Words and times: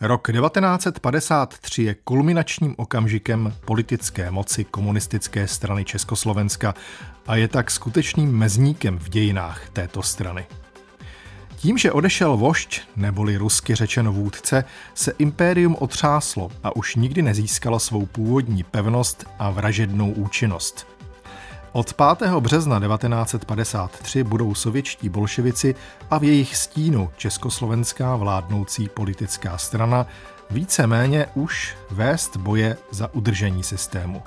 Rok 0.00 0.32
1953 0.32 1.82
je 1.82 1.94
kulminačním 1.94 2.74
okamžikem 2.78 3.54
politické 3.64 4.30
moci 4.30 4.64
komunistické 4.64 5.48
strany 5.48 5.84
Československa 5.84 6.74
a 7.26 7.36
je 7.36 7.48
tak 7.48 7.70
skutečným 7.70 8.38
mezníkem 8.38 8.98
v 8.98 9.08
dějinách 9.08 9.68
této 9.70 10.02
strany. 10.02 10.46
Tím, 11.56 11.78
že 11.78 11.92
odešel 11.92 12.36
vošť, 12.36 12.80
neboli 12.96 13.36
rusky 13.36 13.74
řečeno 13.74 14.12
vůdce, 14.12 14.64
se 14.94 15.12
impérium 15.18 15.76
otřáslo 15.80 16.50
a 16.62 16.76
už 16.76 16.96
nikdy 16.96 17.22
nezískalo 17.22 17.80
svou 17.80 18.06
původní 18.06 18.62
pevnost 18.62 19.24
a 19.38 19.50
vražednou 19.50 20.10
účinnost. 20.10 20.93
Od 21.76 21.94
5. 22.18 22.30
března 22.40 22.80
1953 22.80 24.24
budou 24.24 24.54
sovětští 24.54 25.08
bolševici 25.08 25.74
a 26.10 26.18
v 26.18 26.24
jejich 26.24 26.56
stínu 26.56 27.10
československá 27.16 28.16
vládnoucí 28.16 28.88
politická 28.88 29.58
strana 29.58 30.06
víceméně 30.50 31.26
už 31.34 31.76
vést 31.90 32.36
boje 32.36 32.76
za 32.90 33.14
udržení 33.14 33.62
systému. 33.62 34.22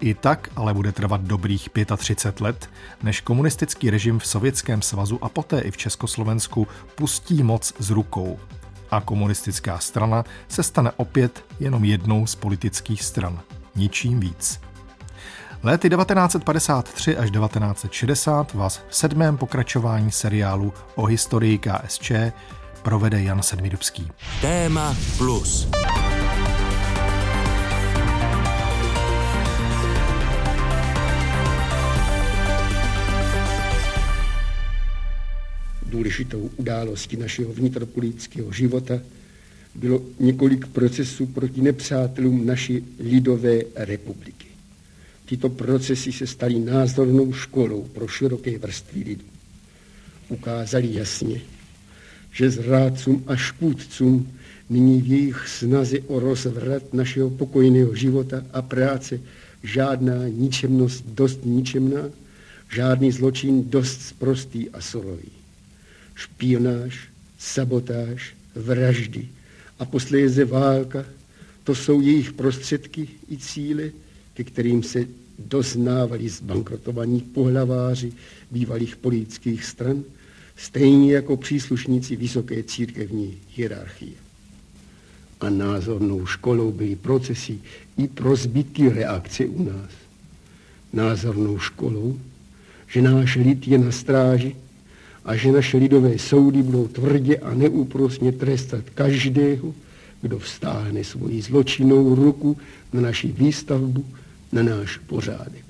I 0.00 0.14
tak 0.14 0.48
ale 0.56 0.74
bude 0.74 0.92
trvat 0.92 1.20
dobrých 1.20 1.68
35 1.96 2.40
let, 2.40 2.70
než 3.02 3.20
komunistický 3.20 3.90
režim 3.90 4.18
v 4.18 4.26
Sovětském 4.26 4.82
svazu 4.82 5.24
a 5.24 5.28
poté 5.28 5.60
i 5.60 5.70
v 5.70 5.76
Československu 5.76 6.68
pustí 6.94 7.42
moc 7.42 7.72
z 7.78 7.90
rukou. 7.90 8.38
A 8.90 9.00
komunistická 9.00 9.78
strana 9.78 10.24
se 10.48 10.62
stane 10.62 10.90
opět 10.96 11.44
jenom 11.60 11.84
jednou 11.84 12.26
z 12.26 12.34
politických 12.34 13.02
stran. 13.02 13.40
Ničím 13.76 14.20
víc. 14.20 14.63
Léty 15.64 15.90
1953 15.90 17.16
až 17.16 17.30
1960 17.30 18.54
vás 18.54 18.82
v 18.88 18.96
sedmém 18.96 19.36
pokračování 19.36 20.10
seriálu 20.10 20.72
o 20.94 21.04
historii 21.04 21.58
KSČ 21.58 22.12
provede 22.82 23.22
Jan 23.22 23.42
Sedmidubský. 23.42 24.08
Téma 24.40 24.96
plus. 25.18 25.68
důležitou 35.86 36.50
událostí 36.56 37.16
našeho 37.16 37.52
vnitropolitického 37.52 38.52
života 38.52 39.00
bylo 39.74 40.02
několik 40.20 40.66
procesů 40.66 41.26
proti 41.26 41.62
nepřátelům 41.62 42.46
naší 42.46 42.84
lidové 42.98 43.58
republiky. 43.74 44.53
Tyto 45.24 45.48
procesy 45.48 46.12
se 46.12 46.26
staly 46.26 46.58
názornou 46.58 47.32
školou 47.32 47.82
pro 47.82 48.08
široké 48.08 48.58
vrstvy 48.58 49.02
lidu. 49.02 49.24
Ukázali 50.28 50.94
jasně, 50.94 51.40
že 52.32 52.50
zrádcům 52.50 53.24
a 53.26 53.36
škůdcům 53.36 54.32
nyní 54.70 55.02
v 55.02 55.06
jejich 55.06 55.48
snaze 55.48 56.00
o 56.00 56.20
rozvrat 56.20 56.94
našeho 56.94 57.30
pokojného 57.30 57.94
života 57.94 58.42
a 58.52 58.62
práce 58.62 59.20
žádná 59.62 60.28
ničemnost 60.28 61.04
dost 61.06 61.44
ničemná, 61.44 62.10
žádný 62.74 63.12
zločin 63.12 63.70
dost 63.70 64.02
sprostý 64.02 64.70
a 64.70 64.80
surový 64.80 65.44
špionáž, 66.14 67.08
sabotáž, 67.38 68.34
vraždy 68.54 69.28
a 69.78 69.84
posléze 69.84 70.44
válka, 70.44 71.04
to 71.64 71.74
jsou 71.74 72.00
jejich 72.00 72.32
prostředky 72.32 73.08
i 73.30 73.36
cíle, 73.36 73.90
ke 74.34 74.44
kterým 74.44 74.82
se 74.82 75.06
doznávali 75.38 76.28
zbankrotovaní 76.28 77.20
pohlaváři 77.20 78.12
bývalých 78.50 78.96
politických 78.96 79.64
stran, 79.64 80.02
stejně 80.56 81.14
jako 81.14 81.36
příslušníci 81.36 82.16
vysoké 82.16 82.62
církevní 82.62 83.38
hierarchie. 83.56 84.12
A 85.40 85.50
názornou 85.50 86.26
školou 86.26 86.72
byly 86.72 86.96
procesy 86.96 87.58
i 87.96 88.08
pro 88.08 88.36
zbytky 88.36 88.88
reakce 88.88 89.46
u 89.46 89.64
nás. 89.64 89.90
Názornou 90.92 91.58
školou, 91.58 92.18
že 92.88 93.02
náš 93.02 93.36
lid 93.36 93.68
je 93.68 93.78
na 93.78 93.92
stráži 93.92 94.56
a 95.24 95.36
že 95.36 95.52
naše 95.52 95.76
lidové 95.76 96.18
soudy 96.18 96.62
budou 96.62 96.88
tvrdě 96.88 97.36
a 97.36 97.54
neúprosně 97.54 98.32
trestat 98.32 98.84
každého, 98.94 99.74
kdo 100.22 100.38
vstáhne 100.38 101.04
svoji 101.04 101.42
zločinnou 101.42 102.14
ruku 102.14 102.56
na 102.92 103.00
naši 103.00 103.28
výstavbu, 103.28 104.04
na 104.54 104.62
náš 104.62 104.96
pořádek. 104.96 105.64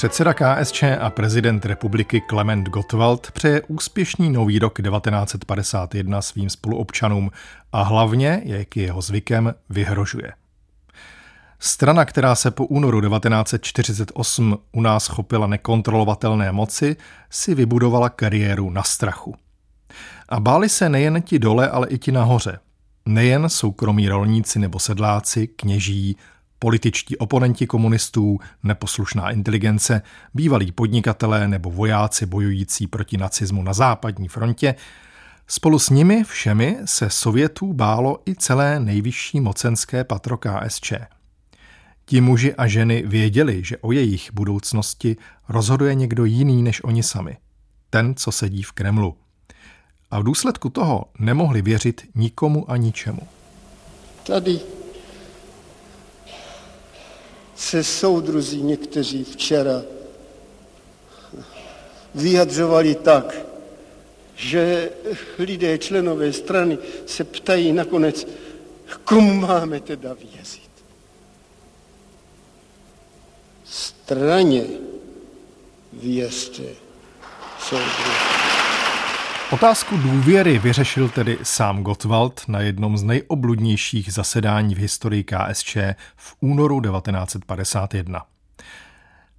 Předseda 0.00 0.34
KSČ 0.34 0.82
a 1.00 1.10
prezident 1.10 1.66
republiky 1.66 2.20
Klement 2.20 2.68
Gottwald 2.68 3.30
přeje 3.30 3.62
úspěšný 3.62 4.30
nový 4.30 4.58
rok 4.58 4.82
1951 4.82 6.22
svým 6.22 6.50
spoluobčanům 6.50 7.30
a 7.72 7.82
hlavně, 7.82 8.42
jak 8.44 8.76
je 8.76 8.82
jeho 8.82 9.02
zvykem, 9.02 9.54
vyhrožuje. 9.70 10.32
Strana, 11.58 12.04
která 12.04 12.34
se 12.34 12.50
po 12.50 12.66
únoru 12.66 13.00
1948 13.00 14.58
u 14.72 14.80
nás 14.80 15.06
chopila 15.06 15.46
nekontrolovatelné 15.46 16.52
moci, 16.52 16.96
si 17.30 17.54
vybudovala 17.54 18.08
kariéru 18.08 18.70
na 18.70 18.82
strachu. 18.82 19.34
A 20.28 20.40
báli 20.40 20.68
se 20.68 20.88
nejen 20.88 21.22
ti 21.22 21.38
dole, 21.38 21.68
ale 21.68 21.88
i 21.88 21.98
ti 21.98 22.12
nahoře. 22.12 22.58
Nejen 23.06 23.48
soukromí 23.48 24.08
rolníci 24.08 24.58
nebo 24.58 24.78
sedláci, 24.78 25.46
kněží, 25.46 26.16
političtí 26.60 27.16
oponenti 27.16 27.66
komunistů, 27.66 28.38
neposlušná 28.62 29.30
inteligence, 29.30 30.02
bývalí 30.34 30.72
podnikatelé 30.72 31.48
nebo 31.48 31.70
vojáci 31.70 32.26
bojující 32.26 32.86
proti 32.86 33.16
nacismu 33.16 33.62
na 33.62 33.72
západní 33.72 34.28
frontě, 34.28 34.74
spolu 35.46 35.78
s 35.78 35.90
nimi 35.90 36.24
všemi 36.24 36.78
se 36.84 37.10
Sovětů 37.10 37.72
bálo 37.72 38.18
i 38.28 38.34
celé 38.34 38.80
nejvyšší 38.80 39.40
mocenské 39.40 40.04
patro 40.04 40.38
KSČ. 40.38 40.92
Ti 42.04 42.20
muži 42.20 42.54
a 42.54 42.66
ženy 42.66 43.02
věděli, 43.06 43.64
že 43.64 43.78
o 43.78 43.92
jejich 43.92 44.32
budoucnosti 44.32 45.16
rozhoduje 45.48 45.94
někdo 45.94 46.24
jiný 46.24 46.62
než 46.62 46.84
oni 46.84 47.02
sami. 47.02 47.36
Ten, 47.90 48.14
co 48.14 48.32
sedí 48.32 48.62
v 48.62 48.72
Kremlu. 48.72 49.16
A 50.10 50.20
v 50.20 50.22
důsledku 50.22 50.68
toho 50.68 51.04
nemohli 51.18 51.62
věřit 51.62 52.02
nikomu 52.14 52.70
a 52.70 52.76
ničemu. 52.76 53.22
Tady 54.26 54.60
se 57.60 57.84
soudruzí 57.84 58.62
někteří 58.62 59.24
včera 59.24 59.82
vyjadřovali 62.14 62.94
tak, 62.94 63.36
že 64.36 64.90
lidé, 65.38 65.78
členové 65.78 66.32
strany 66.32 66.78
se 67.06 67.24
ptají 67.24 67.72
nakonec, 67.72 68.26
komu 69.04 69.34
máme 69.34 69.80
teda 69.80 70.14
věřit. 70.14 70.70
Straně 73.64 74.64
věřte, 75.92 76.64
soudruzi. 77.58 78.29
Otázku 79.52 79.96
důvěry 79.96 80.58
vyřešil 80.58 81.08
tedy 81.08 81.38
sám 81.42 81.82
Gottwald 81.82 82.42
na 82.48 82.60
jednom 82.60 82.98
z 82.98 83.02
nejobludnějších 83.02 84.12
zasedání 84.12 84.74
v 84.74 84.78
historii 84.78 85.24
KSČ 85.24 85.76
v 86.16 86.36
únoru 86.40 86.80
1951. 86.80 88.22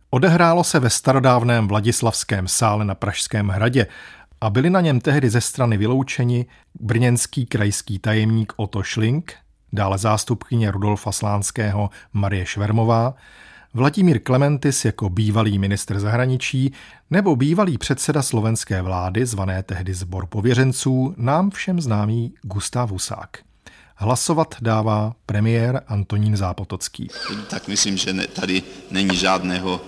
Odehrálo 0.10 0.64
se 0.64 0.80
ve 0.80 0.90
starodávném 0.90 1.68
Vladislavském 1.68 2.48
sále 2.48 2.86
na 2.86 2.96
Pražském 2.96 3.48
hradě 3.48 3.88
a 4.42 4.50
byli 4.50 4.70
na 4.70 4.82
něm 4.82 5.02
tehdy 5.02 5.30
ze 5.30 5.42
strany 5.42 5.78
vyloučeni 5.78 6.46
brněnský 6.80 7.46
krajský 7.46 8.00
tajemník 8.00 8.54
Otto 8.56 8.84
Schling, 8.84 9.34
dále 9.74 9.98
zástupkyně 9.98 10.72
Rudolfa 10.72 11.12
Slánského 11.12 11.90
Marie 12.14 12.46
Švermová, 12.46 13.14
Vladimír 13.74 14.20
Klementis 14.20 14.86
jako 14.86 15.10
bývalý 15.10 15.60
ministr 15.60 16.00
zahraničí 16.00 16.74
nebo 17.10 17.36
bývalý 17.36 17.78
předseda 17.78 18.22
slovenské 18.22 18.82
vlády, 18.82 19.26
zvané 19.26 19.64
tehdy 19.64 19.94
Zbor 19.94 20.26
pověřenců, 20.26 21.14
nám 21.18 21.50
všem 21.50 21.82
známý 21.82 22.34
Gustav 22.42 22.92
Husák. 22.92 23.38
Hlasovat 23.96 24.56
dává 24.62 25.14
premiér 25.26 25.82
Antonín 25.88 26.38
Zápotocký. 26.38 27.08
Tak 27.50 27.68
myslím, 27.68 27.98
že 27.98 28.14
ne, 28.14 28.28
tady 28.28 28.64
není 28.92 29.18
žádného 29.18 29.82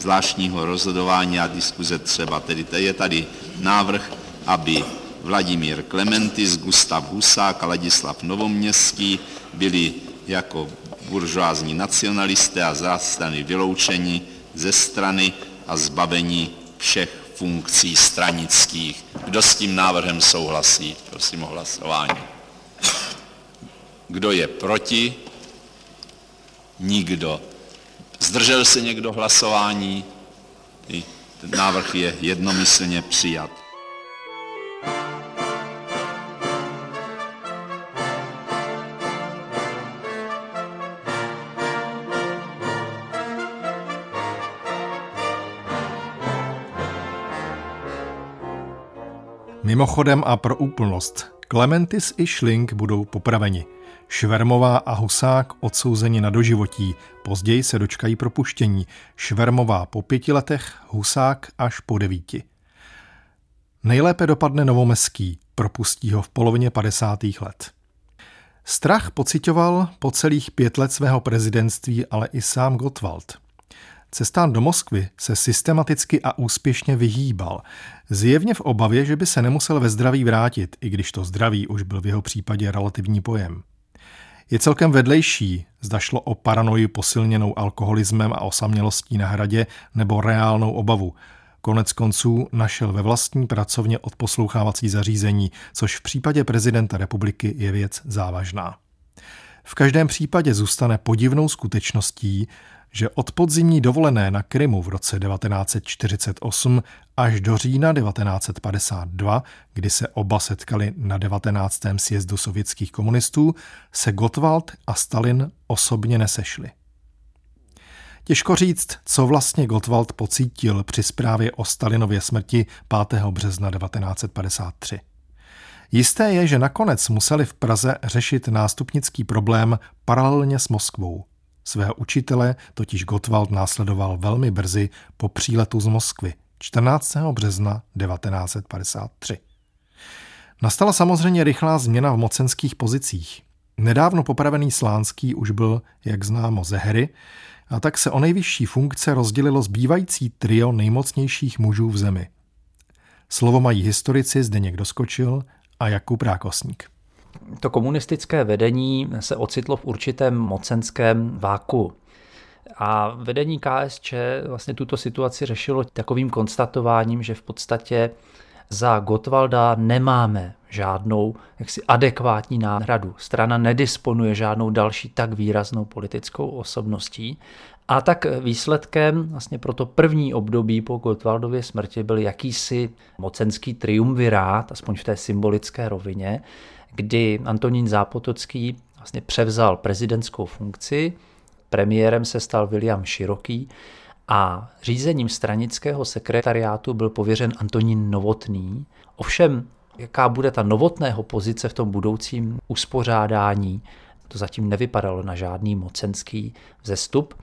zvláštního 0.00 0.64
rozhodování 0.64 1.38
a 1.38 1.46
diskuze 1.46 1.98
třeba. 1.98 2.40
Tedy 2.40 2.66
je 2.76 2.92
tady 2.92 3.26
návrh, 3.60 4.12
aby 4.46 4.84
Vladimír 5.22 5.82
Klementis, 5.82 6.58
Gustav 6.58 7.12
Husák 7.12 7.62
a 7.62 7.66
Ladislav 7.66 8.22
Novoměstský 8.22 9.18
byli 9.54 9.92
jako 10.26 10.68
buržoázní 11.12 11.74
nacionalisté 11.74 12.64
a 12.64 12.74
zástrany 12.74 13.42
vyloučení 13.42 14.22
ze 14.54 14.72
strany 14.72 15.32
a 15.66 15.76
zbavení 15.76 16.50
všech 16.78 17.08
funkcí 17.34 17.96
stranických. 17.96 19.04
Kdo 19.24 19.42
s 19.42 19.54
tím 19.54 19.76
návrhem 19.76 20.20
souhlasí? 20.20 20.96
Prosím 21.10 21.44
o 21.44 21.46
hlasování. 21.46 22.20
Kdo 24.08 24.32
je 24.32 24.48
proti? 24.48 25.14
Nikdo. 26.80 27.40
Zdržel 28.20 28.64
se 28.64 28.80
někdo 28.80 29.12
hlasování? 29.12 30.04
Ten 31.40 31.50
návrh 31.50 31.94
je 31.94 32.16
jednomyslně 32.20 33.02
přijat. 33.02 33.61
Mimochodem 49.72 50.22
a 50.26 50.36
pro 50.36 50.56
úplnost, 50.56 51.26
Klementis 51.48 52.14
i 52.16 52.26
Schling 52.26 52.72
budou 52.72 53.04
popraveni. 53.04 53.66
Švermová 54.08 54.76
a 54.76 54.94
Husák 54.94 55.52
odsouzeni 55.60 56.20
na 56.20 56.30
doživotí, 56.30 56.94
později 57.24 57.62
se 57.62 57.78
dočkají 57.78 58.16
propuštění. 58.16 58.86
Švermová 59.16 59.86
po 59.86 60.02
pěti 60.02 60.32
letech, 60.32 60.74
Husák 60.88 61.48
až 61.58 61.80
po 61.80 61.98
devíti. 61.98 62.44
Nejlépe 63.84 64.26
dopadne 64.26 64.64
Novomeský, 64.64 65.38
propustí 65.54 66.12
ho 66.12 66.22
v 66.22 66.28
polovině 66.28 66.70
50. 66.70 67.18
let. 67.40 67.70
Strach 68.64 69.10
pocitoval 69.10 69.88
po 69.98 70.10
celých 70.10 70.50
pět 70.50 70.78
let 70.78 70.92
svého 70.92 71.20
prezidentství 71.20 72.06
ale 72.06 72.28
i 72.32 72.42
sám 72.42 72.76
Gottwald. 72.76 73.41
Cestán 74.14 74.52
do 74.52 74.60
Moskvy 74.60 75.08
se 75.20 75.36
systematicky 75.36 76.22
a 76.22 76.38
úspěšně 76.38 76.96
vyhýbal, 76.96 77.62
zjevně 78.10 78.54
v 78.54 78.60
obavě, 78.60 79.04
že 79.04 79.16
by 79.16 79.26
se 79.26 79.42
nemusel 79.42 79.80
ve 79.80 79.88
zdraví 79.88 80.24
vrátit, 80.24 80.76
i 80.80 80.90
když 80.90 81.12
to 81.12 81.24
zdraví 81.24 81.66
už 81.68 81.82
byl 81.82 82.00
v 82.00 82.06
jeho 82.06 82.22
případě 82.22 82.70
relativní 82.70 83.20
pojem. 83.20 83.62
Je 84.50 84.58
celkem 84.58 84.92
vedlejší, 84.92 85.66
zda 85.80 85.98
šlo 85.98 86.20
o 86.20 86.34
paranoji 86.34 86.88
posilněnou 86.88 87.58
alkoholismem 87.58 88.32
a 88.32 88.40
osamělostí 88.40 89.18
na 89.18 89.28
hradě 89.28 89.66
nebo 89.94 90.20
reálnou 90.20 90.72
obavu. 90.72 91.14
Konec 91.60 91.92
konců 91.92 92.48
našel 92.52 92.92
ve 92.92 93.02
vlastní 93.02 93.46
pracovně 93.46 93.98
odposlouchávací 93.98 94.88
zařízení, 94.88 95.52
což 95.74 95.96
v 95.96 96.02
případě 96.02 96.44
prezidenta 96.44 96.96
republiky 96.96 97.54
je 97.56 97.72
věc 97.72 98.00
závažná. 98.04 98.76
V 99.64 99.74
každém 99.74 100.06
případě 100.06 100.54
zůstane 100.54 100.98
podivnou 100.98 101.48
skutečností, 101.48 102.48
že 102.92 103.08
od 103.08 103.32
podzimní 103.32 103.80
dovolené 103.80 104.30
na 104.30 104.42
Krymu 104.42 104.82
v 104.82 104.88
roce 104.88 105.18
1948 105.18 106.82
až 107.16 107.40
do 107.40 107.56
října 107.56 107.92
1952, 107.92 109.42
kdy 109.74 109.90
se 109.90 110.08
oba 110.08 110.38
setkali 110.38 110.92
na 110.96 111.18
19. 111.18 111.80
sjezdu 111.96 112.36
sovětských 112.36 112.92
komunistů, 112.92 113.54
se 113.92 114.12
Gottwald 114.12 114.72
a 114.86 114.94
Stalin 114.94 115.50
osobně 115.66 116.18
nesešli. 116.18 116.70
Těžko 118.24 118.56
říct, 118.56 118.98
co 119.04 119.26
vlastně 119.26 119.66
Gottwald 119.66 120.12
pocítil 120.12 120.84
při 120.84 121.02
zprávě 121.02 121.52
o 121.52 121.64
Stalinově 121.64 122.20
smrti 122.20 122.66
5. 123.08 123.24
března 123.24 123.70
1953. 123.70 125.00
Jisté 125.92 126.32
je, 126.32 126.46
že 126.46 126.58
nakonec 126.58 127.08
museli 127.08 127.44
v 127.44 127.54
Praze 127.54 127.94
řešit 128.02 128.48
nástupnický 128.48 129.24
problém 129.24 129.78
paralelně 130.04 130.58
s 130.58 130.68
Moskvou. 130.68 131.24
Svého 131.64 131.94
učitele 131.94 132.56
totiž 132.74 133.04
Gottwald 133.04 133.50
následoval 133.50 134.18
velmi 134.18 134.50
brzy 134.50 134.90
po 135.16 135.28
příletu 135.28 135.80
z 135.80 135.86
Moskvy 135.86 136.34
14. 136.58 137.16
března 137.32 137.82
1953. 137.98 139.38
Nastala 140.62 140.92
samozřejmě 140.92 141.44
rychlá 141.44 141.78
změna 141.78 142.12
v 142.12 142.16
mocenských 142.16 142.74
pozicích. 142.74 143.42
Nedávno 143.78 144.22
popravený 144.22 144.70
Slánský 144.70 145.34
už 145.34 145.50
byl, 145.50 145.82
jak 146.04 146.24
známo, 146.24 146.64
ze 146.64 146.76
hry, 146.76 147.08
a 147.68 147.80
tak 147.80 147.98
se 147.98 148.10
o 148.10 148.20
nejvyšší 148.20 148.66
funkce 148.66 149.14
rozdělilo 149.14 149.62
zbývající 149.62 150.30
trio 150.30 150.72
nejmocnějších 150.72 151.58
mužů 151.58 151.90
v 151.90 151.98
zemi. 151.98 152.28
Slovo 153.28 153.60
mají 153.60 153.82
historici 153.82 154.44
Zdeněk 154.44 154.76
Doskočil 154.76 155.44
a 155.80 155.88
Jakub 155.88 156.22
Rákosník 156.22 156.92
to 157.60 157.70
komunistické 157.70 158.44
vedení 158.44 159.10
se 159.20 159.36
ocitlo 159.36 159.76
v 159.76 159.84
určitém 159.84 160.38
mocenském 160.38 161.38
váku. 161.38 161.92
A 162.78 163.08
vedení 163.08 163.58
KSČ 163.58 164.14
vlastně 164.48 164.74
tuto 164.74 164.96
situaci 164.96 165.46
řešilo 165.46 165.84
takovým 165.84 166.30
konstatováním, 166.30 167.22
že 167.22 167.34
v 167.34 167.42
podstatě 167.42 168.10
za 168.70 168.98
Gotwalda 168.98 169.74
nemáme 169.78 170.54
žádnou 170.68 171.34
jaksi 171.58 171.82
adekvátní 171.88 172.58
náhradu. 172.58 173.14
Strana 173.18 173.58
nedisponuje 173.58 174.34
žádnou 174.34 174.70
další 174.70 175.08
tak 175.08 175.32
výraznou 175.32 175.84
politickou 175.84 176.48
osobností. 176.48 177.38
A 177.88 178.00
tak 178.00 178.26
výsledkem 178.40 179.28
vlastně 179.28 179.58
pro 179.58 179.72
to 179.72 179.86
první 179.86 180.34
období 180.34 180.80
po 180.80 180.96
Gotwaldově 180.96 181.62
smrti 181.62 182.02
byl 182.02 182.18
jakýsi 182.18 182.90
mocenský 183.18 183.74
triumvirát, 183.74 184.72
aspoň 184.72 184.96
v 184.96 185.04
té 185.04 185.16
symbolické 185.16 185.88
rovině, 185.88 186.42
kdy 186.94 187.40
Antonín 187.44 187.88
Zápotocký 187.88 188.76
vlastně 188.96 189.20
převzal 189.20 189.76
prezidentskou 189.76 190.46
funkci, 190.46 191.12
premiérem 191.70 192.24
se 192.24 192.40
stal 192.40 192.66
William 192.66 193.04
Široký 193.04 193.68
a 194.28 194.70
řízením 194.82 195.28
stranického 195.28 196.04
sekretariátu 196.04 196.94
byl 196.94 197.10
pověřen 197.10 197.52
Antonín 197.56 198.10
Novotný. 198.10 198.86
Ovšem, 199.16 199.68
jaká 199.98 200.28
bude 200.28 200.50
ta 200.50 200.62
novotného 200.62 201.22
pozice 201.22 201.68
v 201.68 201.74
tom 201.74 201.90
budoucím 201.90 202.58
uspořádání, 202.68 203.82
to 204.28 204.38
zatím 204.38 204.68
nevypadalo 204.68 205.22
na 205.22 205.34
žádný 205.34 205.76
mocenský 205.76 206.54
vzestup. 206.82 207.34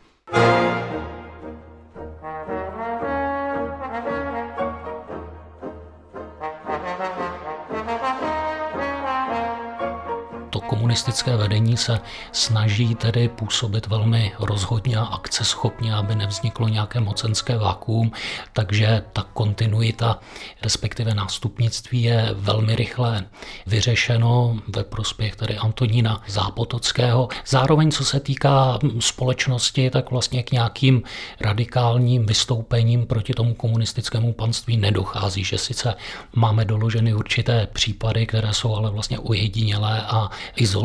Komunistické 10.90 11.38
vedení 11.38 11.78
se 11.78 12.00
snaží 12.32 12.96
tedy 12.96 13.30
působit 13.30 13.88
velmi 13.88 14.32
rozhodně 14.40 14.98
a 14.98 15.04
akceschopně, 15.04 15.94
aby 15.94 16.16
nevzniklo 16.16 16.68
nějaké 16.68 17.00
mocenské 17.00 17.58
vákuum, 17.58 18.12
takže 18.54 19.04
ta 19.14 19.26
kontinuita, 19.34 20.20
respektive 20.62 21.14
nástupnictví 21.16 22.04
je 22.04 22.30
velmi 22.34 22.76
rychle 22.76 23.26
vyřešeno 23.68 24.58
ve 24.68 24.84
prospěch 24.84 25.36
tedy 25.36 25.58
Antonína 25.58 26.24
Zápotockého. 26.28 27.28
Zároveň, 27.48 27.92
co 27.92 28.06
se 28.06 28.20
týká 28.20 28.80
společnosti, 29.00 29.90
tak 29.90 30.12
vlastně 30.12 30.44
k 30.44 30.52
nějakým 30.52 31.04
radikálním 31.40 32.26
vystoupením 32.26 33.08
proti 33.08 33.34
tomu 33.34 33.54
komunistickému 33.54 34.34
panství 34.34 34.78
nedochází, 34.78 35.44
že 35.44 35.58
sice 35.58 35.96
máme 36.36 36.66
doloženy 36.66 37.14
určité 37.14 37.68
případy, 37.74 38.26
které 38.26 38.54
jsou 38.54 38.76
ale 38.76 38.92
vlastně 38.92 39.20
ojedinělé 39.20 40.02
a 40.02 40.30
izolované, 40.56 40.79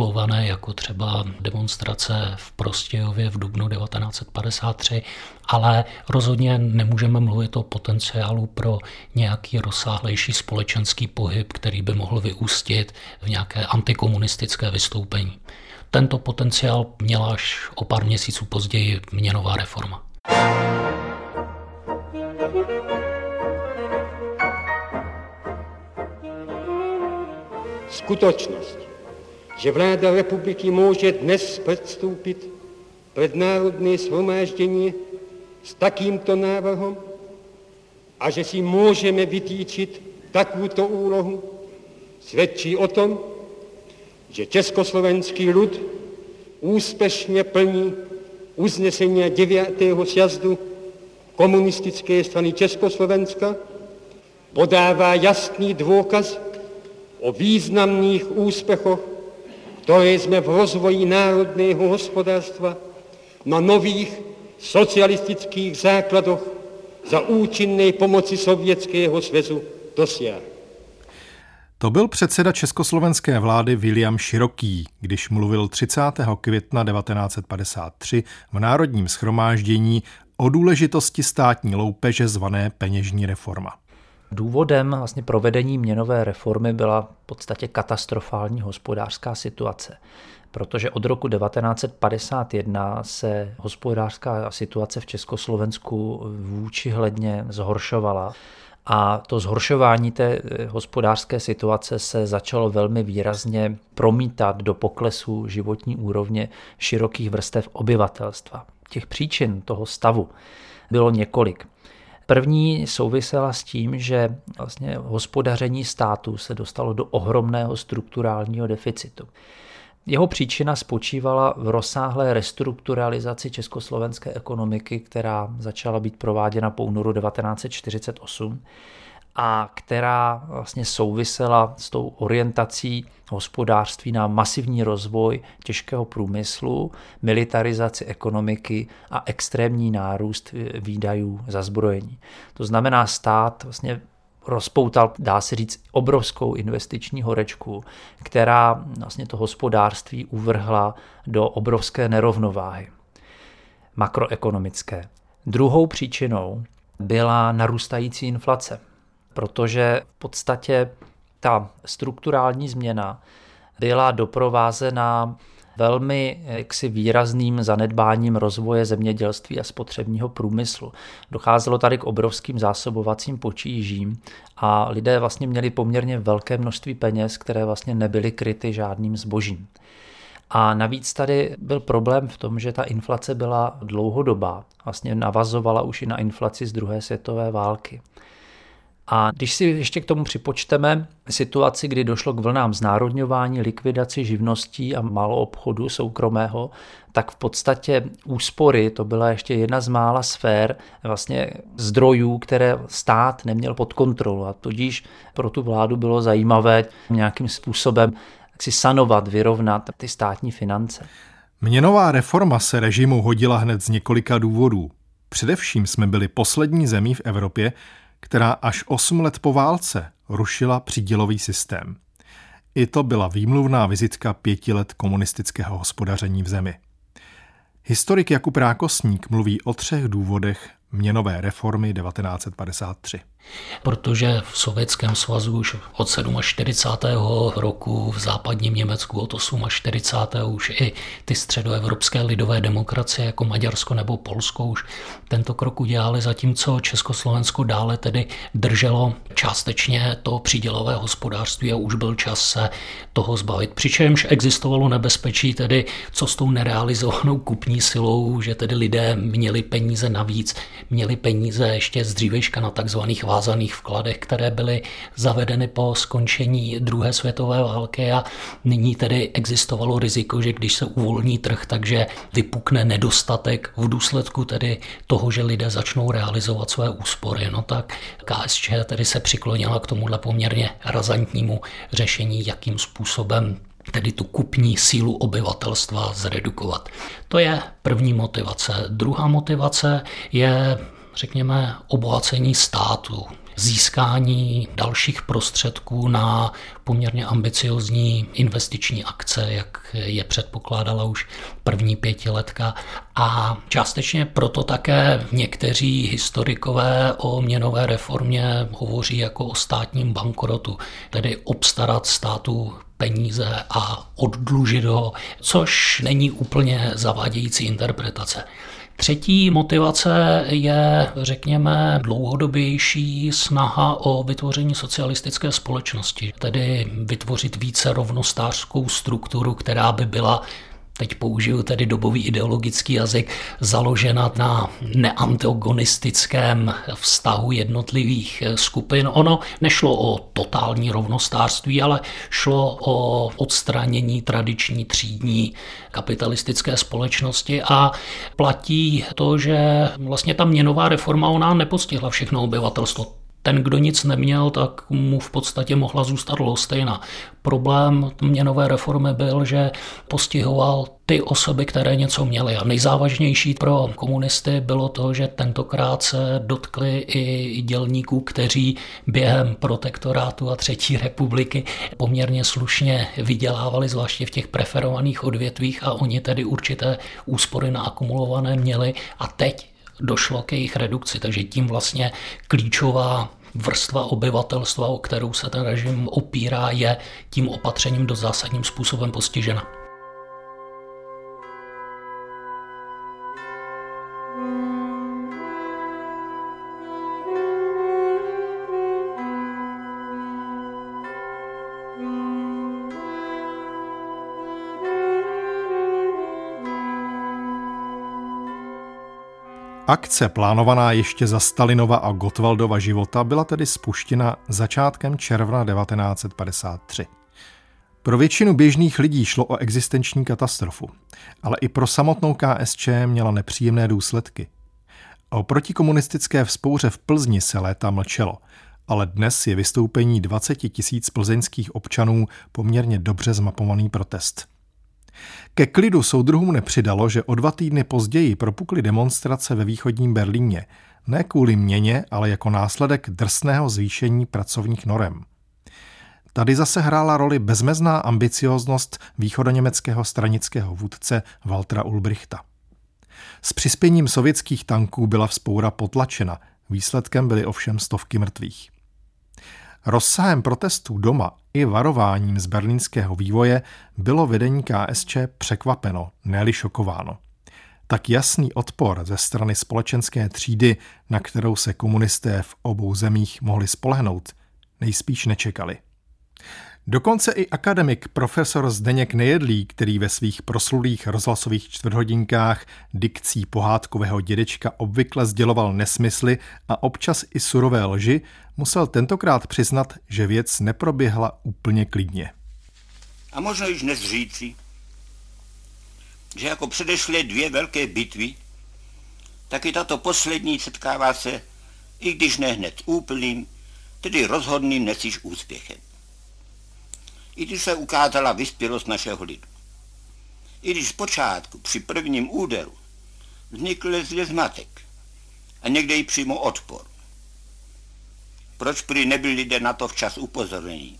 jako 0.44 0.72
třeba 0.72 1.24
demonstrace 1.40 2.34
v 2.36 2.52
Prostějově 2.52 3.30
v 3.30 3.38
dubnu 3.38 3.68
1953, 3.68 5.02
ale 5.46 5.84
rozhodně 6.08 6.58
nemůžeme 6.58 7.20
mluvit 7.20 7.56
o 7.56 7.62
potenciálu 7.62 8.46
pro 8.46 8.78
nějaký 9.14 9.58
rozsáhlejší 9.58 10.32
společenský 10.32 11.06
pohyb, 11.06 11.52
který 11.52 11.82
by 11.82 11.94
mohl 11.94 12.20
vyústit 12.20 12.94
v 13.22 13.28
nějaké 13.28 13.66
antikomunistické 13.66 14.70
vystoupení. 14.70 15.38
Tento 15.90 16.18
potenciál 16.18 16.86
měla 17.02 17.30
až 17.30 17.70
o 17.74 17.84
pár 17.84 18.04
měsíců 18.04 18.44
později 18.44 19.00
měnová 19.12 19.56
reforma. 19.56 20.02
Skutočnost, 27.88 28.78
že 29.56 29.72
vláda 29.72 30.10
republiky 30.10 30.70
může 30.70 31.12
dnes 31.12 31.58
předstoupit 31.58 32.50
před 33.12 33.34
národné 33.34 33.98
shromáždění 33.98 34.94
s 35.62 35.74
takýmto 35.74 36.36
návrhem 36.36 36.96
a 38.20 38.30
že 38.30 38.44
si 38.44 38.62
můžeme 38.62 39.26
vytýčit 39.26 40.02
takovouto 40.30 40.86
úlohu, 40.86 41.42
svědčí 42.20 42.76
o 42.76 42.88
tom, 42.88 43.18
že 44.30 44.46
československý 44.46 45.50
lud 45.50 45.80
úspěšně 46.60 47.44
plní 47.44 47.94
uznesení 48.56 49.30
9. 49.30 49.82
sjazdu 50.04 50.58
komunistické 51.36 52.24
strany 52.24 52.52
Československa, 52.52 53.56
podává 54.52 55.14
jasný 55.14 55.74
důkaz 55.74 56.40
o 57.20 57.32
významných 57.32 58.36
úspěchoch 58.36 59.13
které 59.84 60.14
jsme 60.14 60.40
v 60.40 60.48
rozvoji 60.48 61.04
národného 61.04 61.88
hospodářstva 61.88 62.76
na 63.44 63.60
nových 63.60 64.20
socialistických 64.58 65.76
základoch 65.76 66.40
za 67.10 67.20
účinné 67.20 67.92
pomoci 67.92 68.36
Sovětského 68.36 69.22
svězu 69.22 69.62
dosiahli. 69.96 70.44
To 71.78 71.90
byl 71.90 72.08
předseda 72.08 72.52
československé 72.52 73.38
vlády 73.38 73.76
William 73.76 74.18
Široký, 74.18 74.88
když 75.00 75.30
mluvil 75.30 75.68
30. 75.68 76.00
května 76.40 76.84
1953 76.84 78.24
v 78.52 78.58
Národním 78.58 79.08
schromáždění 79.08 80.02
o 80.36 80.48
důležitosti 80.48 81.22
státní 81.22 81.74
loupeže 81.74 82.28
zvané 82.28 82.70
peněžní 82.78 83.26
reforma. 83.26 83.83
Důvodem 84.32 84.90
vlastně 84.90 85.22
provedení 85.22 85.78
měnové 85.78 86.24
reformy 86.24 86.72
byla 86.72 87.00
v 87.00 87.26
podstatě 87.26 87.68
katastrofální 87.68 88.60
hospodářská 88.60 89.34
situace, 89.34 89.96
protože 90.50 90.90
od 90.90 91.04
roku 91.04 91.28
1951 91.28 93.02
se 93.02 93.54
hospodářská 93.58 94.50
situace 94.50 95.00
v 95.00 95.06
Československu 95.06 96.22
vůči 96.40 96.90
hledně 96.90 97.44
zhoršovala 97.48 98.32
a 98.86 99.18
to 99.26 99.40
zhoršování 99.40 100.10
té 100.10 100.38
eh, 100.44 100.66
hospodářské 100.66 101.40
situace 101.40 101.98
se 101.98 102.26
začalo 102.26 102.70
velmi 102.70 103.02
výrazně 103.02 103.76
promítat 103.94 104.62
do 104.62 104.74
poklesu 104.74 105.48
životní 105.48 105.96
úrovně 105.96 106.48
širokých 106.78 107.30
vrstev 107.30 107.68
obyvatelstva. 107.72 108.66
Těch 108.90 109.06
příčin 109.06 109.60
toho 109.60 109.86
stavu 109.86 110.28
bylo 110.90 111.10
několik. 111.10 111.66
První 112.26 112.86
souvisela 112.86 113.52
s 113.52 113.64
tím, 113.64 113.98
že 113.98 114.36
vlastně 114.58 114.96
hospodaření 114.96 115.84
státu 115.84 116.36
se 116.36 116.54
dostalo 116.54 116.92
do 116.92 117.04
ohromného 117.04 117.76
strukturálního 117.76 118.66
deficitu. 118.66 119.28
Jeho 120.06 120.26
příčina 120.26 120.76
spočívala 120.76 121.54
v 121.56 121.68
rozsáhlé 121.68 122.34
restrukturalizaci 122.34 123.50
československé 123.50 124.34
ekonomiky, 124.34 125.00
která 125.00 125.54
začala 125.58 126.00
být 126.00 126.16
prováděna 126.16 126.70
po 126.70 126.84
únoru 126.84 127.12
1948 127.12 128.60
a 129.36 129.70
která 129.74 130.44
vlastně 130.48 130.84
souvisela 130.84 131.74
s 131.76 131.90
tou 131.90 132.08
orientací 132.08 133.06
hospodářství 133.30 134.12
na 134.12 134.26
masivní 134.26 134.82
rozvoj 134.82 135.40
těžkého 135.64 136.04
průmyslu, 136.04 136.92
militarizaci 137.22 138.04
ekonomiky 138.04 138.88
a 139.10 139.22
extrémní 139.26 139.90
nárůst 139.90 140.54
výdajů 140.80 141.40
za 141.48 141.62
zbrojení. 141.62 142.18
To 142.54 142.64
znamená, 142.64 143.06
stát 143.06 143.64
vlastně 143.64 144.00
rozpoutal, 144.46 145.12
dá 145.18 145.40
se 145.40 145.56
říct, 145.56 145.84
obrovskou 145.92 146.54
investiční 146.54 147.22
horečku, 147.22 147.84
která 148.22 148.84
vlastně 148.98 149.26
to 149.26 149.36
hospodářství 149.36 150.26
uvrhla 150.26 150.94
do 151.26 151.48
obrovské 151.48 152.08
nerovnováhy 152.08 152.88
makroekonomické. 153.96 155.08
Druhou 155.46 155.86
příčinou 155.86 156.64
byla 156.98 157.52
narůstající 157.52 158.26
inflace, 158.26 158.80
protože 159.34 160.02
v 160.16 160.18
podstatě 160.18 160.90
ta 161.40 161.70
strukturální 161.84 162.68
změna 162.68 163.22
byla 163.80 164.10
doprovázena 164.10 165.36
velmi 165.76 166.40
jaksi 166.46 166.88
výrazným 166.88 167.62
zanedbáním 167.62 168.36
rozvoje 168.36 168.84
zemědělství 168.84 169.60
a 169.60 169.64
spotřebního 169.64 170.28
průmyslu. 170.28 170.92
Docházelo 171.30 171.78
tady 171.78 171.98
k 171.98 172.04
obrovským 172.04 172.58
zásobovacím 172.58 173.38
počížím 173.38 174.20
a 174.56 174.88
lidé 174.90 175.18
vlastně 175.18 175.46
měli 175.46 175.70
poměrně 175.70 176.18
velké 176.18 176.58
množství 176.58 176.94
peněz, 176.94 177.38
které 177.38 177.64
vlastně 177.64 177.94
nebyly 177.94 178.32
kryty 178.32 178.72
žádným 178.72 179.16
zbožím. 179.16 179.66
A 180.50 180.74
navíc 180.74 181.12
tady 181.12 181.56
byl 181.58 181.80
problém 181.80 182.28
v 182.28 182.38
tom, 182.38 182.58
že 182.58 182.72
ta 182.72 182.82
inflace 182.82 183.34
byla 183.34 183.78
dlouhodobá, 183.82 184.64
vlastně 184.84 185.14
navazovala 185.14 185.82
už 185.82 186.02
i 186.02 186.06
na 186.06 186.16
inflaci 186.16 186.66
z 186.66 186.72
druhé 186.72 187.02
světové 187.02 187.50
války. 187.50 188.02
A 189.06 189.30
když 189.30 189.54
si 189.54 189.64
ještě 189.64 190.00
k 190.00 190.04
tomu 190.04 190.24
připočteme 190.24 191.06
situaci, 191.30 191.88
kdy 191.88 192.04
došlo 192.04 192.32
k 192.32 192.40
vlnám 192.40 192.74
znárodňování, 192.74 193.60
likvidaci 193.60 194.24
živností 194.24 194.96
a 194.96 195.00
malou 195.00 195.34
obchodu 195.34 195.88
soukromého, 195.88 196.70
tak 197.12 197.30
v 197.30 197.36
podstatě 197.36 198.04
úspory 198.24 198.90
to 198.90 199.04
byla 199.04 199.28
ještě 199.28 199.54
jedna 199.54 199.80
z 199.80 199.88
mála 199.88 200.22
sfér 200.22 200.76
vlastně 201.02 201.50
zdrojů, 201.76 202.38
které 202.38 202.78
stát 202.86 203.44
neměl 203.44 203.74
pod 203.74 203.92
kontrolou. 203.92 204.44
A 204.44 204.52
tudíž 204.52 205.04
pro 205.34 205.50
tu 205.50 205.62
vládu 205.62 205.96
bylo 205.96 206.22
zajímavé 206.22 206.84
nějakým 207.10 207.48
způsobem 207.48 208.12
si 208.60 208.72
sanovat, 208.72 209.28
vyrovnat 209.28 209.90
ty 209.96 210.08
státní 210.08 210.50
finance. 210.50 211.06
Měnová 211.60 212.12
reforma 212.12 212.58
se 212.58 212.80
režimu 212.80 213.22
hodila 213.22 213.56
hned 213.56 213.82
z 213.82 213.88
několika 213.88 214.38
důvodů. 214.38 214.90
Především 215.28 215.86
jsme 215.86 216.06
byli 216.06 216.28
poslední 216.28 216.86
zemí 216.86 217.14
v 217.14 217.20
Evropě, 217.24 217.72
která 218.24 218.52
až 218.52 218.84
8 218.86 219.20
let 219.20 219.38
po 219.38 219.52
válce 219.52 220.12
rušila 220.28 220.80
přídělový 220.80 221.38
systém. 221.38 221.96
I 222.74 222.86
to 222.86 223.02
byla 223.02 223.28
výmluvná 223.28 223.86
vizitka 223.86 224.34
pěti 224.34 224.72
let 224.72 224.92
komunistického 224.92 225.78
hospodaření 225.78 226.42
v 226.42 226.48
zemi. 226.48 226.74
Historik 227.82 228.30
Jakub 228.30 228.56
Rákosník 228.56 229.30
mluví 229.30 229.62
o 229.62 229.74
třech 229.74 230.04
důvodech 230.08 230.70
měnové 230.92 231.40
reformy 231.40 231.94
1953 231.94 233.20
protože 233.82 234.42
v 234.52 234.58
Sovětském 234.58 235.14
svazu 235.14 235.58
už 235.58 235.76
od 235.96 236.08
47. 236.40 237.52
roku, 237.56 238.10
v 238.10 238.18
západním 238.18 238.74
Německu 238.74 239.20
od 239.20 239.34
48. 239.68 240.54
už 240.54 240.70
i 240.70 240.92
ty 241.24 241.34
středoevropské 241.34 242.22
lidové 242.22 242.60
demokracie 242.60 243.26
jako 243.26 243.44
Maďarsko 243.44 243.94
nebo 243.94 244.16
Polsko 244.16 244.64
už 244.64 244.84
tento 245.28 245.54
krok 245.54 245.80
udělali, 245.80 246.20
zatímco 246.20 246.80
Československo 246.80 247.64
dále 247.64 247.96
tedy 247.96 248.26
drželo 248.54 249.14
částečně 249.34 250.16
to 250.22 250.38
přídělové 250.38 250.94
hospodářství 250.94 251.72
a 251.72 251.76
už 251.76 251.94
byl 251.94 252.14
čas 252.14 252.40
se 252.40 252.70
toho 253.12 253.36
zbavit. 253.36 253.70
Přičemž 253.70 254.26
existovalo 254.30 254.88
nebezpečí 254.88 255.54
tedy, 255.54 255.84
co 256.12 256.26
s 256.26 256.36
tou 256.36 256.50
nerealizovanou 256.50 257.38
kupní 257.38 257.80
silou, 257.80 258.40
že 258.40 258.54
tedy 258.54 258.74
lidé 258.74 259.16
měli 259.16 259.62
peníze 259.62 260.08
navíc, 260.08 260.54
měli 260.90 261.16
peníze 261.16 261.68
ještě 261.68 262.04
z 262.04 262.14
dřívejška 262.14 262.60
na 262.60 262.70
takzvaných 262.70 263.24
vázaných 263.34 263.74
vkladech, 263.74 264.18
které 264.18 264.50
byly 264.50 264.82
zavedeny 265.16 265.68
po 265.68 265.94
skončení 265.94 266.80
druhé 266.80 267.12
světové 267.12 267.62
války 267.62 268.12
a 268.12 268.24
nyní 268.64 268.94
tedy 268.94 269.30
existovalo 269.34 269.98
riziko, 269.98 270.42
že 270.42 270.52
když 270.52 270.74
se 270.74 270.84
uvolní 270.84 271.38
trh, 271.38 271.66
takže 271.66 272.06
vypukne 272.32 272.84
nedostatek 272.84 273.70
v 273.76 273.88
důsledku 273.88 274.44
tedy 274.44 274.78
toho, 275.06 275.30
že 275.30 275.42
lidé 275.42 275.70
začnou 275.70 276.10
realizovat 276.10 276.70
své 276.70 276.90
úspory. 276.90 277.50
No 277.50 277.62
tak 277.62 277.94
KSČ 278.24 278.70
tedy 278.84 279.04
se 279.04 279.20
přiklonila 279.20 279.80
k 279.80 279.86
tomuhle 279.86 280.18
poměrně 280.18 280.70
razantnímu 280.84 281.60
řešení, 281.92 282.46
jakým 282.46 282.78
způsobem 282.78 283.58
tedy 283.90 284.12
tu 284.12 284.24
kupní 284.24 284.76
sílu 284.76 285.16
obyvatelstva 285.16 286.12
zredukovat. 286.14 286.88
To 287.28 287.38
je 287.38 287.62
první 287.82 288.12
motivace. 288.12 288.72
Druhá 288.88 289.26
motivace 289.26 290.02
je 290.32 290.78
řekněme, 291.16 291.76
obohacení 291.88 292.54
státu, 292.54 293.26
získání 293.56 294.68
dalších 294.74 295.22
prostředků 295.22 296.08
na 296.08 296.52
poměrně 296.84 297.26
ambiciozní 297.26 298.28
investiční 298.32 299.04
akce, 299.04 299.46
jak 299.52 299.86
je 299.92 300.24
předpokládala 300.24 301.04
už 301.04 301.26
první 301.64 301.96
pětiletka. 301.96 302.74
A 303.14 303.56
částečně 303.68 304.26
proto 304.26 304.62
také 304.62 305.26
někteří 305.32 306.06
historikové 306.06 307.14
o 307.16 307.42
měnové 307.42 307.86
reformě 307.86 308.68
hovoří 308.72 309.18
jako 309.18 309.44
o 309.44 309.54
státním 309.54 310.12
bankrotu, 310.12 310.78
tedy 311.10 311.36
obstarat 311.36 312.06
státu 312.06 312.74
peníze 312.96 313.64
a 313.70 314.10
oddlužit 314.16 314.84
ho, 314.84 315.12
což 315.40 316.00
není 316.04 316.30
úplně 316.30 316.90
zavádějící 316.94 317.64
interpretace. 317.64 318.44
Třetí 318.96 319.50
motivace 319.50 320.44
je, 320.48 321.08
řekněme, 321.16 322.00
dlouhodobější 322.02 323.32
snaha 323.32 323.96
o 324.00 324.22
vytvoření 324.22 324.74
socialistické 324.74 325.52
společnosti, 325.52 326.32
tedy 326.38 326.86
vytvořit 327.04 327.56
více 327.56 327.92
rovnostářskou 327.92 328.88
strukturu, 328.88 329.54
která 329.54 329.92
by 329.92 330.06
byla 330.06 330.42
teď 330.98 331.14
použiju 331.14 331.62
tedy 331.62 331.86
dobový 331.86 332.26
ideologický 332.26 332.92
jazyk, 332.92 333.30
založena 333.60 334.32
na 334.36 334.70
neantagonistickém 334.94 336.74
vztahu 336.94 337.52
jednotlivých 337.52 338.42
skupin. 338.54 339.08
Ono 339.12 339.38
nešlo 339.60 339.96
o 339.96 340.18
totální 340.32 340.90
rovnostářství, 340.90 341.82
ale 341.82 342.00
šlo 342.30 342.78
o 342.80 343.26
odstranění 343.36 344.22
tradiční 344.22 344.84
třídní 344.84 345.54
kapitalistické 345.90 346.76
společnosti 346.76 347.62
a 347.62 347.90
platí 348.36 349.04
to, 349.14 349.38
že 349.38 349.88
vlastně 349.98 350.34
ta 350.34 350.44
měnová 350.44 350.88
reforma 350.88 351.28
ona 351.28 351.54
nepostihla 351.54 352.10
všechno 352.10 352.42
obyvatelstvo 352.42 353.23
ten, 353.44 353.56
kdo 353.56 353.78
nic 353.78 354.04
neměl, 354.04 354.50
tak 354.50 354.90
mu 354.90 355.20
v 355.20 355.30
podstatě 355.30 355.76
mohla 355.76 356.04
zůstat 356.04 356.40
lostejna. 356.40 357.00
Problém 357.42 358.10
měnové 358.22 358.68
reformy 358.68 359.08
byl, 359.12 359.44
že 359.44 359.70
postihoval 360.08 360.86
ty 361.06 361.22
osoby, 361.22 361.66
které 361.66 361.96
něco 361.96 362.24
měly. 362.24 362.56
A 362.56 362.64
nejzávažnější 362.64 363.54
pro 363.54 363.90
komunisty 363.94 364.60
bylo 364.60 364.88
to, 364.88 365.14
že 365.14 365.28
tentokrát 365.28 366.02
se 366.02 366.40
dotkli 366.46 366.98
i 366.98 367.62
dělníků, 367.62 368.20
kteří 368.20 368.76
během 369.06 369.54
protektorátu 369.54 370.50
a 370.50 370.56
třetí 370.56 370.96
republiky 370.96 371.64
poměrně 371.96 372.44
slušně 372.44 373.08
vydělávali, 373.16 373.88
zvláště 373.88 374.26
v 374.26 374.30
těch 374.30 374.48
preferovaných 374.48 375.24
odvětvích 375.24 375.82
a 375.82 375.92
oni 375.92 376.20
tedy 376.20 376.44
určité 376.44 376.98
úspory 377.26 377.70
naakumulované 377.70 378.56
měli 378.56 378.94
a 379.18 379.26
teď 379.26 379.73
došlo 380.00 380.42
k 380.42 380.52
jejich 380.52 380.76
redukci, 380.76 381.20
takže 381.20 381.42
tím 381.42 381.66
vlastně 381.66 382.12
klíčová 382.48 383.32
vrstva 383.54 384.04
obyvatelstva, 384.04 384.86
o 384.86 384.98
kterou 384.98 385.32
se 385.32 385.50
ten 385.50 385.62
režim 385.62 386.08
opírá, 386.08 386.70
je 386.70 386.96
tím 387.30 387.48
opatřením 387.48 388.06
do 388.06 388.14
zásadním 388.14 388.64
způsobem 388.64 389.12
postižena. 389.12 389.83
Akce 409.86 410.28
plánovaná 410.28 410.92
ještě 410.92 411.26
za 411.26 411.40
Stalinova 411.40 411.96
a 411.96 412.12
Gotwaldova 412.12 412.78
života 412.78 413.24
byla 413.24 413.44
tedy 413.44 413.66
spuštěna 413.66 414.36
začátkem 414.48 415.18
června 415.18 415.64
1953. 415.64 417.06
Pro 418.02 418.18
většinu 418.18 418.54
běžných 418.54 418.98
lidí 418.98 419.24
šlo 419.24 419.44
o 419.44 419.56
existenční 419.56 420.24
katastrofu, 420.24 420.90
ale 421.42 421.56
i 421.60 421.68
pro 421.68 421.86
samotnou 421.86 422.34
KSČ 422.34 422.88
měla 423.06 423.30
nepříjemné 423.30 423.88
důsledky. 423.88 424.48
O 425.30 425.42
protikomunistické 425.42 426.44
vzpouře 426.44 426.90
v 426.90 426.98
Plzni 426.98 427.40
se 427.40 427.58
léta 427.58 427.90
mlčelo, 427.90 428.38
ale 428.88 429.06
dnes 429.06 429.46
je 429.46 429.54
vystoupení 429.54 430.20
20 430.20 430.54
tisíc 430.54 431.10
plzeňských 431.10 431.74
občanů 431.74 432.26
poměrně 432.52 432.98
dobře 432.98 433.34
zmapovaný 433.34 433.88
protest– 433.88 434.48
ke 435.54 435.66
klidu 435.66 436.02
soudruhům 436.02 436.52
nepřidalo, 436.52 437.08
že 437.08 437.22
o 437.22 437.34
dva 437.34 437.50
týdny 437.50 437.84
později 437.84 438.36
propukly 438.36 438.82
demonstrace 438.82 439.54
ve 439.54 439.64
východním 439.64 440.14
Berlíně, 440.14 440.66
ne 441.06 441.24
kvůli 441.24 441.56
měně, 441.56 442.04
ale 442.10 442.30
jako 442.30 442.50
následek 442.50 443.10
drsného 443.10 443.68
zvýšení 443.68 444.26
pracovních 444.26 444.86
norem. 444.86 445.24
Tady 446.32 446.56
zase 446.56 446.80
hrála 446.80 447.16
roli 447.16 447.38
bezmezná 447.38 447.98
ambicioznost 447.98 448.98
východoněmeckého 449.18 450.04
stranického 450.04 450.74
vůdce 450.74 451.22
Waltera 451.44 451.82
Ulbrichta. 451.82 452.40
S 453.42 453.52
přispěním 453.52 454.08
sovětských 454.08 454.64
tanků 454.64 455.06
byla 455.06 455.26
vzpoura 455.26 455.70
potlačena, 455.70 456.40
výsledkem 456.70 457.28
byly 457.28 457.46
ovšem 457.46 457.78
stovky 457.78 458.18
mrtvých. 458.18 458.70
Rozsahem 459.86 460.42
protestů 460.42 460.98
doma 460.98 461.36
i 461.54 461.64
varováním 461.64 462.38
z 462.40 462.46
berlínského 462.46 463.14
vývoje 463.14 463.62
bylo 463.96 464.26
vedení 464.26 464.62
KSČ 464.62 465.16
překvapeno, 465.38 466.10
ne 466.24 466.52
šokováno. 466.52 467.18
Tak 467.86 468.10
jasný 468.10 468.52
odpor 468.52 469.04
ze 469.04 469.16
strany 469.16 469.54
společenské 469.54 470.28
třídy, 470.28 470.76
na 471.10 471.20
kterou 471.20 471.56
se 471.56 471.72
komunisté 471.72 472.42
v 472.42 472.54
obou 472.62 472.94
zemích 472.94 473.42
mohli 473.42 473.68
spolehnout, 473.68 474.28
nejspíš 474.80 475.26
nečekali. 475.26 475.78
Dokonce 476.86 477.32
i 477.32 477.48
akademik 477.50 478.08
profesor 478.08 478.70
Zdeněk 478.70 479.14
Nejedlý, 479.14 479.66
který 479.66 479.98
ve 479.98 480.08
svých 480.08 480.42
proslulých 480.42 481.06
rozhlasových 481.06 481.70
čtvrthodinkách 481.70 482.66
dikcí 482.94 483.46
pohádkového 483.46 484.20
dědečka 484.20 484.72
obvykle 484.76 485.26
sděloval 485.26 485.72
nesmysly 485.72 486.38
a 486.68 486.82
občas 486.82 487.24
i 487.34 487.40
surové 487.40 487.84
lži, 487.84 488.20
musel 488.56 488.86
tentokrát 488.86 489.46
přiznat, 489.46 489.92
že 490.08 490.26
věc 490.26 490.60
neproběhla 490.60 491.40
úplně 491.42 491.84
klidně. 491.84 492.32
A 493.32 493.40
možno 493.40 493.66
již 493.66 493.82
dnes 493.82 494.00
říci, 494.00 494.54
že 496.36 496.48
jako 496.48 496.66
předešlé 496.66 497.22
dvě 497.22 497.50
velké 497.50 497.86
bitvy, 497.86 498.34
taky 499.48 499.72
tato 499.72 499.98
poslední 499.98 500.58
setkává 500.58 501.14
se, 501.14 501.42
i 502.00 502.12
když 502.12 502.38
ne 502.38 502.52
hned 502.52 502.82
úplným, 502.86 503.46
tedy 504.00 504.26
rozhodným 504.26 504.84
nesíš 504.84 505.18
úspěchem 505.22 505.76
i 507.36 507.46
když 507.46 507.62
se 507.62 507.74
ukázala 507.74 508.32
vyspělost 508.32 508.88
našeho 508.88 509.24
lidu. 509.24 509.48
I 510.62 510.70
když 510.70 510.88
zpočátku 510.88 511.58
při 511.58 511.80
prvním 511.80 512.30
úderu 512.30 512.74
vznikl 513.50 514.04
zde 514.04 514.26
zmatek 514.26 514.82
a 515.62 515.68
někde 515.68 515.96
i 515.96 516.04
přímo 516.04 516.40
odpor. 516.40 516.86
Proč 518.56 518.82
prý 518.82 519.06
nebyli 519.06 519.34
lidé 519.34 519.60
na 519.60 519.72
to 519.72 519.88
včas 519.88 520.18
upozornění, 520.18 520.98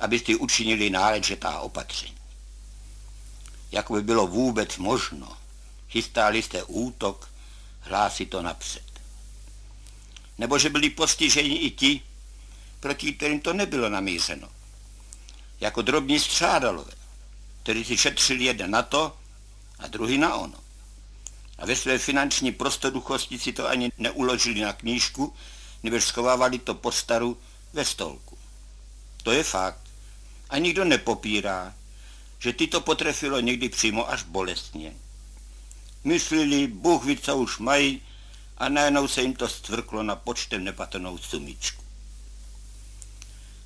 abyste 0.00 0.36
učinili 0.36 0.90
náležitá 0.90 1.60
opatření? 1.60 2.16
Jak 3.72 3.90
by 3.90 4.02
bylo 4.02 4.26
vůbec 4.26 4.76
možno, 4.76 5.36
chystáli 5.88 6.42
jste 6.42 6.62
útok, 6.62 7.30
hlásí 7.80 8.26
to 8.26 8.42
napřed. 8.42 8.90
Nebo 10.38 10.58
že 10.58 10.70
byli 10.70 10.90
postiženi 10.90 11.56
i 11.56 11.70
ti, 11.70 12.02
proti 12.80 13.12
kterým 13.12 13.40
to 13.40 13.52
nebylo 13.52 13.88
namířeno 13.88 14.48
jako 15.60 15.82
drobní 15.82 16.20
střádalové, 16.20 16.92
kteří 17.62 17.84
si 17.84 17.96
šetřili 17.96 18.44
jeden 18.44 18.70
na 18.70 18.82
to 18.82 19.16
a 19.78 19.86
druhý 19.86 20.18
na 20.18 20.34
ono. 20.34 20.58
A 21.58 21.66
ve 21.66 21.76
své 21.76 21.98
finanční 21.98 22.52
prostoduchosti 22.52 23.38
si 23.38 23.52
to 23.52 23.68
ani 23.68 23.92
neuložili 23.98 24.60
na 24.60 24.72
knížku, 24.72 25.34
nebo 25.82 26.00
schovávali 26.00 26.58
to 26.58 26.74
pod 26.74 26.92
staru 26.92 27.38
ve 27.72 27.84
stolku. 27.84 28.38
To 29.22 29.32
je 29.32 29.44
fakt. 29.44 29.80
A 30.50 30.58
nikdo 30.58 30.84
nepopírá, 30.84 31.74
že 32.38 32.52
ty 32.52 32.66
to 32.66 32.80
potrefilo 32.80 33.40
někdy 33.40 33.68
přímo 33.68 34.10
až 34.10 34.22
bolestně. 34.22 34.92
Myslili, 36.04 36.66
Bůh 36.66 37.04
ví, 37.04 37.16
co 37.16 37.36
už 37.36 37.58
mají, 37.58 38.02
a 38.58 38.68
najednou 38.68 39.08
se 39.08 39.22
jim 39.22 39.34
to 39.34 39.48
stvrklo 39.48 40.02
na 40.02 40.16
počtem 40.16 40.64
nepatrnou 40.64 41.18
sumičku. 41.18 41.84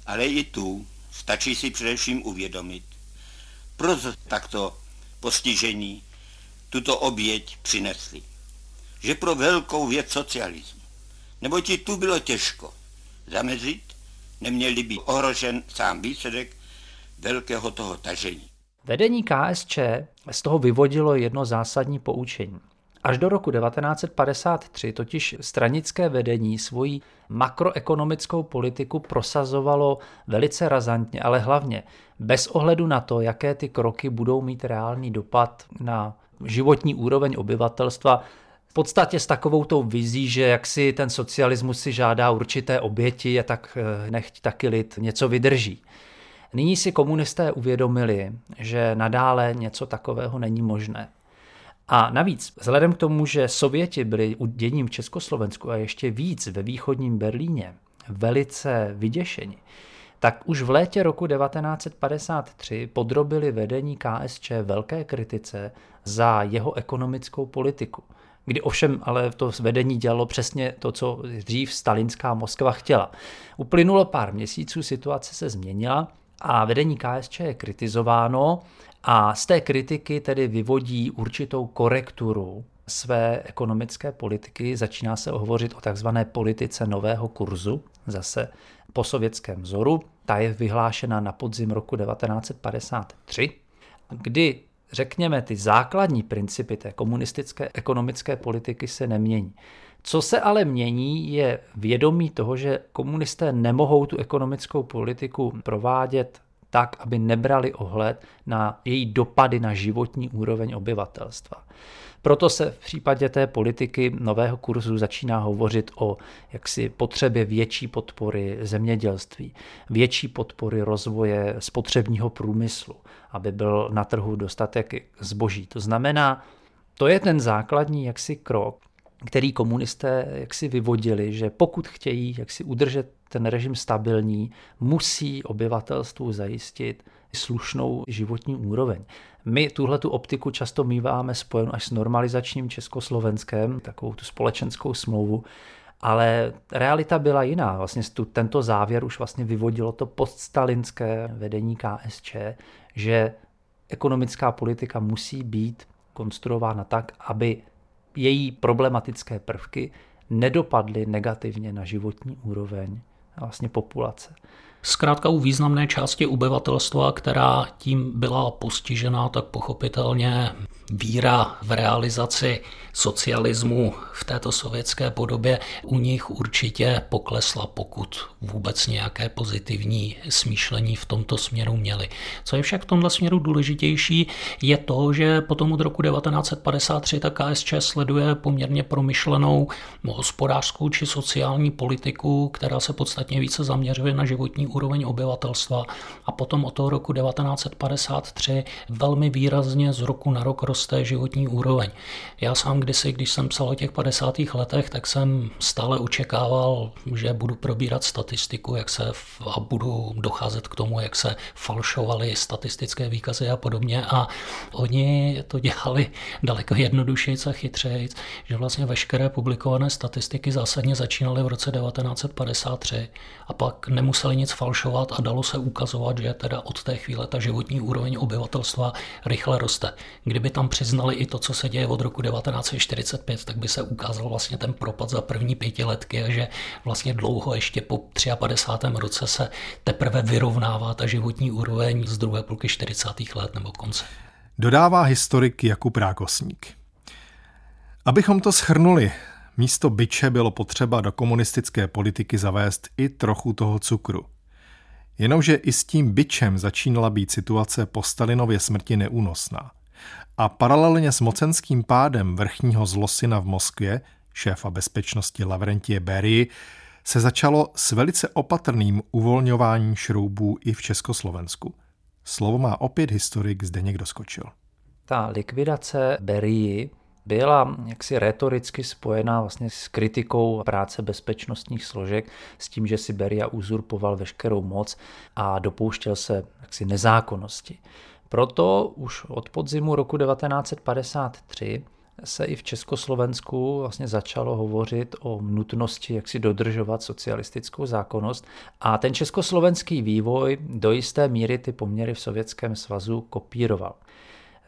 Ale 0.06 0.26
i 0.26 0.44
tu 0.44 0.86
Stačí 1.14 1.54
si 1.54 1.70
především 1.70 2.26
uvědomit, 2.26 2.84
proč 3.76 4.00
takto 4.28 4.78
postižení 5.20 6.02
tuto 6.70 6.98
oběť 6.98 7.56
přinesli. 7.62 8.22
Že 9.00 9.14
pro 9.14 9.34
velkou 9.34 9.86
věc 9.86 10.10
socialismu, 10.10 10.80
nebo 11.40 11.60
ti 11.60 11.78
tu 11.78 11.96
bylo 11.96 12.18
těžko 12.18 12.74
zamezit, 13.26 13.82
neměli 14.40 14.82
být 14.82 15.00
ohrožen 15.04 15.62
sám 15.68 16.02
výsledek 16.02 16.56
velkého 17.18 17.70
toho 17.70 17.96
tažení. 17.96 18.50
Vedení 18.84 19.24
KSČ 19.24 19.78
z 20.30 20.42
toho 20.42 20.58
vyvodilo 20.58 21.14
jedno 21.14 21.44
zásadní 21.44 21.98
poučení. 21.98 22.60
Až 23.04 23.18
do 23.18 23.28
roku 23.28 23.50
1953 23.50 24.92
totiž 24.92 25.36
stranické 25.40 26.08
vedení 26.08 26.58
svoji 26.58 27.00
makroekonomickou 27.28 28.42
politiku 28.42 28.98
prosazovalo 28.98 29.98
velice 30.26 30.68
razantně, 30.68 31.20
ale 31.20 31.38
hlavně 31.38 31.82
bez 32.18 32.46
ohledu 32.46 32.86
na 32.86 33.00
to, 33.00 33.20
jaké 33.20 33.54
ty 33.54 33.68
kroky 33.68 34.10
budou 34.10 34.42
mít 34.42 34.64
reálný 34.64 35.10
dopad 35.10 35.64
na 35.80 36.16
životní 36.44 36.94
úroveň 36.94 37.34
obyvatelstva, 37.38 38.24
v 38.66 38.72
podstatě 38.72 39.20
s 39.20 39.26
takovou 39.26 39.64
tou 39.64 39.82
vizí, 39.82 40.28
že 40.28 40.42
jak 40.42 40.66
si 40.66 40.92
ten 40.92 41.10
socialismus 41.10 41.80
si 41.80 41.92
žádá 41.92 42.30
určité 42.30 42.80
oběti 42.80 43.40
a 43.40 43.42
tak 43.42 43.78
eh, 43.80 44.10
nechť 44.10 44.40
taky 44.40 44.68
lid 44.68 44.94
něco 44.98 45.28
vydrží. 45.28 45.82
Nyní 46.52 46.76
si 46.76 46.92
komunisté 46.92 47.52
uvědomili, 47.52 48.32
že 48.58 48.94
nadále 48.94 49.54
něco 49.56 49.86
takového 49.86 50.38
není 50.38 50.62
možné. 50.62 51.08
A 51.88 52.10
navíc, 52.10 52.52
vzhledem 52.60 52.92
k 52.92 52.96
tomu, 52.96 53.26
že 53.26 53.48
Sověti 53.48 54.04
byli 54.04 54.36
děním 54.46 54.86
v 54.86 54.90
Československu 54.90 55.70
a 55.70 55.76
ještě 55.76 56.10
víc 56.10 56.46
ve 56.46 56.62
východním 56.62 57.18
Berlíně 57.18 57.74
velice 58.08 58.94
vyděšeni, 58.96 59.56
tak 60.20 60.42
už 60.44 60.62
v 60.62 60.70
létě 60.70 61.02
roku 61.02 61.26
1953 61.26 62.88
podrobili 62.92 63.52
vedení 63.52 63.96
KSČ 63.96 64.52
velké 64.62 65.04
kritice 65.04 65.72
za 66.04 66.42
jeho 66.42 66.74
ekonomickou 66.74 67.46
politiku. 67.46 68.02
Kdy 68.44 68.60
ovšem 68.60 69.00
ale 69.02 69.30
to 69.30 69.50
vedení 69.60 69.96
dělalo 69.96 70.26
přesně 70.26 70.74
to, 70.78 70.92
co 70.92 71.22
dřív 71.44 71.72
stalinská 71.72 72.34
Moskva 72.34 72.72
chtěla. 72.72 73.12
Uplynulo 73.56 74.04
pár 74.04 74.34
měsíců, 74.34 74.82
situace 74.82 75.34
se 75.34 75.48
změnila 75.48 76.08
a 76.40 76.64
vedení 76.64 76.96
KSČ 76.96 77.40
je 77.40 77.54
kritizováno 77.54 78.60
a 79.06 79.34
z 79.34 79.46
té 79.46 79.60
kritiky 79.60 80.20
tedy 80.20 80.48
vyvodí 80.48 81.10
určitou 81.10 81.66
korekturu 81.66 82.64
své 82.88 83.42
ekonomické 83.44 84.12
politiky. 84.12 84.76
Začíná 84.76 85.16
se 85.16 85.30
hovořit 85.30 85.74
o 85.74 85.80
takzvané 85.80 86.24
politice 86.24 86.86
nového 86.86 87.28
kurzu, 87.28 87.84
zase 88.06 88.48
po 88.92 89.04
sovětském 89.04 89.62
vzoru. 89.62 90.00
Ta 90.26 90.38
je 90.38 90.52
vyhlášena 90.52 91.20
na 91.20 91.32
podzim 91.32 91.70
roku 91.70 91.96
1953, 91.96 93.50
kdy 94.10 94.60
řekněme, 94.92 95.42
ty 95.42 95.56
základní 95.56 96.22
principy 96.22 96.76
té 96.76 96.92
komunistické 96.92 97.68
ekonomické 97.74 98.36
politiky 98.36 98.88
se 98.88 99.06
nemění. 99.06 99.54
Co 100.02 100.22
se 100.22 100.40
ale 100.40 100.64
mění, 100.64 101.32
je 101.32 101.60
vědomí 101.76 102.30
toho, 102.30 102.56
že 102.56 102.78
komunisté 102.92 103.52
nemohou 103.52 104.06
tu 104.06 104.16
ekonomickou 104.16 104.82
politiku 104.82 105.52
provádět 105.62 106.40
tak, 106.74 106.96
aby 106.98 107.18
nebrali 107.18 107.72
ohled 107.72 108.22
na 108.46 108.80
její 108.84 109.06
dopady 109.06 109.60
na 109.60 109.74
životní 109.74 110.30
úroveň 110.30 110.74
obyvatelstva. 110.74 111.64
Proto 112.22 112.48
se 112.48 112.70
v 112.70 112.78
případě 112.78 113.28
té 113.28 113.46
politiky 113.46 114.12
nového 114.18 114.56
kurzu 114.56 114.98
začíná 114.98 115.38
hovořit 115.38 115.90
o 115.96 116.16
jaksi 116.52 116.88
potřebě 116.88 117.44
větší 117.44 117.88
podpory 117.88 118.58
zemědělství, 118.62 119.54
větší 119.90 120.28
podpory 120.28 120.82
rozvoje 120.82 121.56
spotřebního 121.58 122.30
průmyslu, 122.30 122.96
aby 123.30 123.52
byl 123.52 123.88
na 123.92 124.04
trhu 124.04 124.36
dostatek 124.36 124.94
zboží. 125.20 125.66
To 125.66 125.80
znamená, 125.80 126.44
to 126.98 127.06
je 127.06 127.20
ten 127.20 127.40
základní 127.40 128.04
jaksi 128.04 128.36
krok, 128.36 128.78
který 129.24 129.52
komunisté 129.52 130.26
jaksi 130.34 130.68
vyvodili, 130.68 131.32
že 131.32 131.50
pokud 131.50 131.88
chtějí 131.88 132.34
jaksi 132.38 132.64
udržet 132.64 133.12
ten 133.28 133.46
režim 133.46 133.74
stabilní, 133.74 134.50
musí 134.80 135.42
obyvatelstvu 135.42 136.32
zajistit 136.32 137.04
slušnou 137.34 138.04
životní 138.08 138.56
úroveň. 138.56 139.04
My 139.44 139.70
tuhle 139.70 139.98
tu 139.98 140.10
optiku 140.10 140.50
často 140.50 140.84
míváme 140.84 141.34
spojenou 141.34 141.74
až 141.74 141.84
s 141.84 141.90
normalizačním 141.90 142.70
Československem, 142.70 143.80
takovou 143.80 144.14
tu 144.14 144.24
společenskou 144.24 144.94
smlouvu, 144.94 145.44
ale 146.00 146.52
realita 146.72 147.18
byla 147.18 147.42
jiná. 147.42 147.76
Vlastně 147.76 148.02
tu, 148.12 148.24
tento 148.24 148.62
závěr 148.62 149.04
už 149.04 149.18
vlastně 149.18 149.44
vyvodilo 149.44 149.92
to 149.92 150.06
poststalinské 150.06 151.30
vedení 151.32 151.76
KSČ, 151.76 152.36
že 152.94 153.34
ekonomická 153.88 154.52
politika 154.52 155.00
musí 155.00 155.42
být 155.42 155.82
konstruována 156.12 156.84
tak, 156.84 157.12
aby 157.20 157.62
její 158.16 158.52
problematické 158.52 159.38
prvky 159.38 159.90
nedopadly 160.30 161.06
negativně 161.06 161.72
na 161.72 161.84
životní 161.84 162.36
úroveň 162.42 163.00
vlastně 163.40 163.68
populace. 163.68 164.34
Zkrátka 164.82 165.28
u 165.28 165.38
významné 165.38 165.86
části 165.86 166.26
obyvatelstva, 166.26 167.12
která 167.12 167.66
tím 167.78 168.20
byla 168.20 168.50
postižená, 168.50 169.28
tak 169.28 169.44
pochopitelně 169.44 170.50
víra 170.90 171.56
v 171.62 171.72
realizaci 171.72 172.60
socialismu 172.94 173.94
v 174.12 174.24
této 174.24 174.52
sovětské 174.52 175.10
podobě 175.10 175.60
u 175.82 175.98
nich 175.98 176.30
určitě 176.30 177.02
poklesla, 177.08 177.66
pokud 177.66 178.16
vůbec 178.40 178.86
nějaké 178.86 179.28
pozitivní 179.28 180.16
smýšlení 180.28 180.96
v 180.96 181.04
tomto 181.04 181.38
směru 181.38 181.76
měli. 181.76 182.08
Co 182.44 182.56
je 182.56 182.62
však 182.62 182.82
v 182.82 182.86
tomto 182.86 183.10
směru 183.10 183.38
důležitější, 183.38 184.26
je 184.62 184.76
to, 184.76 185.12
že 185.12 185.40
potom 185.40 185.72
od 185.72 185.80
roku 185.80 186.02
1953 186.02 187.20
ta 187.20 187.30
KSČ 187.30 187.74
sleduje 187.78 188.34
poměrně 188.34 188.82
promyšlenou 188.82 189.68
hospodářskou 190.04 190.88
či 190.88 191.06
sociální 191.06 191.70
politiku, 191.70 192.48
která 192.48 192.80
se 192.80 192.92
podstatně 192.92 193.40
více 193.40 193.64
zaměřuje 193.64 194.14
na 194.14 194.24
životní 194.24 194.66
úroveň 194.66 195.04
obyvatelstva 195.04 195.82
a 196.26 196.32
potom 196.32 196.64
od 196.64 196.70
toho 196.70 196.90
roku 196.90 197.12
1953 197.12 198.64
velmi 198.88 199.30
výrazně 199.30 199.92
z 199.92 200.00
roku 200.00 200.30
na 200.30 200.42
rok 200.44 200.62
roste 200.62 200.83
životní 200.92 201.48
úroveň. 201.48 201.90
Já 202.40 202.54
sám 202.54 202.80
kdysi, 202.80 203.12
když 203.12 203.30
jsem 203.30 203.48
psal 203.48 203.68
o 203.68 203.74
těch 203.74 203.92
50. 203.92 204.38
letech, 204.54 204.90
tak 204.90 205.06
jsem 205.06 205.50
stále 205.58 205.98
očekával, 205.98 206.90
že 207.14 207.32
budu 207.32 207.54
probírat 207.54 208.04
statistiku, 208.04 208.76
jak 208.76 208.90
se 208.90 209.12
a 209.56 209.60
budu 209.60 210.12
docházet 210.16 210.68
k 210.68 210.74
tomu, 210.74 211.00
jak 211.00 211.16
se 211.16 211.36
falšovaly 211.54 212.36
statistické 212.36 213.08
výkazy 213.08 213.48
a 213.48 213.56
podobně. 213.56 214.04
A 214.06 214.28
oni 214.72 215.42
to 215.48 215.58
dělali 215.58 216.10
daleko 216.42 216.74
jednodušeji 216.74 217.36
a 217.46 217.52
chytřeji, 217.52 218.08
že 218.44 218.56
vlastně 218.56 218.86
veškeré 218.86 219.28
publikované 219.28 219.90
statistiky 219.90 220.52
zásadně 220.52 220.94
začínaly 220.94 221.42
v 221.42 221.46
roce 221.46 221.70
1953 221.70 223.08
a 223.46 223.52
pak 223.52 223.88
nemuseli 223.88 224.36
nic 224.36 224.52
falšovat 224.52 225.12
a 225.12 225.22
dalo 225.22 225.42
se 225.42 225.58
ukazovat, 225.58 226.18
že 226.18 226.34
teda 226.34 226.60
od 226.60 226.82
té 226.82 226.96
chvíle 226.96 227.26
ta 227.26 227.40
životní 227.40 227.80
úroveň 227.80 228.16
obyvatelstva 228.20 228.92
rychle 229.26 229.58
roste. 229.58 229.92
Kdyby 230.24 230.50
tam 230.50 230.63
přiznali 230.68 231.14
i 231.14 231.26
to, 231.26 231.38
co 231.38 231.54
se 231.54 231.68
děje 231.68 231.86
od 231.86 232.00
roku 232.00 232.22
1945, 232.22 233.44
tak 233.44 233.56
by 233.56 233.68
se 233.68 233.82
ukázal 233.82 234.28
vlastně 234.28 234.58
ten 234.58 234.72
propad 234.72 235.10
za 235.10 235.20
první 235.20 235.54
pětiletky 235.54 236.22
a 236.22 236.30
že 236.30 236.48
vlastně 236.84 237.14
dlouho 237.14 237.54
ještě 237.54 237.80
po 237.80 237.98
53. 238.38 238.86
roce 238.94 239.26
se 239.26 239.50
teprve 239.84 240.22
vyrovnává 240.22 240.94
ta 240.94 241.06
životní 241.06 241.50
úroveň 241.50 242.06
z 242.06 242.18
druhé 242.18 242.42
půlky 242.42 242.68
40. 242.68 243.08
let 243.34 243.54
nebo 243.54 243.72
konce. 243.72 244.04
Dodává 244.58 245.02
historik 245.02 245.64
Jakub 245.64 245.96
Rákosník. 245.96 246.66
Abychom 248.04 248.40
to 248.40 248.52
schrnuli, 248.52 249.12
místo 249.56 249.90
byče 249.90 250.30
bylo 250.30 250.50
potřeba 250.50 251.00
do 251.00 251.12
komunistické 251.12 251.88
politiky 251.88 252.38
zavést 252.38 252.88
i 252.96 253.08
trochu 253.08 253.52
toho 253.52 253.78
cukru. 253.78 254.26
Jenomže 255.18 255.54
i 255.54 255.72
s 255.72 255.84
tím 255.84 256.14
byčem 256.14 256.58
začínala 256.58 257.10
být 257.10 257.30
situace 257.30 257.86
po 257.86 258.02
Stalinově 258.02 258.60
smrti 258.60 258.96
neúnosná. 258.96 259.70
A 260.38 260.48
paralelně 260.48 261.12
s 261.12 261.20
mocenským 261.20 261.84
pádem 261.84 262.36
vrchního 262.36 262.86
zlosina 262.86 263.38
v 263.38 263.44
Moskvě, 263.44 264.00
šéfa 264.34 264.70
bezpečnosti 264.70 265.44
Lavrentie 265.44 266.00
Berii, 266.00 266.50
se 267.04 267.20
začalo 267.20 267.68
s 267.76 267.92
velice 267.92 268.28
opatrným 268.28 269.02
uvolňováním 269.10 269.96
šroubů 269.96 270.58
i 270.64 270.72
v 270.72 270.82
Československu. 270.82 271.74
Slovo 272.24 272.58
má 272.58 272.80
opět 272.80 273.10
historik 273.10 273.64
Zdeněk 273.64 273.98
Doskočil. 273.98 274.44
Ta 275.04 275.26
likvidace 275.26 276.18
Berii 276.20 276.90
byla 277.26 277.76
jaksi 277.86 278.18
retoricky 278.18 278.84
spojená 278.84 279.40
vlastně 279.40 279.70
s 279.70 279.88
kritikou 279.88 280.62
práce 280.66 281.02
bezpečnostních 281.02 281.84
složek, 281.84 282.28
s 282.58 282.68
tím, 282.68 282.86
že 282.86 282.98
si 282.98 283.12
Beria 283.12 283.46
uzurpoval 283.46 284.16
veškerou 284.16 284.62
moc 284.62 284.96
a 285.36 285.58
dopouštěl 285.58 286.16
se 286.16 286.44
jaksi 286.60 286.84
nezákonnosti. 286.84 287.78
Proto 288.34 288.92
už 288.96 289.24
od 289.24 289.50
podzimu 289.50 289.96
roku 289.96 290.18
1953 290.18 291.84
se 292.24 292.44
i 292.44 292.56
v 292.56 292.62
Československu 292.62 293.78
vlastně 293.78 294.08
začalo 294.08 294.56
hovořit 294.56 295.16
o 295.20 295.38
nutnosti, 295.42 296.14
jak 296.14 296.28
si 296.28 296.38
dodržovat 296.38 297.02
socialistickou 297.02 297.86
zákonnost. 297.86 298.46
A 298.80 298.98
ten 298.98 299.14
československý 299.14 300.02
vývoj 300.02 300.58
do 300.60 300.92
jisté 300.92 301.28
míry 301.28 301.58
ty 301.58 301.72
poměry 301.72 302.14
v 302.14 302.20
Sovětském 302.20 302.76
svazu 302.76 303.20
kopíroval. 303.20 303.94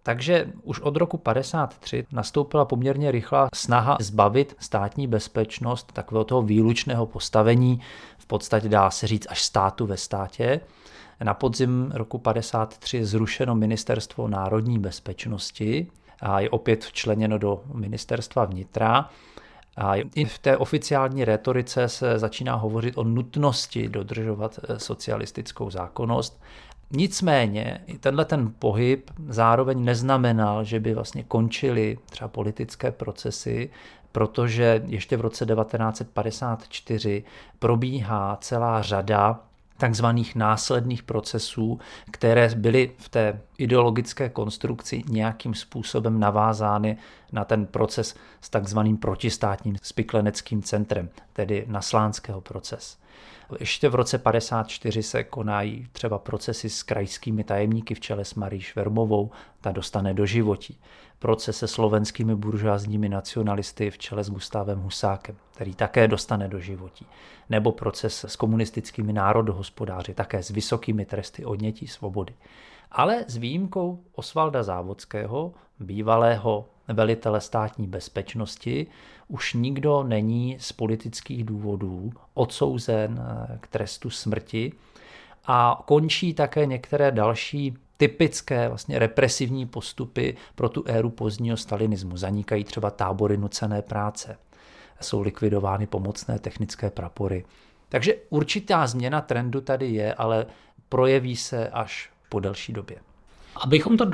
Takže 0.03 0.53
už 0.63 0.81
od 0.81 0.97
roku 0.97 1.19
53 1.19 2.07
nastoupila 2.13 2.65
poměrně 2.65 3.11
rychlá 3.11 3.49
snaha 3.55 3.97
zbavit 4.01 4.57
státní 4.59 5.07
bezpečnost 5.07 5.93
takového 5.93 6.25
toho 6.25 6.43
výlučného 6.43 7.07
postavení, 7.07 7.81
v 8.19 8.27
podstatě 8.27 8.69
dá 8.69 8.91
se 8.91 9.07
říct 9.07 9.27
až 9.31 9.43
státu 9.43 9.87
ve 9.87 9.97
státě. 9.97 10.61
Na 11.25 11.35
podzim 11.35 11.93
roku 11.95 12.19
53 12.19 12.97
je 12.97 13.07
zrušeno 13.07 13.55
ministerstvo 13.55 14.29
národní 14.29 14.79
bezpečnosti 14.79 15.87
a 16.21 16.41
je 16.41 16.51
opět 16.51 16.85
včleněno 16.85 17.39
do 17.39 17.63
ministerstva 17.75 18.45
vnitra. 18.45 19.11
A 19.77 19.95
i 19.95 20.25
v 20.25 20.39
té 20.39 20.57
oficiální 20.57 21.25
retorice 21.25 21.89
se 21.89 22.19
začíná 22.19 22.55
hovořit 22.55 22.99
o 22.99 23.05
nutnosti 23.05 23.89
dodržovat 23.89 24.59
eh, 24.69 24.79
socialistickou 24.79 25.71
zákonnost. 25.71 26.43
Nicméně 26.91 27.81
tenhle 28.01 28.25
ten 28.25 28.53
pohyb 28.59 29.11
zároveň 29.29 29.85
neznamenal, 29.85 30.65
že 30.65 30.81
by 30.81 30.95
vlastně 30.95 31.23
končily 31.23 31.99
třeba 32.11 32.29
politické 32.29 32.93
procesy, 32.93 33.71
protože 34.13 34.83
ještě 34.87 35.17
v 35.17 35.21
roce 35.21 35.47
1954 35.47 37.25
probíhá 37.59 38.39
celá 38.41 38.83
řada 38.83 39.41
takzvaných 39.77 40.35
následných 40.35 41.03
procesů, 41.03 41.81
které 42.11 42.51
byly 42.57 42.93
v 42.99 43.09
té 43.09 43.41
ideologické 43.59 44.29
konstrukci 44.29 45.03
nějakým 45.09 45.55
způsobem 45.55 46.21
navázány 46.21 46.97
na 47.33 47.45
ten 47.45 47.67
proces 47.67 48.15
s 48.41 48.51
takzvaným 48.51 48.97
protistátním 48.97 49.77
spikleneckým 49.83 50.63
centrem, 50.63 51.09
tedy 51.33 51.65
na 51.69 51.83
slánského 51.83 52.41
proces. 52.41 52.99
Ještě 53.61 53.89
v 53.89 53.95
roce 53.95 54.19
54 54.19 55.03
se 55.03 55.25
konají 55.25 55.89
třeba 55.93 56.19
procesy 56.19 56.71
s 56.71 56.83
krajskými 56.83 57.45
tajemníky 57.45 57.95
v 57.95 58.01
čele 58.01 58.25
s 58.25 58.35
Marí 58.35 58.61
Švermovou, 58.61 59.31
ta 59.61 59.73
dostane 59.73 60.15
do 60.15 60.27
životí. 60.27 60.79
Proces 61.19 61.59
se 61.59 61.69
slovenskými 61.69 62.35
buržoázními 62.35 63.09
nacionalisty 63.09 63.91
v 63.91 63.99
čele 63.99 64.25
s 64.25 64.31
Gustávem 64.31 64.79
Husákem, 64.79 65.37
který 65.55 65.75
také 65.75 66.09
dostane 66.09 66.49
do 66.49 66.61
životí. 66.61 67.07
Nebo 67.51 67.73
proces 67.73 68.25
s 68.25 68.37
komunistickými 68.37 69.13
národohospodáři, 69.13 70.15
také 70.15 70.43
s 70.43 70.51
vysokými 70.51 71.05
tresty 71.05 71.45
odnětí 71.45 71.87
svobody. 71.87 72.35
Ale 72.93 73.25
s 73.29 73.37
výjimkou 73.37 74.05
Osvalda 74.13 74.63
Závodského, 74.63 75.53
bývalého 75.81 76.69
velitele 76.89 77.41
státní 77.41 77.87
bezpečnosti, 77.87 78.87
už 79.29 79.55
nikdo 79.55 80.03
není 80.03 80.57
z 80.61 80.73
politických 80.73 81.45
důvodů 81.45 82.13
odsouzen 82.35 83.21
k 83.61 83.69
trestu 83.69 84.11
smrti 84.11 84.73
a 85.47 85.83
končí 85.87 86.35
také 86.35 86.67
některé 86.67 87.11
další 87.11 87.75
typické 87.97 88.69
vlastně 88.69 88.99
represivní 88.99 89.67
postupy 89.67 90.37
pro 90.55 90.69
tu 90.69 90.85
éru 90.87 91.11
pozdního 91.11 91.57
stalinismu. 91.57 92.17
Zanikají 92.17 92.65
třeba 92.65 92.91
tábory 92.91 93.37
nucené 93.37 93.83
práce, 93.83 94.39
jsou 95.01 95.21
likvidovány 95.21 95.87
pomocné 95.87 96.39
technické 96.39 96.91
prapory. 96.91 97.45
Takže 97.89 98.15
určitá 98.29 98.87
změna 98.87 99.21
trendu 99.21 99.61
tady 99.61 99.89
je, 99.89 100.15
ale 100.15 100.47
projeví 100.89 101.37
se 101.37 101.69
až 101.69 102.11
po 102.29 102.41
delší 102.41 102.73
době. 102.73 102.97
Abychom 103.61 103.97
to 103.97 104.11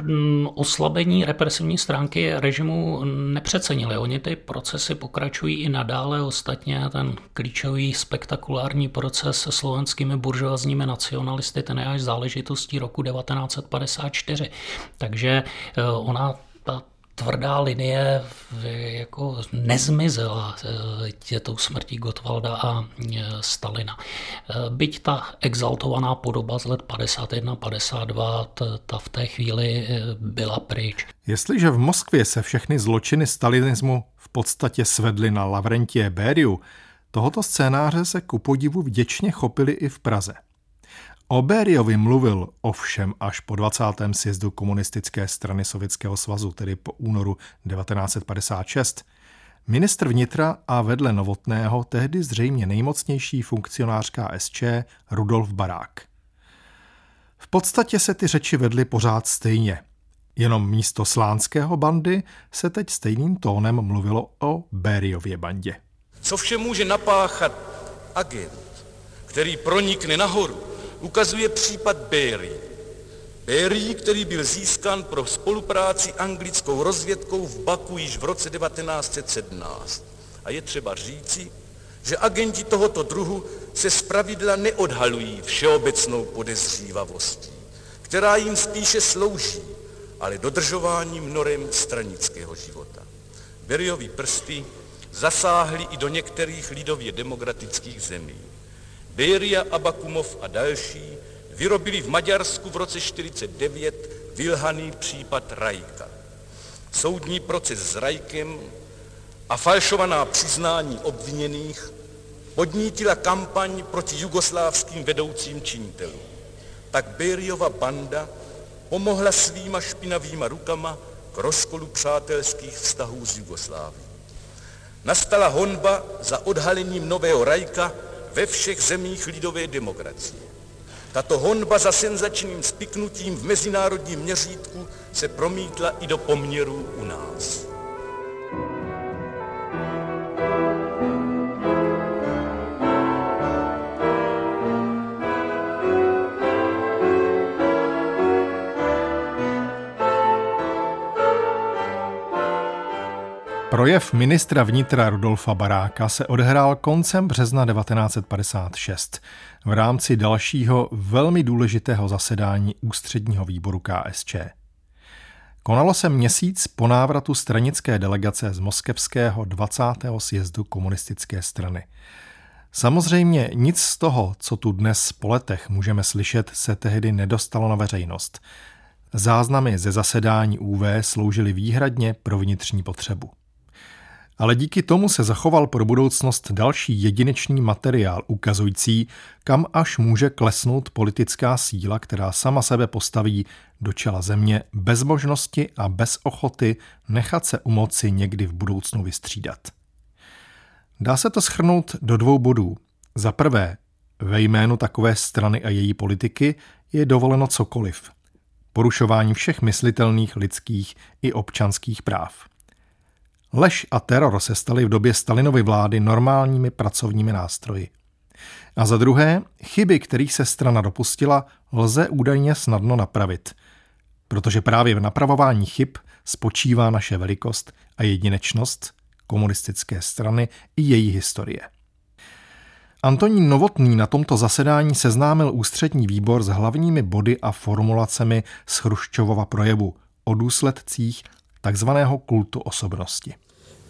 oslabení 0.55 1.25
represivní 1.25 1.79
stránky 1.79 2.33
režimu 2.35 3.05
nepřecenili. 3.05 3.99
Oni 3.99 4.19
ty 4.19 4.37
procesy 4.37 4.95
pokračují 4.95 5.63
i 5.63 5.69
nadále. 5.69 6.23
Ostatně 6.23 6.83
ten 6.93 7.17
klíčový 7.33 7.95
spektakulární 7.95 8.89
proces 8.89 9.41
se 9.41 9.53
slovenskými 9.53 10.17
buržoazními 10.17 10.87
nacionalisty, 10.87 11.63
ten 11.63 11.79
je 11.79 11.85
až 11.85 12.01
záležitostí 12.01 12.79
roku 12.79 13.03
1954. 13.03 14.51
Takže 14.99 15.43
eh, 15.77 15.83
ona 15.85 16.35
tvrdá 17.23 17.61
linie 17.61 18.23
jako 18.63 19.41
nezmizela 19.53 20.57
tě 21.19 21.41
tou 21.41 21.57
smrtí 21.57 21.97
Gotwalda 21.97 22.57
a 22.57 22.83
e, 22.83 23.25
Stalina. 23.41 23.97
E, 23.97 24.71
byť 24.71 25.03
ta 25.03 25.27
exaltovaná 25.41 26.15
podoba 26.15 26.59
z 26.59 26.65
let 26.65 26.83
51-52, 26.83 28.47
ta 28.87 28.99
v 28.99 29.09
té 29.09 29.27
chvíli 29.27 29.87
e, 29.89 30.01
byla 30.21 30.61
pryč. 30.61 31.07
Jestliže 31.27 31.71
v 31.71 31.79
Moskvě 31.79 32.25
se 32.25 32.43
všechny 32.43 32.79
zločiny 32.79 33.27
stalinismu 33.27 34.05
v 34.17 34.29
podstatě 34.29 34.85
svedly 34.85 35.31
na 35.31 35.45
Lavrentie 35.45 36.11
Bériu, 36.11 36.61
tohoto 37.11 37.43
scénáře 37.43 38.05
se 38.05 38.21
ku 38.21 38.39
podivu 38.39 38.83
vděčně 38.83 39.31
chopili 39.31 39.73
i 39.73 39.89
v 39.89 39.99
Praze. 39.99 40.35
O 41.33 41.43
Bériovi 41.43 41.97
mluvil 41.97 42.49
ovšem 42.61 43.15
až 43.21 43.41
po 43.41 43.57
20. 43.57 43.85
sjezdu 44.13 44.51
komunistické 44.51 45.29
strany 45.29 45.65
Sovětského 45.65 46.17
svazu, 46.17 46.53
tedy 46.53 46.77
po 46.77 46.93
únoru 46.93 47.37
1956. 47.69 49.05
Ministr 49.67 50.09
vnitra 50.09 50.59
a 50.69 50.83
vedle 50.83 51.13
Novotného 51.13 51.85
tehdy 51.85 52.23
zřejmě 52.23 52.67
nejmocnější 52.67 53.43
funkcionář 53.43 54.11
KSČ 54.11 54.63
Rudolf 55.11 55.53
Barák. 55.53 56.01
V 57.39 57.49
podstatě 57.49 57.99
se 57.99 58.15
ty 58.15 58.27
řeči 58.27 58.57
vedly 58.57 58.85
pořád 58.85 59.27
stejně. 59.27 59.79
Jenom 60.37 60.71
místo 60.71 61.05
slánského 61.05 61.77
bandy 61.77 62.23
se 62.51 62.71
teď 62.71 62.91
stejným 62.91 63.37
tónem 63.37 63.83
mluvilo 63.83 64.31
o 64.39 64.65
Bériově 64.73 65.37
bandě. 65.37 65.77
Co 66.21 66.37
vše 66.37 66.59
může 66.59 66.85
napáchat 66.85 67.53
agent, 68.15 68.85
který 69.27 69.57
pronikne 69.57 70.17
nahoru, 70.17 70.72
ukazuje 71.03 71.49
případ 71.49 71.97
Berry. 71.97 72.53
Berry, 73.45 73.95
který 73.95 74.25
byl 74.25 74.45
získan 74.45 75.05
pro 75.05 75.27
spolupráci 75.27 76.13
anglickou 76.13 76.83
rozvědkou 76.83 77.47
v 77.47 77.59
Baku 77.59 77.99
již 77.99 78.19
v 78.19 78.25
roce 78.25 78.51
1917. 78.51 80.05
A 80.45 80.51
je 80.51 80.63
třeba 80.63 80.95
říci, 80.95 81.53
že 82.03 82.17
agenti 82.17 82.65
tohoto 82.65 83.03
druhu 83.03 83.45
se 83.75 83.91
zpravidla 83.91 84.57
neodhalují 84.57 85.43
všeobecnou 85.45 86.25
podezřívavostí, 86.25 87.53
která 88.03 88.37
jim 88.37 88.57
spíše 88.57 89.01
slouží, 89.01 89.61
ale 90.21 90.39
dodržováním 90.39 91.35
norem 91.35 91.69
stranického 91.71 92.55
života. 92.55 93.03
Beriovi 93.67 94.09
prsty 94.09 94.65
zasáhly 95.13 95.87
i 95.91 95.97
do 95.97 96.09
některých 96.09 96.71
lidově 96.71 97.13
demokratických 97.13 98.03
zemí. 98.03 98.52
Beria 99.15 99.65
Abakumov 99.71 100.37
a 100.41 100.47
další 100.47 101.17
vyrobili 101.51 102.01
v 102.01 102.09
Maďarsku 102.09 102.71
v 102.71 102.77
roce 102.77 103.01
49 103.01 104.11
vylhaný 104.35 104.91
případ 104.91 105.53
Rajka. 105.53 106.09
Soudní 106.93 107.41
proces 107.41 107.79
s 107.79 107.97
Rajkem 107.97 108.61
a 109.49 109.57
falšovaná 109.57 110.25
přiznání 110.25 110.99
obviněných 111.03 111.93
podnítila 112.55 113.15
kampaň 113.15 113.85
proti 113.91 114.17
jugoslávským 114.21 115.05
vedoucím 115.05 115.63
činitelům. 115.63 116.21
Tak 116.91 117.07
Beriova 117.07 117.69
banda 117.69 118.29
pomohla 118.89 119.33
svýma 119.33 119.81
špinavýma 119.81 120.49
rukama 120.49 120.99
k 121.33 121.39
rozkolu 121.39 121.87
přátelských 121.87 122.77
vztahů 122.77 123.27
s 123.27 123.39
Jugoslávií. 123.39 124.05
Nastala 125.05 125.47
honba 125.47 126.03
za 126.21 126.47
odhalením 126.47 127.09
nového 127.09 127.45
Rajka 127.45 127.93
ve 128.35 128.47
všech 128.47 128.83
zemích 128.83 129.27
lidové 129.27 129.67
demokracie. 129.67 130.43
Tato 131.13 131.39
honba 131.39 131.79
za 131.79 131.93
senzačním 131.93 132.63
spiknutím 132.63 133.37
v 133.37 133.45
mezinárodním 133.45 134.21
měřítku 134.21 134.89
se 135.13 135.29
promítla 135.29 135.91
i 136.01 136.07
do 136.07 136.19
poměrů 136.19 136.89
u 136.97 137.05
nás. 137.05 137.72
Projev 153.83 154.13
ministra 154.13 154.63
vnitra 154.63 155.11
Rudolfa 155.11 155.55
Baráka 155.55 156.09
se 156.09 156.27
odehrál 156.27 156.77
koncem 156.77 157.29
března 157.29 157.67
1956 157.67 159.21
v 159.65 159.73
rámci 159.73 160.17
dalšího 160.17 160.89
velmi 160.93 161.43
důležitého 161.43 162.09
zasedání 162.09 162.75
ústředního 162.81 163.45
výboru 163.45 163.81
KSČ. 163.81 164.37
Konalo 165.63 165.95
se 165.95 166.09
měsíc 166.09 166.67
po 166.67 166.89
návratu 166.89 167.35
stranické 167.35 167.99
delegace 167.99 168.55
z 168.55 168.59
moskevského 168.59 169.45
20. 169.45 169.83
sjezdu 170.19 170.65
komunistické 170.65 171.43
strany. 171.43 171.87
Samozřejmě 172.73 173.51
nic 173.55 173.81
z 173.81 173.99
toho, 173.99 174.35
co 174.39 174.57
tu 174.57 174.73
dnes 174.73 175.13
po 175.13 175.29
letech 175.29 175.69
můžeme 175.69 176.05
slyšet, 176.05 176.51
se 176.55 176.77
tehdy 176.77 177.13
nedostalo 177.13 177.69
na 177.69 177.75
veřejnost. 177.75 178.41
Záznamy 179.13 179.79
ze 179.79 179.93
zasedání 179.93 180.59
UV 180.59 180.83
sloužily 181.01 181.53
výhradně 181.53 182.15
pro 182.23 182.39
vnitřní 182.39 182.83
potřebu 182.83 183.31
ale 184.43 184.55
díky 184.55 184.83
tomu 184.83 185.09
se 185.09 185.25
zachoval 185.25 185.67
pro 185.67 185.85
budoucnost 185.85 186.53
další 186.53 187.03
jedinečný 187.03 187.61
materiál 187.61 188.23
ukazující, 188.27 189.09
kam 189.45 189.67
až 189.73 189.99
může 189.99 190.31
klesnout 190.31 190.91
politická 190.91 191.57
síla, 191.57 191.99
která 191.99 192.33
sama 192.33 192.63
sebe 192.63 192.87
postaví 192.87 193.47
do 193.81 193.93
čela 193.93 194.23
země 194.23 194.63
bez 194.73 195.03
možnosti 195.03 195.71
a 195.77 195.89
bez 195.89 196.19
ochoty 196.23 196.77
nechat 197.09 197.47
se 197.47 197.59
u 197.59 197.71
moci 197.71 198.11
někdy 198.11 198.47
v 198.47 198.53
budoucnu 198.53 199.03
vystřídat. 199.03 199.59
Dá 201.01 201.17
se 201.17 201.31
to 201.31 201.41
schrnout 201.41 201.97
do 202.03 202.17
dvou 202.17 202.39
bodů. 202.39 202.77
Za 203.15 203.33
prvé, 203.33 203.77
ve 204.19 204.41
jménu 204.41 204.77
takové 204.77 205.17
strany 205.17 205.65
a 205.65 205.69
její 205.69 205.95
politiky 205.95 206.55
je 206.93 207.07
dovoleno 207.07 207.47
cokoliv. 207.47 208.11
Porušování 208.73 209.35
všech 209.35 209.63
myslitelných 209.63 210.37
lidských 210.37 210.95
i 211.23 211.33
občanských 211.33 212.03
práv. 212.03 212.52
Lež 213.53 213.87
a 213.91 214.01
teror 214.01 214.41
se 214.41 214.55
staly 214.55 214.85
v 214.85 214.89
době 214.89 215.15
Stalinovy 215.15 215.63
vlády 215.63 216.01
normálními 216.01 216.71
pracovními 216.71 217.33
nástroji. 217.33 217.91
A 218.77 218.87
za 218.87 218.97
druhé, 218.97 219.43
chyby, 219.65 219.99
kterých 219.99 220.33
se 220.33 220.45
strana 220.45 220.81
dopustila, 220.81 221.47
lze 221.73 222.09
údajně 222.09 222.55
snadno 222.55 222.97
napravit. 222.97 223.55
Protože 224.29 224.61
právě 224.61 224.95
v 224.95 225.01
napravování 225.01 225.67
chyb 225.67 225.89
spočívá 226.25 226.91
naše 226.91 227.17
velikost 227.17 227.73
a 227.97 228.03
jedinečnost 228.03 228.93
komunistické 229.27 230.03
strany 230.03 230.49
i 230.77 230.83
její 230.83 231.11
historie. 231.11 231.61
Antonín 233.03 233.49
Novotný 233.49 233.97
na 233.97 234.07
tomto 234.07 234.37
zasedání 234.37 234.95
seznámil 234.95 235.51
ústřední 235.55 236.07
výbor 236.07 236.43
s 236.43 236.49
hlavními 236.49 237.03
body 237.03 237.41
a 237.41 237.53
formulacemi 237.53 238.43
z 238.67 238.79
Chruščovova 238.79 239.47
projevu 239.47 239.97
o 240.25 240.35
důsledcích 240.35 241.23
takzvaného 241.63 242.19
kultu 242.19 242.61
osobnosti. 242.61 243.35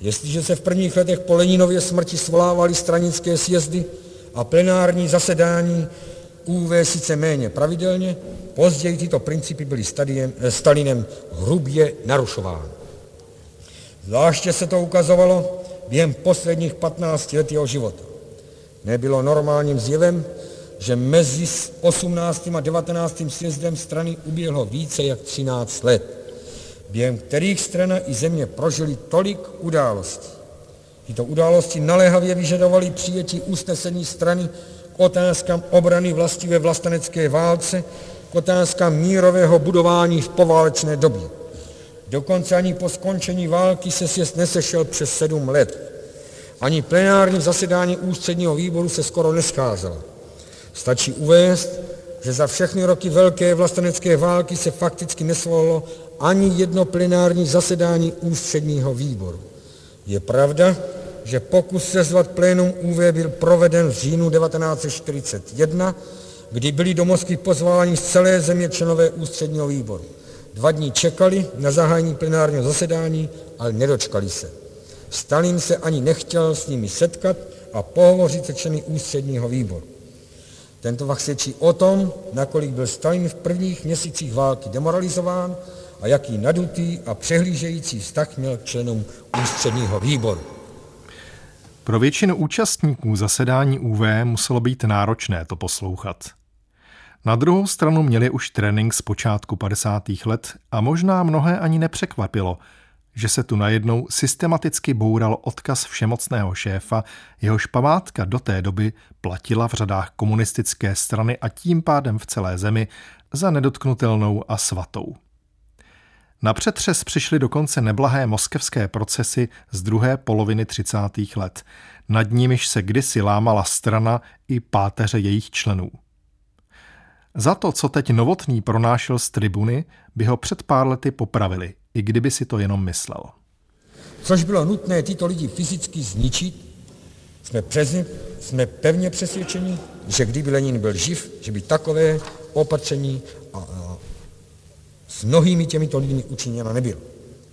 Jestliže 0.00 0.42
se 0.42 0.56
v 0.56 0.61
prvních 0.61 0.96
letech 0.96 1.20
po 1.20 1.35
Leninově 1.35 1.80
smrti 1.80 2.18
svolávaly 2.18 2.74
stranické 2.74 3.38
sjezdy 3.38 3.85
a 4.35 4.44
plenární 4.44 5.08
zasedání 5.08 5.88
UV 6.44 6.70
sice 6.82 7.16
méně 7.16 7.48
pravidelně, 7.48 8.16
později 8.54 8.96
tyto 8.96 9.18
principy 9.18 9.64
byly 9.64 9.85
stadiem, 9.85 10.32
eh, 10.38 10.50
Stalinem 10.50 11.06
hrubě 11.32 11.92
narušovány. 12.06 12.68
Zvláště 14.06 14.52
se 14.52 14.66
to 14.66 14.80
ukazovalo 14.80 15.62
během 15.88 16.14
posledních 16.14 16.74
15 16.74 17.32
let 17.32 17.52
jeho 17.52 17.66
života. 17.66 18.02
Nebylo 18.85 19.22
normálním 19.22 19.78
zjevem, 19.78 20.24
že 20.78 20.96
mezi 20.96 21.46
18. 21.80 22.56
a 22.56 22.61
19. 22.61 23.30
sjezdem 23.30 23.76
strany 23.76 24.16
uběhlo 24.24 24.64
více 24.64 25.02
jak 25.02 25.20
13 25.20 25.85
let. 25.85 26.21
Během 26.92 27.18
kterých 27.18 27.61
strana 27.61 27.98
i 28.07 28.14
země 28.14 28.46
prožili 28.46 28.96
tolik 29.09 29.38
událostí. 29.61 30.28
Tyto 31.07 31.24
události 31.24 31.81
naléhavě 31.81 32.35
vyžadovaly 32.35 32.90
přijetí 32.90 33.40
usnesení 33.40 34.05
strany 34.05 34.48
k 34.96 35.00
otázkám 35.00 35.62
obrany 35.70 36.12
vlasti 36.12 36.48
ve 36.48 36.59
vlastenecké 36.59 37.28
válce, 37.28 37.85
k 38.33 38.35
otázkám 38.35 38.94
mírového 38.94 39.59
budování 39.59 40.20
v 40.20 40.28
poválečné 40.28 40.96
době. 40.96 41.22
Dokonce 42.09 42.57
ani 42.57 42.74
po 42.74 42.88
skončení 42.88 43.48
války 43.48 43.90
se 43.90 44.09
sjezd 44.09 44.37
nesešel 44.37 44.85
přes 44.85 45.16
sedm 45.16 45.48
let. 45.48 45.92
Ani 46.61 46.83
plenární 46.83 47.40
zasedání 47.40 47.96
ústředního 47.96 48.55
výboru 48.55 48.88
se 48.88 49.02
skoro 49.02 49.33
nescházelo. 49.33 49.98
Stačí 50.72 51.12
uvést, 51.12 51.70
že 52.22 52.33
za 52.33 52.46
všechny 52.46 52.85
roky 52.85 53.11
velké 53.11 53.55
vlastenecké 53.55 54.16
války 54.16 54.57
se 54.57 54.70
fakticky 54.70 55.24
nesvolalo 55.24 55.83
ani 56.22 56.52
jedno 56.56 56.85
plenární 56.85 57.46
zasedání 57.46 58.12
ústředního 58.12 58.94
výboru. 58.94 59.40
Je 60.06 60.20
pravda, 60.20 60.76
že 61.24 61.40
pokus 61.40 61.85
sezvat 61.85 62.28
plénum 62.28 62.72
UV 62.80 62.98
byl 63.12 63.28
proveden 63.28 63.88
v 63.88 63.92
říjnu 63.92 64.30
1941, 64.30 65.94
kdy 66.50 66.72
byli 66.72 66.94
do 66.94 67.04
Moskvy 67.04 67.37
pozváni 67.37 67.96
z 67.96 68.00
celé 68.00 68.40
země 68.40 68.68
členové 68.68 69.11
ústředního 69.11 69.66
výboru. 69.66 70.04
Dva 70.54 70.70
dní 70.70 70.92
čekali 70.92 71.46
na 71.58 71.70
zahájení 71.70 72.14
plenárního 72.14 72.62
zasedání, 72.62 73.28
ale 73.58 73.72
nedočkali 73.72 74.30
se. 74.30 74.50
Stalin 75.11 75.61
se 75.61 75.76
ani 75.76 76.00
nechtěl 76.00 76.54
s 76.54 76.66
nimi 76.66 76.88
setkat 76.88 77.37
a 77.72 77.82
pohovořit 77.82 78.46
se 78.46 78.54
členy 78.54 78.82
ústředního 78.87 79.48
výboru. 79.48 79.82
Tento 80.80 81.06
fakt 81.06 81.20
svědčí 81.20 81.54
o 81.58 81.72
tom, 81.72 82.12
nakolik 82.32 82.70
byl 82.70 82.87
Stalin 82.87 83.28
v 83.28 83.35
prvních 83.35 83.85
měsících 83.85 84.35
války 84.35 84.68
demoralizován 84.68 85.56
a 86.02 86.06
jaký 86.06 86.38
nadutý 86.38 86.98
a 87.06 87.14
přehlížející 87.14 88.00
vztah 88.00 88.38
měl 88.38 88.56
k 88.56 88.64
členům 88.64 89.04
ústředního 89.42 90.00
výboru. 90.00 90.40
Pro 91.84 91.98
většinu 91.98 92.36
účastníků 92.36 93.16
zasedání 93.16 93.78
UV 93.78 94.00
muselo 94.24 94.60
být 94.60 94.84
náročné 94.84 95.44
to 95.44 95.56
poslouchat. 95.56 96.24
Na 97.24 97.36
druhou 97.36 97.66
stranu 97.66 98.02
měli 98.02 98.30
už 98.30 98.50
trénink 98.50 98.94
z 98.94 99.02
počátku 99.02 99.56
50. 99.56 100.02
let 100.26 100.56
a 100.72 100.80
možná 100.80 101.22
mnohé 101.22 101.58
ani 101.58 101.78
nepřekvapilo, 101.78 102.58
že 103.14 103.28
se 103.28 103.42
tu 103.42 103.56
najednou 103.56 104.06
systematicky 104.10 104.94
boural 104.94 105.38
odkaz 105.42 105.84
všemocného 105.84 106.54
šéfa, 106.54 107.04
jehož 107.40 107.66
památka 107.66 108.24
do 108.24 108.38
té 108.38 108.62
doby 108.62 108.92
platila 109.20 109.68
v 109.68 109.72
řadách 109.72 110.10
komunistické 110.16 110.94
strany 110.94 111.38
a 111.38 111.48
tím 111.48 111.82
pádem 111.82 112.18
v 112.18 112.26
celé 112.26 112.58
zemi 112.58 112.88
za 113.32 113.50
nedotknutelnou 113.50 114.44
a 114.48 114.56
svatou. 114.56 115.14
Na 116.44 116.55
přetřes 116.55 117.05
přišly 117.05 117.38
dokonce 117.38 117.81
neblahé 117.81 118.26
moskevské 118.26 118.88
procesy 118.88 119.48
z 119.70 119.83
druhé 119.83 120.16
poloviny 120.16 120.64
30. 120.64 120.98
let, 121.37 121.62
nad 122.09 122.31
nimiž 122.31 122.68
se 122.68 122.83
kdysi 122.83 123.20
lámala 123.20 123.64
strana 123.64 124.22
i 124.48 124.61
páteře 124.61 125.18
jejich 125.18 125.50
členů. 125.50 125.90
Za 127.35 127.55
to, 127.55 127.72
co 127.72 127.88
teď 127.88 128.11
Novotný 128.11 128.61
pronášel 128.61 129.18
z 129.18 129.31
tribuny, 129.31 129.85
by 130.16 130.24
ho 130.24 130.37
před 130.37 130.62
pár 130.62 130.87
lety 130.87 131.11
popravili, 131.11 131.74
i 131.94 132.02
kdyby 132.02 132.31
si 132.31 132.44
to 132.46 132.59
jenom 132.59 132.85
myslel. 132.85 133.22
Což 134.22 134.44
bylo 134.44 134.64
nutné 134.64 135.02
tyto 135.02 135.26
lidi 135.26 135.48
fyzicky 135.48 136.02
zničit, 136.02 136.72
jsme, 137.42 137.62
přesně, 137.62 138.07
jsme 138.40 138.66
pevně 138.66 139.11
přesvědčeni, 139.11 139.78
že 140.09 140.26
kdyby 140.26 140.50
Lenin 140.50 140.78
byl 140.78 140.92
živ, 140.92 141.33
že 141.40 141.52
by 141.52 141.61
takové 141.61 142.18
opatření 142.52 143.22
a, 143.52 143.59
a, 143.59 143.91
s 145.18 145.25
mnohými 145.25 145.66
těmito 145.66 145.98
lidmi 145.98 146.25
učiněna 146.29 146.72
nebyl. 146.72 146.98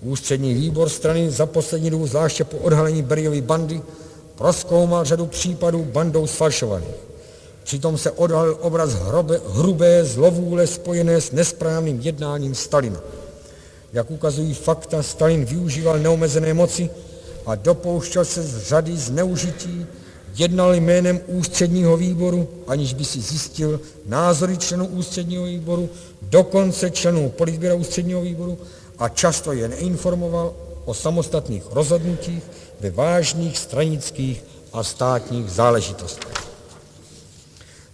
Ústřední 0.02 0.54
výbor 0.54 0.89
strany 0.89 1.32
za 1.32 1.45
poslední 1.45 1.89
dobu, 1.89 2.08
zvláště 2.08 2.43
po 2.43 2.58
odhalení 2.58 3.02
Beriovy 3.02 3.41
bandy, 3.41 3.82
proskoumal 4.36 5.06
řadu 5.06 5.26
případů 5.26 5.84
bandou 5.84 6.28
sfalšovaných. 6.28 6.95
Přitom 7.63 7.98
se 7.98 8.12
odhalil 8.12 8.58
obraz 8.62 8.93
hrobe, 8.93 9.41
hrubé 9.48 10.06
zlovůle 10.06 10.67
spojené 10.67 11.22
s 11.22 11.32
nesprávným 11.32 12.00
jednáním 12.02 12.56
Stalina. 12.56 13.00
Jak 13.93 14.12
ukazují 14.12 14.54
fakta, 14.54 15.04
Stalin 15.04 15.45
využíval 15.45 16.00
neomezené 16.00 16.54
moci 16.54 16.89
a 17.45 17.56
dopouštěl 17.56 18.26
se 18.26 18.43
z 18.43 18.58
řady 18.58 18.98
zneužití, 18.98 19.86
jednal 20.38 20.76
jménem 20.76 21.19
ústředního 21.28 21.98
výboru, 21.98 22.48
aniž 22.67 22.93
by 22.93 23.06
si 23.06 23.19
zjistil 23.22 23.82
názory 24.06 24.58
členů 24.58 24.88
ústředního 24.88 25.45
výboru, 25.45 25.89
dokonce 26.30 26.92
členů 26.92 27.30
politběra 27.30 27.76
ústředního 27.76 28.22
výboru 28.22 28.58
a 29.00 29.10
často 29.10 29.54
je 29.54 29.68
neinformoval 29.68 30.54
o 30.86 30.94
samostatných 30.94 31.63
rozhodnutích 31.72 32.44
ve 32.80 32.89
vážných 32.89 33.58
stranických 33.58 34.44
a 34.74 34.84
státních 34.84 35.50
záležitostech. 35.50 36.34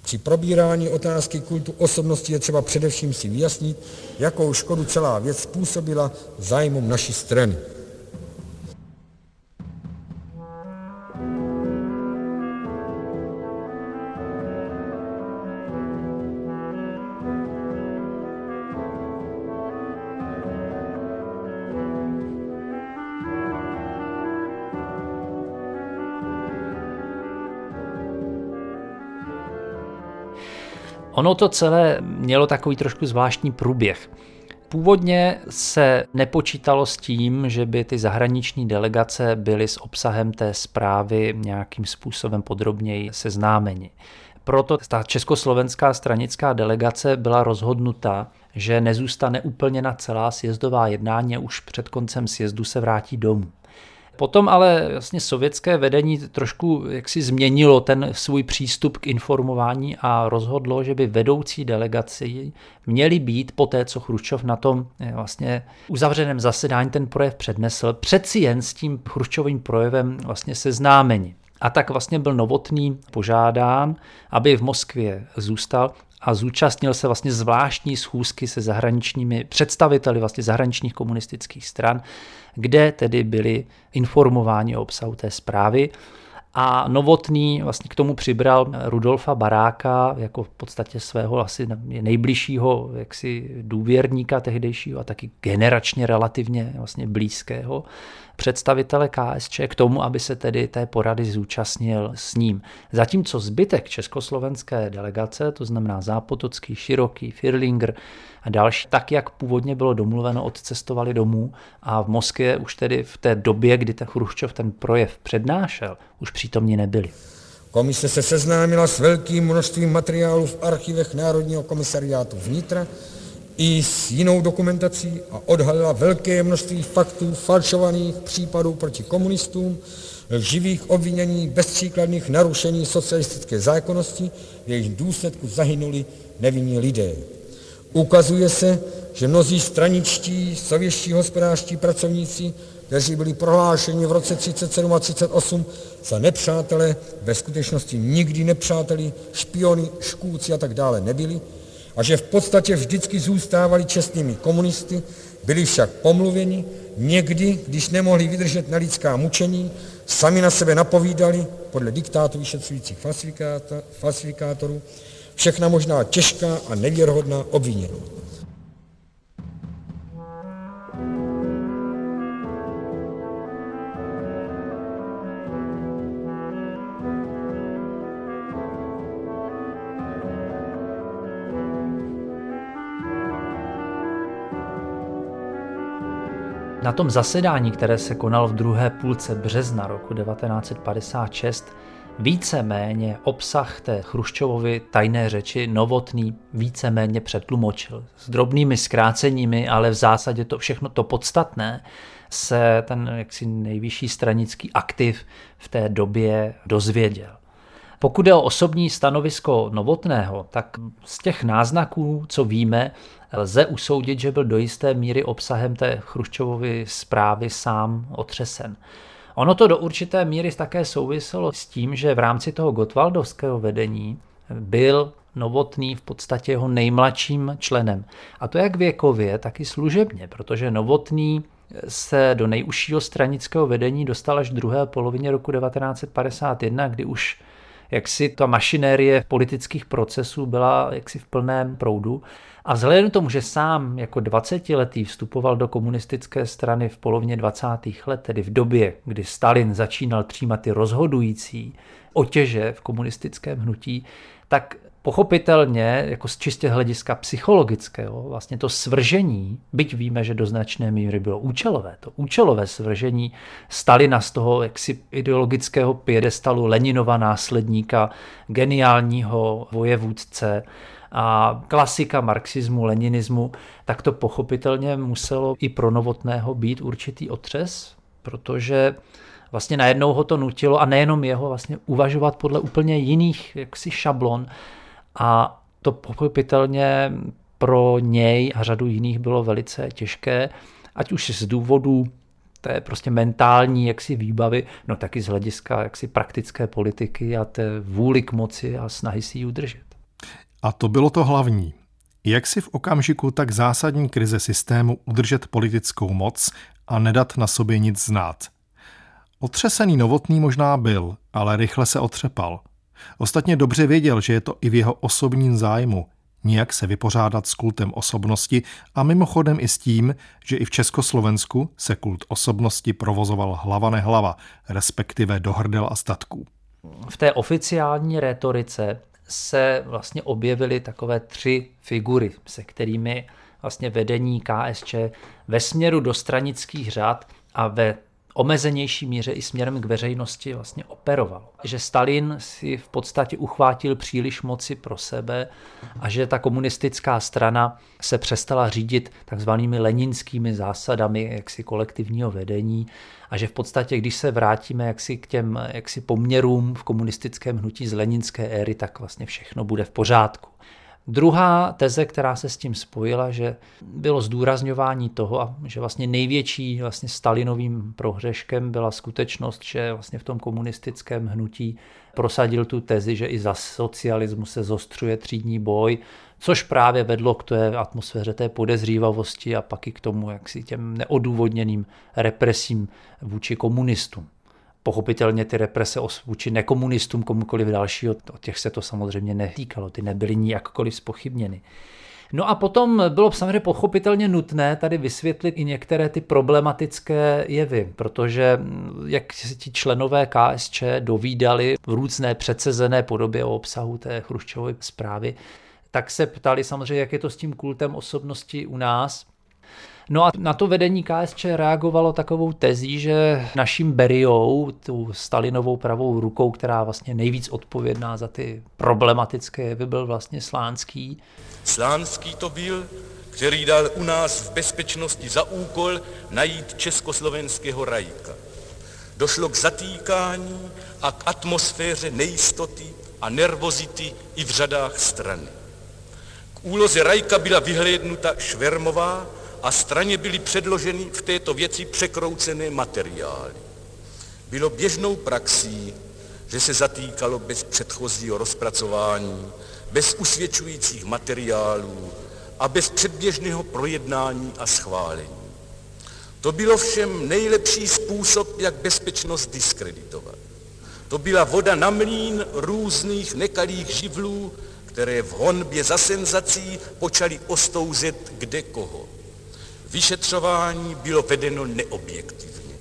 Při 0.01 0.17
probírání 0.17 0.89
otázky 0.89 1.39
kultu 1.39 1.75
osobnosti 1.77 2.33
je 2.33 2.39
třeba 2.39 2.61
především 2.61 3.13
si 3.13 3.29
vyjasnit, 3.29 3.77
jakou 4.19 4.53
škodu 4.53 4.85
celá 4.85 5.19
věc 5.19 5.39
způsobila 5.39 6.11
zájmům 6.37 6.89
naší 6.89 7.13
strany. 7.13 7.57
Ono 31.15 31.35
to 31.35 31.49
celé 31.49 31.97
mělo 32.01 32.47
takový 32.47 32.75
trošku 32.75 33.05
zvláštní 33.05 33.51
průběh. 33.51 34.09
Původně 34.69 35.39
se 35.49 36.05
nepočítalo 36.13 36.85
s 36.85 36.97
tím, 36.97 37.49
že 37.49 37.65
by 37.65 37.83
ty 37.83 37.97
zahraniční 37.97 38.67
delegace 38.67 39.35
byly 39.35 39.67
s 39.67 39.81
obsahem 39.81 40.33
té 40.33 40.53
zprávy 40.53 41.33
nějakým 41.37 41.85
způsobem 41.85 42.41
podrobněji 42.41 43.09
seznámeni. 43.13 43.91
Proto 44.43 44.77
ta 44.87 45.03
československá 45.03 45.93
stranická 45.93 46.53
delegace 46.53 47.17
byla 47.17 47.43
rozhodnuta, 47.43 48.27
že 48.55 48.81
nezůstane 48.81 49.41
úplně 49.41 49.81
na 49.81 49.93
celá 49.93 50.31
sjezdová 50.31 50.87
jednání 50.87 51.35
a 51.35 51.39
už 51.39 51.59
před 51.59 51.89
koncem 51.89 52.27
sjezdu 52.27 52.63
se 52.63 52.79
vrátí 52.79 53.17
domů. 53.17 53.51
Potom 54.15 54.49
ale 54.49 54.87
vlastně 54.91 55.19
sovětské 55.19 55.77
vedení 55.77 56.17
trošku 56.17 56.83
jaksi 56.89 57.21
změnilo 57.21 57.81
ten 57.81 58.09
svůj 58.11 58.43
přístup 58.43 58.97
k 58.97 59.07
informování 59.07 59.97
a 60.01 60.29
rozhodlo, 60.29 60.83
že 60.83 60.95
by 60.95 61.07
vedoucí 61.07 61.65
delegaci 61.65 62.53
měli 62.85 63.19
být 63.19 63.51
po 63.55 63.65
té, 63.65 63.85
co 63.85 63.99
Chruščov 63.99 64.43
na 64.43 64.55
tom 64.55 64.87
eh, 64.99 65.11
vlastně 65.15 65.65
uzavřeném 65.87 66.39
zasedání 66.39 66.89
ten 66.89 67.07
projev 67.07 67.35
přednesl, 67.35 67.93
přeci 67.93 68.39
jen 68.39 68.61
s 68.61 68.73
tím 68.73 69.01
Chruščovým 69.09 69.59
projevem 69.59 70.17
vlastně 70.17 70.55
seznámeni. 70.55 71.35
A 71.61 71.69
tak 71.69 71.89
vlastně 71.89 72.19
byl 72.19 72.33
Novotný 72.33 72.99
požádán, 73.11 73.95
aby 74.31 74.57
v 74.57 74.61
Moskvě 74.61 75.27
zůstal 75.37 75.91
a 76.21 76.33
zúčastnil 76.33 76.93
se 76.93 77.07
vlastně 77.07 77.31
zvláštní 77.31 77.97
schůzky 77.97 78.47
se 78.47 78.61
zahraničními 78.61 79.43
představiteli 79.43 80.19
vlastně 80.19 80.43
zahraničních 80.43 80.93
komunistických 80.93 81.67
stran, 81.67 82.01
kde 82.55 82.91
tedy 82.91 83.23
byli 83.23 83.65
informováni 83.93 84.77
o 84.77 84.81
obsahu 84.81 85.15
té 85.15 85.31
zprávy. 85.31 85.89
A 86.57 86.87
Novotný 86.87 87.61
vlastně 87.61 87.87
k 87.89 87.95
tomu 87.95 88.13
přibral 88.13 88.71
Rudolfa 88.85 89.35
Baráka 89.35 90.15
jako 90.17 90.43
v 90.43 90.49
podstatě 90.49 90.99
svého 90.99 91.39
asi 91.39 91.67
nejbližšího 91.85 92.89
jaksi 92.95 93.51
důvěrníka 93.61 94.39
tehdejšího 94.39 94.99
a 94.99 95.03
taky 95.03 95.29
generačně 95.41 96.07
relativně 96.07 96.73
vlastně 96.77 97.07
blízkého 97.07 97.83
představitele 98.35 99.09
KSČ 99.09 99.61
k 99.67 99.75
tomu, 99.75 100.03
aby 100.03 100.19
se 100.19 100.35
tedy 100.35 100.67
té 100.67 100.85
porady 100.85 101.25
zúčastnil 101.25 102.11
s 102.15 102.35
ním. 102.35 102.61
Zatímco 102.91 103.39
zbytek 103.39 103.89
československé 103.89 104.89
delegace, 104.89 105.51
to 105.51 105.65
znamená 105.65 106.01
Zápotocký, 106.01 106.75
Široký, 106.75 107.31
Firlinger 107.31 107.95
a 108.43 108.49
další, 108.49 108.87
tak 108.89 109.11
jak 109.11 109.29
původně 109.29 109.75
bylo 109.75 109.93
domluveno, 109.93 110.43
odcestovali 110.43 111.13
domů 111.13 111.53
a 111.81 112.01
v 112.01 112.07
Moskvě 112.07 112.57
už 112.57 112.75
tedy 112.75 113.03
v 113.03 113.17
té 113.17 113.35
době, 113.35 113.77
kdy 113.77 113.93
ten 113.93 114.07
Chruščov 114.07 114.53
ten 114.53 114.71
projev 114.71 115.17
přednášel, 115.17 115.97
už 116.19 116.31
přítomní 116.31 116.77
nebyli. 116.77 117.09
Komise 117.71 118.09
se 118.09 118.21
seznámila 118.21 118.87
s 118.87 118.99
velkým 118.99 119.45
množstvím 119.45 119.91
materiálů 119.91 120.45
v 120.45 120.63
archivech 120.63 121.13
Národního 121.13 121.63
komisariátu 121.63 122.37
vnitra, 122.39 122.87
i 123.57 123.83
s 123.83 124.11
jinou 124.11 124.41
dokumentací 124.41 125.19
a 125.31 125.41
odhalila 125.45 125.91
velké 125.91 126.43
množství 126.43 126.83
faktů 126.83 127.33
falšovaných 127.33 128.15
případů 128.15 128.73
proti 128.73 129.03
komunistům, 129.03 129.77
živých 130.37 130.89
obvinění, 130.89 131.49
bezpříkladných 131.49 132.29
narušení 132.29 132.85
socialistické 132.85 133.59
zákonnosti, 133.59 134.31
v 134.67 134.69
jejich 134.69 134.95
důsledku 134.95 135.47
zahynuli 135.47 136.05
nevinní 136.39 136.79
lidé. 136.79 137.11
Ukazuje 137.93 138.49
se, 138.49 138.79
že 139.13 139.27
mnozí 139.27 139.59
straničtí, 139.59 140.55
sovětští 140.55 141.11
hospodářští 141.11 141.77
pracovníci, 141.77 142.53
kteří 142.87 143.15
byli 143.15 143.33
prohlášeni 143.33 144.05
v 144.05 144.11
roce 144.11 144.35
37 144.35 144.93
a 144.93 144.99
38 144.99 145.65
za 146.05 146.19
nepřátelé, 146.19 146.95
ve 147.21 147.35
skutečnosti 147.35 147.97
nikdy 147.97 148.43
nepřáteli, 148.43 149.13
špiony, 149.33 149.89
škůci 149.99 150.53
a 150.53 150.57
tak 150.57 150.73
dále 150.73 151.01
nebyli, 151.01 151.41
a 151.95 152.03
že 152.03 152.17
v 152.17 152.21
podstatě 152.21 152.75
vždycky 152.75 153.19
zůstávali 153.19 153.85
čestnými 153.85 154.35
komunisty, 154.35 155.03
byli 155.43 155.65
však 155.65 155.89
pomluveni, 155.89 156.65
někdy, 156.97 157.59
když 157.67 157.89
nemohli 157.89 158.27
vydržet 158.27 158.69
na 158.69 158.77
lidská 158.77 159.17
mučení, 159.17 159.71
sami 160.05 160.41
na 160.41 160.51
sebe 160.51 160.75
napovídali 160.75 161.47
podle 161.71 161.91
diktátu 161.91 162.39
vyšetřujících 162.39 162.97
falsifikátorů 163.99 164.81
všechna 165.35 165.67
možná 165.67 166.03
těžká 166.03 166.59
a 166.69 166.75
nevěrhodná 166.75 167.45
obvinění. 167.51 168.14
Na 186.85 186.91
tom 186.91 187.09
zasedání, 187.09 187.71
které 187.71 187.97
se 187.97 188.15
konalo 188.15 188.47
v 188.47 188.53
druhé 188.53 188.89
půlce 188.89 189.35
března 189.35 189.87
roku 189.87 190.13
1956, 190.13 191.77
víceméně 192.19 193.17
obsah 193.23 193.81
té 193.81 194.01
Chruščovovy 194.01 194.81
tajné 194.91 195.29
řeči 195.29 195.67
Novotný 195.67 196.35
víceméně 196.53 197.21
přetlumočil. 197.21 198.05
S 198.17 198.29
drobnými 198.29 198.77
zkráceními, 198.77 199.67
ale 199.67 199.89
v 199.89 199.93
zásadě 199.93 200.45
to 200.45 200.57
všechno 200.57 200.89
to 200.89 201.03
podstatné 201.03 201.83
se 202.29 202.83
ten 202.87 203.11
jaksi 203.15 203.45
nejvyšší 203.45 204.09
stranický 204.09 204.73
aktiv 204.73 205.25
v 205.57 205.67
té 205.67 205.89
době 205.89 206.53
dozvěděl. 206.65 207.37
Pokud 207.99 208.27
je 208.27 208.33
o 208.33 208.41
osobní 208.41 208.89
stanovisko 208.89 209.69
Novotného, 209.73 210.45
tak 210.49 210.77
z 211.05 211.17
těch 211.17 211.43
náznaků, 211.43 212.25
co 212.29 212.45
víme, 212.45 212.91
lze 213.33 213.65
usoudit, 213.65 214.19
že 214.19 214.31
byl 214.31 214.43
do 214.43 214.57
jisté 214.57 214.93
míry 214.93 215.23
obsahem 215.23 215.75
té 215.75 215.97
Chruščovovy 216.01 216.85
zprávy 216.87 217.49
sám 217.49 218.07
otřesen. 218.11 218.75
Ono 219.35 219.55
to 219.55 219.67
do 219.67 219.77
určité 219.77 220.25
míry 220.25 220.51
také 220.51 220.85
souviselo 220.85 221.51
s 221.51 221.65
tím, 221.65 221.95
že 221.95 222.15
v 222.15 222.19
rámci 222.19 222.51
toho 222.51 222.71
Gotwaldovského 222.71 223.59
vedení 223.59 224.19
byl 224.49 225.11
Novotný 225.35 225.95
v 225.95 226.01
podstatě 226.01 226.51
jeho 226.51 226.67
nejmladším 226.67 227.55
členem. 227.59 228.05
A 228.39 228.47
to 228.47 228.57
jak 228.57 228.75
věkově, 228.75 229.37
tak 229.37 229.59
i 229.59 229.65
služebně, 229.65 230.27
protože 230.27 230.71
Novotný 230.71 231.43
se 231.87 232.31
do 232.33 232.47
nejužšího 232.47 233.01
stranického 233.01 233.67
vedení 233.67 234.05
dostal 234.05 234.39
až 234.39 234.51
v 234.51 234.53
druhé 234.53 234.85
polovině 234.85 235.31
roku 235.31 235.51
1951, 235.51 236.87
kdy 236.87 237.05
už 237.05 237.41
jaksi 237.91 238.29
ta 238.29 238.45
mašinérie 238.45 239.25
politických 239.27 239.85
procesů 239.85 240.45
byla 240.45 240.89
jaksi 240.93 241.19
v 241.19 241.25
plném 241.25 241.75
proudu. 241.75 242.23
A 242.65 242.73
vzhledem 242.73 243.09
k 243.09 243.13
tomu, 243.13 243.29
že 243.29 243.41
sám 243.41 243.99
jako 243.99 244.19
20-letý 244.19 245.03
vstupoval 245.03 245.55
do 245.55 245.67
komunistické 245.67 246.45
strany 246.45 246.89
v 246.89 246.97
polovině 246.97 247.37
20. 247.37 247.67
let, 248.05 248.21
tedy 248.21 248.41
v 248.41 248.53
době, 248.53 248.93
kdy 249.05 249.23
Stalin 249.23 249.73
začínal 249.73 250.23
přijímat 250.23 250.61
ty 250.61 250.71
rozhodující 250.71 251.73
otěže 252.13 252.71
v 252.71 252.81
komunistickém 252.81 253.59
hnutí, 253.59 254.05
tak 254.47 254.75
pochopitelně, 255.05 256.03
jako 256.07 256.27
z 256.27 256.37
čistě 256.37 256.69
hlediska 256.69 257.15
psychologického, 257.15 258.23
vlastně 258.23 258.57
to 258.57 258.69
svržení, 258.69 259.59
byť 259.73 259.93
víme, 259.93 260.23
že 260.23 260.33
do 260.33 260.45
značné 260.45 260.91
míry 260.91 261.19
bylo 261.19 261.39
účelové, 261.39 261.95
to 261.99 262.11
účelové 262.15 262.67
svržení 262.67 263.31
Stalina 263.69 264.21
z 264.21 264.31
toho 264.31 264.63
jaksi 264.63 264.99
ideologického 265.11 265.93
piedestalu 265.93 266.65
Leninova 266.65 267.17
následníka, 267.17 268.09
geniálního 268.47 269.67
vojevůdce, 269.71 270.63
a 271.11 271.63
klasika 271.67 272.21
marxismu, 272.21 272.85
leninismu, 272.85 273.51
tak 273.85 274.01
to 274.01 274.11
pochopitelně 274.11 274.97
muselo 274.97 275.55
i 275.59 275.69
pro 275.69 275.91
Novotného 275.91 276.55
být 276.55 276.81
určitý 276.81 277.29
otřes, 277.29 277.95
protože 278.21 278.95
vlastně 279.51 279.77
najednou 279.77 280.13
ho 280.13 280.23
to 280.23 280.37
nutilo 280.37 280.81
a 280.81 280.85
nejenom 280.85 281.23
jeho 281.23 281.47
vlastně 281.47 281.77
uvažovat 281.85 282.35
podle 282.35 282.59
úplně 282.59 282.97
jiných 282.97 283.55
jaksi 283.55 283.91
šablon 283.91 284.47
a 285.15 285.61
to 285.81 285.91
pochopitelně 285.91 287.11
pro 287.57 287.99
něj 287.99 288.51
a 288.55 288.63
řadu 288.63 288.85
jiných 288.85 289.19
bylo 289.19 289.43
velice 289.43 289.89
těžké, 289.93 290.49
ať 290.95 291.11
už 291.11 291.29
z 291.29 291.45
důvodu 291.45 292.05
té 292.61 292.81
prostě 292.81 293.11
mentální 293.11 293.87
jaksi 293.87 294.15
výbavy, 294.15 294.67
no 294.87 294.95
taky 294.95 295.21
z 295.21 295.27
hlediska 295.27 295.83
jaksi 295.83 296.07
praktické 296.07 296.67
politiky 296.67 297.37
a 297.37 297.45
té 297.45 297.79
vůli 297.79 298.21
k 298.21 298.31
moci 298.31 298.77
a 298.77 298.89
snahy 298.89 299.21
si 299.21 299.37
ji 299.37 299.45
udržet. 299.45 299.83
A 300.61 300.71
to 300.71 300.89
bylo 300.89 301.09
to 301.09 301.23
hlavní. 301.23 301.73
Jak 302.23 302.47
si 302.47 302.61
v 302.61 302.69
okamžiku 302.71 303.31
tak 303.31 303.51
zásadní 303.51 304.09
krize 304.09 304.39
systému 304.39 304.97
udržet 305.05 305.47
politickou 305.47 306.13
moc 306.13 306.49
a 306.87 306.99
nedat 306.99 307.37
na 307.37 307.47
sobě 307.47 307.79
nic 307.79 308.05
znát? 308.05 308.43
Otřesený 309.39 309.97
novotný 309.97 310.39
možná 310.39 310.77
byl, 310.77 311.17
ale 311.33 311.57
rychle 311.57 311.85
se 311.85 311.99
otřepal. 311.99 312.59
Ostatně 313.17 313.55
dobře 313.55 313.87
věděl, 313.87 314.21
že 314.21 314.33
je 314.33 314.41
to 314.41 314.55
i 314.61 314.69
v 314.69 314.75
jeho 314.75 314.93
osobním 314.93 315.57
zájmu, 315.57 316.05
nijak 316.43 316.73
se 316.73 316.87
vypořádat 316.87 317.47
s 317.47 317.53
kultem 317.53 317.91
osobnosti 317.93 318.63
a 318.95 319.03
mimochodem 319.03 319.57
i 319.59 319.67
s 319.67 319.77
tím, 319.77 320.15
že 320.45 320.57
i 320.57 320.65
v 320.65 320.69
Československu 320.69 321.69
se 321.77 321.95
kult 321.95 322.25
osobnosti 322.27 322.93
provozoval 322.93 323.59
hlava 323.61 323.89
nehlava, 323.89 324.37
respektive 324.69 325.39
do 325.39 325.53
hrdel 325.53 325.87
a 325.91 325.95
statků. 325.95 326.45
V 327.09 327.17
té 327.17 327.33
oficiální 327.33 328.19
rétorice 328.19 329.01
se 329.27 329.83
vlastně 329.85 330.21
objevily 330.21 330.79
takové 330.79 331.19
tři 331.19 331.69
figury, 331.81 332.31
se 332.45 332.63
kterými 332.63 333.27
vlastně 333.61 333.89
vedení 333.89 334.41
KSČ 334.41 334.95
ve 335.47 335.59
směru 335.59 335.99
do 335.99 336.13
stranických 336.13 336.91
řad 336.91 337.27
a 337.53 337.67
ve 337.67 337.97
omezenější 338.37 339.05
míře 339.05 339.31
i 339.31 339.41
směrem 339.41 339.81
k 339.81 339.85
veřejnosti 339.85 340.53
vlastně 340.53 340.83
operoval. 340.85 341.49
Že 341.63 341.79
Stalin 341.79 342.35
si 342.39 342.77
v 342.77 342.87
podstatě 342.87 343.37
uchvátil 343.37 343.95
příliš 343.95 344.41
moci 344.41 344.75
pro 344.75 344.97
sebe 344.97 345.47
a 345.99 346.09
že 346.09 346.27
ta 346.27 346.39
komunistická 346.39 347.19
strana 347.19 347.77
se 348.01 348.17
přestala 348.17 348.69
řídit 348.69 349.11
takzvanými 349.25 349.79
leninskými 349.79 350.53
zásadami 350.53 351.29
jaksi 351.31 351.63
kolektivního 351.63 352.31
vedení 352.31 352.87
a 353.29 353.37
že 353.37 353.47
v 353.47 353.51
podstatě, 353.51 353.97
když 353.97 354.15
se 354.15 354.31
vrátíme 354.31 354.87
jaksi 354.87 355.17
k 355.17 355.27
těm 355.27 355.59
jaksi 355.73 356.01
poměrům 356.01 356.73
v 356.73 356.83
komunistickém 356.83 357.57
hnutí 357.57 357.87
z 357.87 357.93
leninské 357.93 358.47
éry, 358.47 358.75
tak 358.75 358.99
vlastně 358.99 359.25
všechno 359.25 359.63
bude 359.63 359.83
v 359.83 359.91
pořádku. 359.91 360.54
Druhá 361.07 361.71
teze, 361.71 362.05
která 362.05 362.35
se 362.35 362.49
s 362.49 362.57
tím 362.57 362.75
spojila, 362.75 363.31
že 363.31 363.55
bylo 363.81 364.21
zdůrazňování 364.21 365.09
toho, 365.09 365.55
že 365.65 365.79
vlastně 365.79 366.07
největší 366.07 366.81
vlastně 366.81 367.09
Stalinovým 367.09 367.93
prohřeškem 367.95 368.71
byla 368.71 368.91
skutečnost, 368.91 369.63
že 369.63 369.93
vlastně 369.93 370.19
v 370.19 370.23
tom 370.23 370.39
komunistickém 370.39 371.27
hnutí 371.27 371.77
prosadil 372.15 372.65
tu 372.65 372.81
tezi, 372.81 373.15
že 373.15 373.25
i 373.25 373.39
za 373.39 373.53
socialismu 373.53 374.45
se 374.45 374.63
zostřuje 374.63 375.17
třídní 375.17 375.59
boj, 375.59 375.97
což 376.39 376.63
právě 376.63 377.03
vedlo 377.03 377.33
k 377.33 377.43
té 377.43 377.77
atmosféře 377.77 378.33
té 378.33 378.49
podezřívavosti 378.49 379.55
a 379.55 379.61
pak 379.61 379.87
i 379.87 379.91
k 379.91 379.99
tomu, 379.99 380.29
jak 380.29 380.49
si 380.49 380.63
těm 380.63 380.97
neodůvodněným 380.97 381.85
represím 382.15 382.87
vůči 383.21 383.55
komunistům. 383.55 384.27
Pochopitelně 384.87 385.45
ty 385.45 385.57
represe 385.57 385.99
vůči 386.25 386.51
nekomunistům, 386.51 387.23
komukoliv 387.23 387.67
dalšího, 387.67 388.15
o 388.33 388.37
těch 388.37 388.57
se 388.59 388.69
to 388.69 388.81
samozřejmě 388.81 389.33
netýkalo, 389.33 389.89
ty 389.89 390.01
nebyly 390.01 390.35
nijakkoliv 390.35 390.95
spochybněny. 390.95 391.61
No 392.33 392.49
a 392.49 392.55
potom 392.55 393.03
bylo 393.09 393.31
samozřejmě 393.31 393.59
pochopitelně 393.59 394.27
nutné 394.27 394.75
tady 394.75 394.97
vysvětlit 394.97 395.57
i 395.57 395.63
některé 395.63 396.09
ty 396.09 396.21
problematické 396.21 397.45
jevy, 397.47 397.93
protože 397.95 398.59
jak 399.07 399.33
si 399.33 399.55
ti 399.55 399.71
členové 399.71 400.25
KSČ 400.25 400.83
dovídali 400.99 401.75
v 401.87 401.93
různé 401.93 402.35
přecezené 402.35 403.03
podobě 403.03 403.45
o 403.45 403.55
obsahu 403.55 403.97
té 403.97 404.21
Chruščovy 404.21 404.75
zprávy, 404.79 405.35
tak 405.91 406.11
se 406.11 406.25
ptali 406.25 406.63
samozřejmě, 406.63 406.99
jak 406.99 407.13
je 407.13 407.19
to 407.19 407.29
s 407.29 407.37
tím 407.37 407.53
kultem 407.53 407.95
osobnosti 407.95 408.65
u 408.65 408.77
nás. 408.77 409.25
No 410.09 410.23
a 410.23 410.31
na 410.37 410.53
to 410.53 410.67
vedení 410.67 411.03
KSČ 411.03 411.45
reagovalo 411.45 412.13
takovou 412.13 412.53
tezí, 412.53 412.99
že 412.99 413.47
naším 413.55 413.91
Beriou, 413.91 414.71
tu 414.71 415.13
Stalinovou 415.13 415.77
pravou 415.77 416.19
rukou, 416.19 416.51
která 416.51 416.83
vlastně 416.83 417.13
nejvíc 417.13 417.49
odpovědná 417.49 418.17
za 418.17 418.27
ty 418.27 418.63
problematické 418.77 419.63
jevy, 419.63 419.85
byl 419.85 420.05
vlastně 420.05 420.41
Slánský. 420.41 421.17
Slánský 421.63 422.35
to 422.35 422.49
byl, 422.49 422.85
který 423.29 423.65
dal 423.65 423.89
u 423.95 424.03
nás 424.03 424.41
v 424.41 424.53
bezpečnosti 424.53 425.29
za 425.29 425.43
úkol 425.43 426.01
najít 426.31 426.73
československého 426.77 427.85
rajka. 427.85 428.31
Došlo 429.17 429.49
k 429.49 429.55
zatýkání 429.55 430.59
a 431.01 431.11
k 431.11 431.23
atmosféře 431.25 432.11
nejistoty 432.11 432.85
a 433.21 433.29
nervozity 433.29 434.13
i 434.35 434.43
v 434.43 434.49
řadách 434.49 434.99
strany 434.99 435.47
úloze 436.65 437.03
Rajka 437.03 437.39
byla 437.39 437.59
vyhlédnuta 437.59 438.33
Švermová 438.37 439.25
a 439.65 439.71
straně 439.71 440.17
byly 440.17 440.39
předloženy 440.39 441.09
v 441.13 441.21
této 441.21 441.53
věci 441.53 441.85
překroucené 441.85 442.69
materiály. 442.69 443.53
Bylo 444.49 444.69
běžnou 444.69 445.15
praxí, 445.15 445.93
že 446.47 446.59
se 446.59 446.73
zatýkalo 446.73 447.39
bez 447.39 447.63
předchozího 447.63 448.37
rozpracování, 448.37 449.51
bez 449.91 450.15
usvědčujících 450.19 451.05
materiálů 451.05 452.11
a 452.59 452.67
bez 452.67 452.89
předběžného 452.89 453.63
projednání 453.63 454.53
a 454.57 454.67
schválení. 454.67 455.49
To 456.41 456.51
bylo 456.51 456.77
všem 456.77 457.27
nejlepší 457.29 457.87
způsob, 457.87 458.59
jak 458.59 458.75
bezpečnost 458.75 459.49
diskreditovat. 459.51 460.35
To 461.07 461.17
byla 461.17 461.43
voda 461.43 461.75
na 461.75 461.89
mlín 461.89 462.45
různých 462.53 463.35
nekalých 463.35 463.87
živlů, 463.87 464.53
které 464.85 465.21
v 465.21 465.31
honbě 465.31 465.83
za 465.83 465.97
senzací 465.97 466.79
počali 466.99 467.39
ostouzet 467.47 468.33
kde 468.37 468.61
koho. 468.61 469.14
Vyšetřování 469.95 470.95
bylo 470.95 471.21
vedeno 471.21 471.65
neobjektivně. 471.65 472.75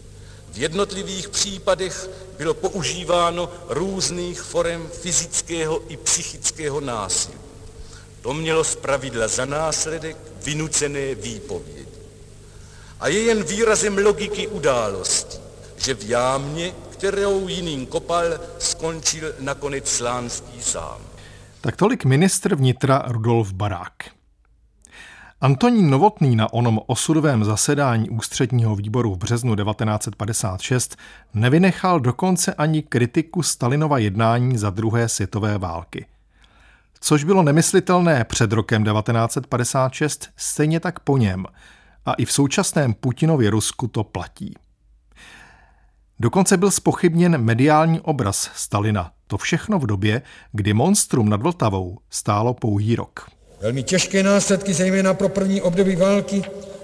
V 0.53 0.59
jednotlivých 0.59 1.29
případech 1.29 2.11
bylo 2.39 2.55
používáno 2.55 3.53
různých 3.69 4.41
forem 4.41 4.89
fyzického 5.03 5.83
i 5.89 5.97
psychického 5.97 6.81
násilí. 6.81 7.39
To 8.21 8.35
mělo 8.35 8.65
zpravidla 8.65 9.29
za 9.29 9.45
následek 9.45 10.17
vynucené 10.45 11.15
výpovědi. 11.15 11.87
A 13.01 13.09
je 13.09 13.23
jen 13.23 13.43
výrazem 13.43 13.99
logiky 13.99 14.49
události, 14.49 15.39
že 15.77 15.95
v 15.95 16.09
jámě, 16.09 16.75
kterou 16.91 17.49
jiným 17.49 17.87
kopal, 17.87 18.27
skončil 18.59 19.35
nakonec 19.39 19.89
Slánský 19.89 20.63
sám. 20.63 21.01
Tak 21.61 21.77
tolik 21.77 22.05
ministr 22.05 22.55
vnitra 22.55 23.05
Rudolf 23.07 23.53
Barák. 23.53 24.14
Antonín 25.45 25.91
Novotný 25.91 26.37
na 26.37 26.53
onom 26.53 26.81
osudovém 26.87 27.45
zasedání 27.45 28.11
ústředního 28.11 28.77
výboru 28.77 29.15
v 29.15 29.19
březnu 29.19 29.57
1956 29.57 30.97
nevynechal 31.35 32.01
dokonce 32.01 32.55
ani 32.55 32.83
kritiku 32.83 33.43
Stalinova 33.43 33.99
jednání 33.99 34.59
za 34.59 34.71
druhé 34.71 35.09
světové 35.09 35.59
války. 35.59 36.07
Což 37.01 37.25
bylo 37.25 37.43
nemyslitelné 37.43 38.25
před 38.25 38.53
rokem 38.53 38.85
1956, 38.85 40.29
stejně 40.37 40.81
tak 40.81 41.01
po 41.01 41.19
něm. 41.19 41.47
A 42.07 42.13
i 42.13 42.25
v 42.25 42.33
současném 42.33 42.95
Putinově 42.95 43.51
Rusku 43.51 43.89
to 43.89 44.05
platí. 44.05 44.55
Dokonce 46.21 46.57
byl 46.57 46.71
spochybněn 46.71 47.39
mediální 47.39 48.01
obraz 48.01 48.51
Stalina. 48.55 49.11
To 49.27 49.39
všechno 49.39 49.79
v 49.79 49.87
době, 49.87 50.23
kdy 50.53 50.75
monstrum 50.75 51.29
nad 51.29 51.43
Vltavou 51.43 51.99
stálo 52.11 52.55
pouhý 52.55 52.97
rok. 52.97 53.35
Velmi 53.61 53.83
těžké 53.83 54.23
následky, 54.23 54.75
zejména 54.75 55.15
pro 55.15 55.29
první 55.29 55.63
období 55.63 55.97
války, 55.97 56.43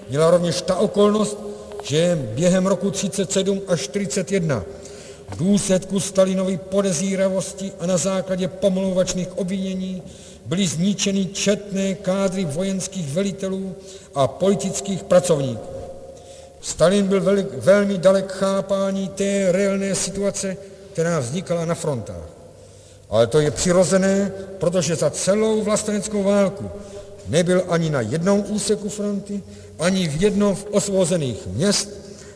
měla 0.09 0.31
rovněž 0.31 0.61
ta 0.61 0.75
okolnost, 0.75 1.37
že 1.83 2.19
během 2.35 2.67
roku 2.67 2.91
37 2.91 3.61
až 3.67 3.81
41 3.81 4.63
v 5.29 5.37
důsledku 5.37 5.99
Stalinovy 5.99 6.57
podezíravosti 6.57 7.71
a 7.79 7.85
na 7.85 7.97
základě 7.97 8.47
pomlouvačných 8.47 9.37
obvinění 9.37 10.03
byly 10.45 10.67
zničeny 10.67 11.25
četné 11.25 11.93
kádry 11.93 12.45
vojenských 12.45 13.13
velitelů 13.13 13.75
a 14.15 14.27
politických 14.27 15.03
pracovníků. 15.03 15.67
Stalin 16.61 17.07
byl 17.07 17.45
velmi 17.57 17.97
dalek 17.97 18.31
chápání 18.31 19.07
té 19.09 19.51
reálné 19.51 19.95
situace, 19.95 20.57
která 20.93 21.19
vznikala 21.19 21.65
na 21.65 21.75
frontách. 21.75 22.30
Ale 23.11 23.27
to 23.27 23.39
je 23.39 23.51
přirozené, 23.51 24.31
protože 24.57 24.95
za 24.95 25.09
celou 25.09 25.63
vlasteneckou 25.63 26.23
válku 26.23 26.69
nebyl 27.27 27.63
ani 27.69 27.89
na 27.89 28.01
jednom 28.01 28.43
úseku 28.47 28.89
fronty, 28.89 29.43
ani 29.79 30.07
v 30.07 30.21
jednom 30.21 30.55
z 30.55 30.65
osvozených 30.71 31.47
měst, 31.47 31.89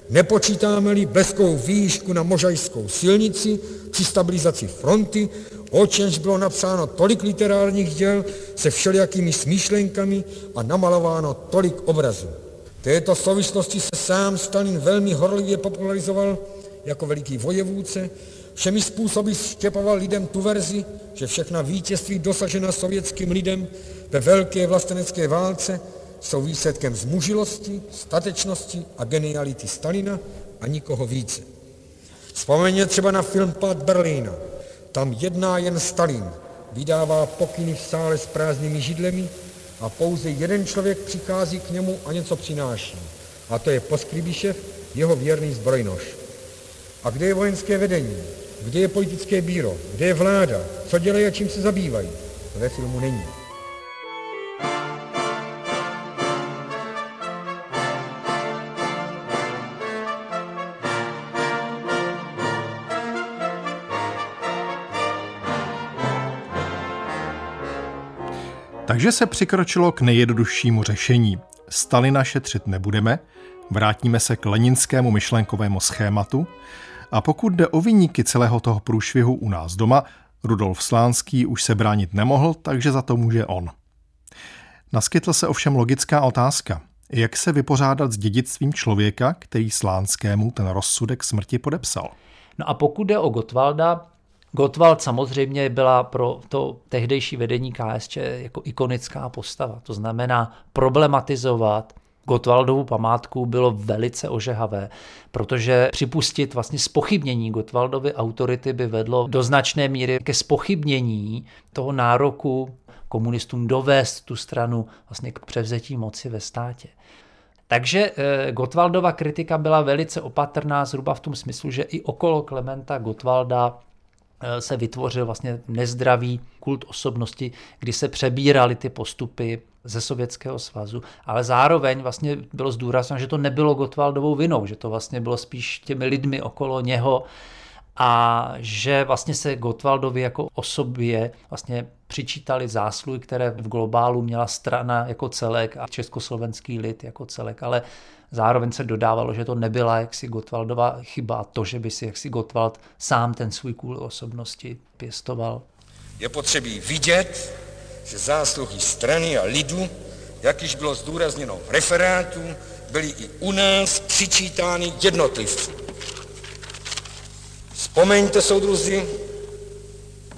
nepočítáme-li 0.10 1.06
bleskou 1.06 1.56
výšku 1.56 2.14
na 2.14 2.24
Možajskou 2.24 2.88
silnici 2.88 3.60
při 3.92 4.06
stabilizaci 4.06 4.68
fronty, 4.68 5.30
o 5.72 5.88
čemž 5.88 6.18
bylo 6.18 6.38
napsáno 6.38 6.88
tolik 6.88 7.24
literárních 7.24 7.96
děl 7.96 8.26
se 8.56 8.70
všelijakými 8.70 9.34
smýšlenkami 9.34 10.24
a 10.56 10.64
namalováno 10.64 11.34
tolik 11.34 11.76
obrazů. 11.86 12.28
V 12.80 12.84
této 12.84 13.16
souvislosti 13.16 13.80
se 13.80 13.90
sám 13.96 14.38
Stalin 14.38 14.80
velmi 14.80 15.14
horlivě 15.14 15.58
popularizoval 15.58 16.38
jako 16.86 17.06
veliký 17.06 17.38
vojevůdce, 17.38 18.10
všemi 18.56 18.82
způsoby 18.82 19.32
štěpoval 19.32 19.98
lidem 19.98 20.28
tu 20.28 20.42
verzi, 20.42 20.86
že 21.14 21.28
všechna 21.28 21.62
vítězství 21.62 22.20
dosažená 22.20 22.72
sovětským 22.72 23.32
lidem 23.32 23.68
ve 24.10 24.20
velké 24.20 24.68
vlastenecké 24.68 25.28
válce 25.28 25.80
jsou 26.20 26.42
výsledkem 26.42 26.96
zmužilosti, 26.96 27.82
statečnosti 27.92 28.86
a 28.98 29.04
geniality 29.04 29.68
Stalina 29.68 30.20
a 30.62 30.68
nikoho 30.68 31.08
více. 31.08 31.42
Vzpomeňte 32.34 32.86
třeba 32.86 33.12
na 33.12 33.22
film 33.22 33.52
Pad 33.52 33.84
Berlína. 33.84 34.34
Tam 34.92 35.14
jedná 35.20 35.58
jen 35.58 35.80
Stalin, 35.80 36.30
vydává 36.72 37.26
pokyny 37.26 37.74
v 37.74 37.82
sále 37.82 38.18
s 38.18 38.26
prázdnými 38.26 38.82
židlemi 38.82 39.30
a 39.80 39.90
pouze 39.90 40.30
jeden 40.30 40.66
člověk 40.66 40.98
přichází 40.98 41.60
k 41.60 41.72
němu 41.72 42.00
a 42.06 42.14
něco 42.14 42.36
přináší. 42.36 42.98
A 43.50 43.60
to 43.60 43.70
je 43.70 43.80
Poskrybišev, 43.80 44.58
jeho 44.96 45.16
věrný 45.16 45.54
zbrojnož. 45.54 46.02
A 47.04 47.10
kde 47.10 47.26
je 47.26 47.34
vojenské 47.34 47.78
vedení? 47.78 48.18
Kde 48.66 48.80
je 48.80 48.88
politické 48.88 49.42
bíro? 49.42 49.74
Kde 49.96 50.06
je 50.06 50.14
vláda? 50.14 50.58
Co 50.88 51.00
dělají 51.00 51.26
a 51.26 51.32
čím 51.32 51.50
se 51.50 51.62
zabývají? 51.62 52.10
To 52.54 52.60
ve 52.60 52.70
filmu 52.70 53.00
není. 53.00 53.24
Takže 68.86 69.12
se 69.12 69.26
přikročilo 69.26 69.92
k 69.92 70.02
nejjednoduššímu 70.02 70.84
řešení. 70.84 71.40
Stalina 71.70 72.24
šetřit 72.24 72.68
nebudeme, 72.68 73.20
vrátíme 73.72 74.20
se 74.20 74.36
k 74.36 74.46
leninskému 74.46 75.12
myšlenkovému 75.12 75.80
schématu 75.80 76.48
a 77.16 77.22
pokud 77.22 77.54
jde 77.54 77.68
o 77.68 77.82
vyníky 77.82 78.24
celého 78.24 78.60
toho 78.60 78.80
průšvihu 78.80 79.36
u 79.36 79.50
nás 79.50 79.76
doma, 79.76 80.04
Rudolf 80.44 80.84
Slánský 80.84 81.46
už 81.46 81.64
se 81.64 81.76
bránit 81.76 82.14
nemohl, 82.14 82.54
takže 82.54 82.92
za 82.92 83.02
to 83.02 83.18
může 83.18 83.46
on. 83.46 83.70
Naskytla 84.94 85.34
se 85.34 85.48
ovšem 85.48 85.76
logická 85.76 86.22
otázka. 86.22 86.82
Jak 87.12 87.38
se 87.38 87.52
vypořádat 87.52 88.12
s 88.12 88.18
dědictvím 88.18 88.74
člověka, 88.74 89.36
který 89.40 89.72
Slánskému 89.72 90.52
ten 90.52 90.68
rozsudek 90.68 91.24
smrti 91.24 91.60
podepsal? 91.60 92.10
No 92.58 92.70
a 92.70 92.74
pokud 92.74 93.04
jde 93.04 93.20
o 93.20 93.30
Gotwalda, 93.30 94.06
Gottwald 94.52 95.02
samozřejmě 95.02 95.70
byla 95.70 96.04
pro 96.04 96.40
to 96.50 96.78
tehdejší 96.90 97.38
vedení 97.38 97.72
KSČ 97.72 98.18
jako 98.18 98.62
ikonická 98.66 99.30
postava. 99.30 99.80
To 99.84 99.94
znamená 99.94 100.52
problematizovat 100.74 101.94
Gotwaldovu 102.26 102.84
památku 102.84 103.46
bylo 103.46 103.72
velice 103.72 104.30
ožehavé, 104.30 104.90
protože 105.32 105.90
připustit 105.92 106.54
vlastně 106.54 106.80
spochybnění 106.80 107.52
Gotwaldovy 107.52 108.14
autority 108.14 108.74
by 108.74 108.88
vedlo 108.88 109.28
do 109.28 109.44
značné 109.44 109.88
míry 109.88 110.20
ke 110.24 110.34
spochybnění 110.34 111.46
toho 111.74 111.92
nároku 111.92 112.76
komunistům 113.08 113.68
dovést 113.68 114.26
tu 114.26 114.36
stranu 114.36 114.88
vlastně 115.10 115.32
k 115.32 115.40
převzetí 115.40 115.98
moci 115.98 116.30
ve 116.30 116.40
státě. 116.40 116.88
Takže 117.68 118.12
eh, 118.16 118.52
Gotwaldova 118.52 119.12
kritika 119.12 119.58
byla 119.58 119.82
velice 119.82 120.22
opatrná 120.22 120.86
zhruba 120.86 121.14
v 121.14 121.20
tom 121.20 121.36
smyslu, 121.36 121.72
že 121.72 121.84
i 121.84 122.02
okolo 122.02 122.42
Klementa 122.42 122.98
Gotwalda 122.98 123.80
Eh, 124.40 124.62
se 124.62 124.78
vytvořil 124.78 125.26
vlastně 125.26 125.60
nezdravý 125.68 126.40
kult 126.60 126.86
osobnosti, 126.88 127.52
kdy 127.80 127.94
se 127.94 128.08
přebíraly 128.08 128.76
ty 128.76 128.90
postupy 128.90 129.62
ze 129.86 130.02
Sovětského 130.02 130.60
svazu, 130.60 131.02
ale 131.26 131.44
zároveň 131.44 132.02
vlastně 132.02 132.38
bylo 132.54 132.72
zdůrazněno, 132.72 133.20
že 133.20 133.28
to 133.28 133.38
nebylo 133.38 133.74
Gotwaldovou 133.74 134.36
vinou, 134.36 134.66
že 134.66 134.76
to 134.76 134.90
vlastně 134.90 135.22
bylo 135.22 135.38
spíš 135.38 135.80
těmi 135.80 136.06
lidmi 136.06 136.42
okolo 136.42 136.82
něho 136.82 137.24
a 137.98 138.54
že 138.58 139.04
vlastně 139.04 139.36
se 139.36 139.56
Gotwaldovi 139.56 140.22
jako 140.22 140.48
osobě 140.54 141.32
vlastně 141.50 141.88
přičítali 142.08 142.68
zásluhy, 142.68 143.20
které 143.20 143.50
v 143.50 143.68
globálu 143.68 144.22
měla 144.22 144.48
strana 144.48 145.08
jako 145.08 145.30
celek 145.30 145.78
a 145.78 145.88
československý 145.88 146.80
lid 146.80 147.04
jako 147.04 147.26
celek, 147.26 147.64
ale 147.64 147.82
Zároveň 148.32 148.72
se 148.72 148.84
dodávalo, 148.84 149.34
že 149.34 149.46
to 149.46 149.56
nebyla 149.56 150.00
jaksi 150.00 150.28
Gotwaldova 150.28 150.98
chyba, 151.02 151.44
to, 151.44 151.66
že 151.66 151.80
by 151.80 151.92
si 151.92 152.06
jaksi 152.06 152.30
Gotwald 152.30 152.80
sám 152.98 153.34
ten 153.34 153.52
svůj 153.52 153.74
kůl 153.74 153.98
osobnosti 153.98 154.78
pěstoval. 154.98 155.62
Je 156.20 156.30
potřebí 156.30 156.80
vidět, 156.80 157.56
že 158.06 158.18
zásluhy 158.18 158.80
strany 158.80 159.38
a 159.38 159.44
lidu, 159.44 159.90
jak 160.42 160.62
již 160.62 160.76
bylo 160.76 160.96
zdůrazněno 160.96 161.60
v 161.68 161.72
referátu, 161.72 162.56
byly 162.90 163.08
i 163.08 163.30
u 163.40 163.52
nás 163.52 164.00
přičítány 164.00 164.94
jednotlivcům. 165.02 165.76
Vzpomeňte, 167.74 168.42
soudruzi, 168.42 169.08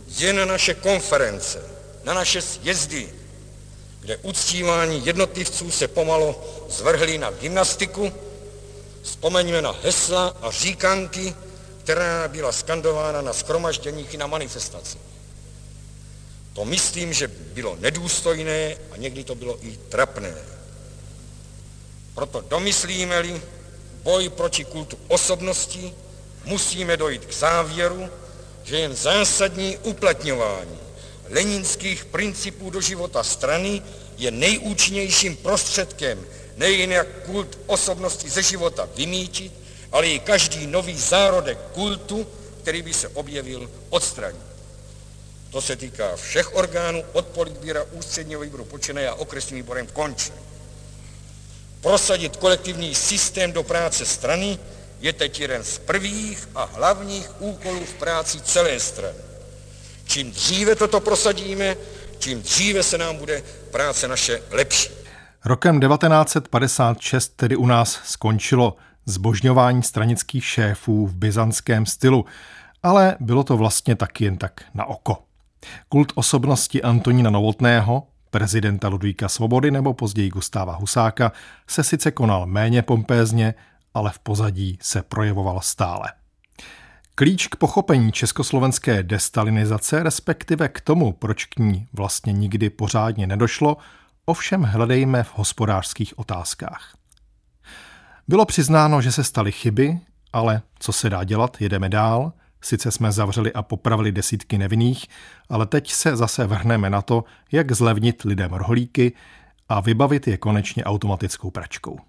je 0.07 0.33
na 0.33 0.45
naše 0.45 0.73
konference, 0.73 1.63
na 2.03 2.13
naše 2.13 2.41
sjezdy, 2.41 3.09
kde 3.99 4.17
uctívání 4.17 5.05
jednotlivců 5.05 5.71
se 5.71 5.87
pomalu 5.87 6.35
zvrhli 6.69 7.17
na 7.17 7.31
gymnastiku, 7.31 8.11
vzpomeňme 9.01 9.61
na 9.61 9.75
hesla 9.83 10.37
a 10.41 10.51
říkanky, 10.51 11.35
která 11.83 12.27
byla 12.27 12.51
skandována 12.51 13.21
na 13.21 13.33
skromažděních 13.33 14.13
i 14.13 14.17
na 14.17 14.27
manifestaci. 14.27 14.97
To 16.57 16.65
myslím, 16.65 17.13
že 17.13 17.27
bylo 17.27 17.77
nedůstojné 17.79 18.75
a 18.91 18.97
někdy 18.97 19.23
to 19.23 19.35
bylo 19.35 19.57
i 19.61 19.77
trapné. 19.77 20.33
Proto 22.15 22.41
domyslíme-li 22.41 23.41
boj 24.03 24.29
proti 24.29 24.65
kultu 24.65 24.97
osobnosti, 25.07 25.93
musíme 26.45 26.97
dojít 26.97 27.25
k 27.25 27.33
závěru, 27.33 28.09
že 28.63 28.77
jen 28.77 28.95
zásadní 28.95 29.77
uplatňování 29.77 30.79
leninských 31.29 32.05
principů 32.05 32.69
do 32.69 32.81
života 32.81 33.23
strany 33.23 33.81
je 34.17 34.31
nejúčinnějším 34.31 35.37
prostředkem 35.37 36.25
nejen 36.55 36.91
jak 36.91 37.07
kult 37.25 37.59
osobnosti 37.65 38.29
ze 38.29 38.43
života 38.43 38.89
vymítit, 38.95 39.53
ale 39.91 40.07
i 40.07 40.19
každý 40.19 40.67
nový 40.67 40.97
zárodek 40.97 41.57
kultu, 41.73 42.27
který 42.61 42.81
by 42.81 42.93
se 42.93 43.07
objevil, 43.07 43.69
odstranit. 43.89 44.46
To 45.49 45.61
se 45.61 45.75
týká 45.75 46.15
všech 46.15 46.55
orgánů 46.55 47.03
od 47.13 47.25
politbíra 47.25 47.83
ústředního 47.91 48.41
výboru 48.41 48.65
počínaje 48.65 49.09
a 49.09 49.13
okresním 49.13 49.57
výborem 49.57 49.87
konče. 49.87 50.33
Prosadit 51.81 52.35
kolektivní 52.35 52.95
systém 52.95 53.51
do 53.51 53.63
práce 53.63 54.05
strany 54.05 54.59
je 54.99 55.13
teď 55.13 55.39
jeden 55.39 55.63
z 55.63 55.77
prvních 55.77 56.49
a 56.55 56.63
hlavních 56.63 57.41
úkolů 57.41 57.85
v 57.85 57.93
práci 57.93 58.41
celé 58.41 58.79
strany. 58.79 59.17
Čím 60.05 60.31
dříve 60.31 60.75
toto 60.75 60.99
prosadíme, 60.99 61.75
tím 62.17 62.41
dříve 62.41 62.83
se 62.83 62.97
nám 62.97 63.17
bude 63.17 63.43
práce 63.71 64.07
naše 64.07 64.41
lepší. 64.51 64.89
Rokem 65.45 65.79
1956 65.79 67.33
tedy 67.35 67.55
u 67.55 67.65
nás 67.65 67.99
skončilo 68.03 68.75
zbožňování 69.05 69.83
stranických 69.83 70.45
šéfů 70.45 71.07
v 71.07 71.15
byzantském 71.15 71.85
stylu, 71.85 72.25
ale 72.83 73.15
bylo 73.19 73.43
to 73.43 73.57
vlastně 73.57 73.95
taky 73.95 74.25
jen 74.25 74.37
tak 74.37 74.61
na 74.73 74.85
oko. 74.85 75.26
Kult 75.89 76.11
osobnosti 76.15 76.83
Antonína 76.83 77.29
Novotného, 77.29 78.07
prezidenta 78.29 78.87
Ludvíka 78.87 79.29
Svobody 79.29 79.71
nebo 79.71 79.93
později 79.93 80.29
Gustáva 80.29 80.75
Husáka 80.75 81.31
se 81.67 81.83
sice 81.83 82.11
konal 82.11 82.45
méně 82.45 82.81
pompézně, 82.81 83.53
ale 83.93 84.11
v 84.11 84.19
pozadí 84.19 84.77
se 84.81 85.03
projevoval 85.03 85.61
stále. 85.61 86.07
Klíč 87.15 87.47
k 87.47 87.55
pochopení 87.55 88.11
československé 88.11 89.03
destalinizace, 89.03 90.03
respektive 90.03 90.67
k 90.69 90.81
tomu, 90.81 91.13
proč 91.13 91.45
k 91.45 91.59
ní 91.59 91.87
vlastně 91.93 92.33
nikdy 92.33 92.69
pořádně 92.69 93.27
nedošlo, 93.27 93.77
ovšem 94.25 94.63
hledejme 94.63 95.23
v 95.23 95.37
hospodářských 95.37 96.19
otázkách. 96.19 96.97
Bylo 98.27 98.45
přiznáno, 98.45 99.01
že 99.01 99.11
se 99.11 99.23
staly 99.23 99.51
chyby, 99.51 99.99
ale 100.33 100.61
co 100.79 100.93
se 100.93 101.09
dá 101.09 101.23
dělat, 101.23 101.61
jedeme 101.61 101.89
dál. 101.89 102.33
Sice 102.67 102.91
jsme 102.91 103.11
zavřeli 103.11 103.53
a 103.53 103.63
popravili 103.63 104.11
desítky 104.11 104.57
nevinných, 104.57 105.05
ale 105.49 105.65
teď 105.65 105.91
se 105.91 106.15
zase 106.15 106.47
vrhneme 106.47 106.89
na 106.89 107.01
to, 107.01 107.23
jak 107.51 107.71
zlevnit 107.71 108.23
lidem 108.23 108.53
rohlíky 108.53 109.13
a 109.69 109.79
vybavit 109.79 110.27
je 110.27 110.37
konečně 110.37 110.83
automatickou 110.83 111.51
pračkou. 111.51 111.99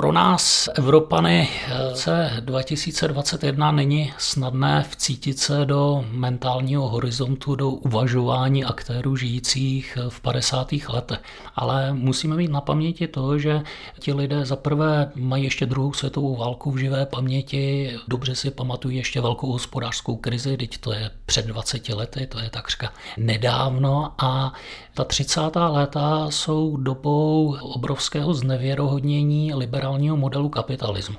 Pro 0.00 0.12
nás, 0.12 0.68
Evropany, 0.74 1.48
se 1.94 2.30
2021 2.40 3.72
není 3.72 4.12
snadné 4.18 4.84
vcítit 4.90 5.38
se 5.38 5.64
do 5.64 6.04
mentálního 6.10 6.88
horizontu, 6.88 7.54
do 7.54 7.70
uvažování 7.70 8.64
aktérů 8.64 9.16
žijících 9.16 9.98
v 10.08 10.20
50. 10.20 10.72
letech. 10.88 11.18
Ale 11.56 11.92
musíme 11.92 12.36
mít 12.36 12.50
na 12.50 12.60
paměti 12.60 13.08
to, 13.08 13.38
že 13.38 13.62
ti 13.98 14.12
lidé 14.12 14.44
zaprvé 14.44 15.12
mají 15.14 15.44
ještě 15.44 15.66
druhou 15.66 15.92
světovou 15.92 16.36
válku 16.36 16.70
v 16.70 16.76
živé 16.76 17.06
paměti, 17.06 17.96
dobře 18.08 18.34
si 18.34 18.50
pamatují 18.50 18.96
ještě 18.96 19.20
velkou 19.20 19.52
hospodářskou 19.52 20.16
krizi, 20.16 20.56
teď 20.56 20.78
to 20.78 20.92
je 20.92 21.10
před 21.26 21.46
20 21.46 21.88
lety, 21.88 22.26
to 22.26 22.38
je 22.38 22.50
takřka 22.50 22.92
nedávno 23.18 24.12
a 24.18 24.52
ta 24.94 25.04
30. 25.04 25.40
léta 25.56 26.30
jsou 26.30 26.76
dobou 26.76 27.56
obrovského 27.60 28.34
znevěrohodnění 28.34 29.54
liberálního 29.90 30.16
modelu 30.16 30.48
kapitalismu. 30.48 31.18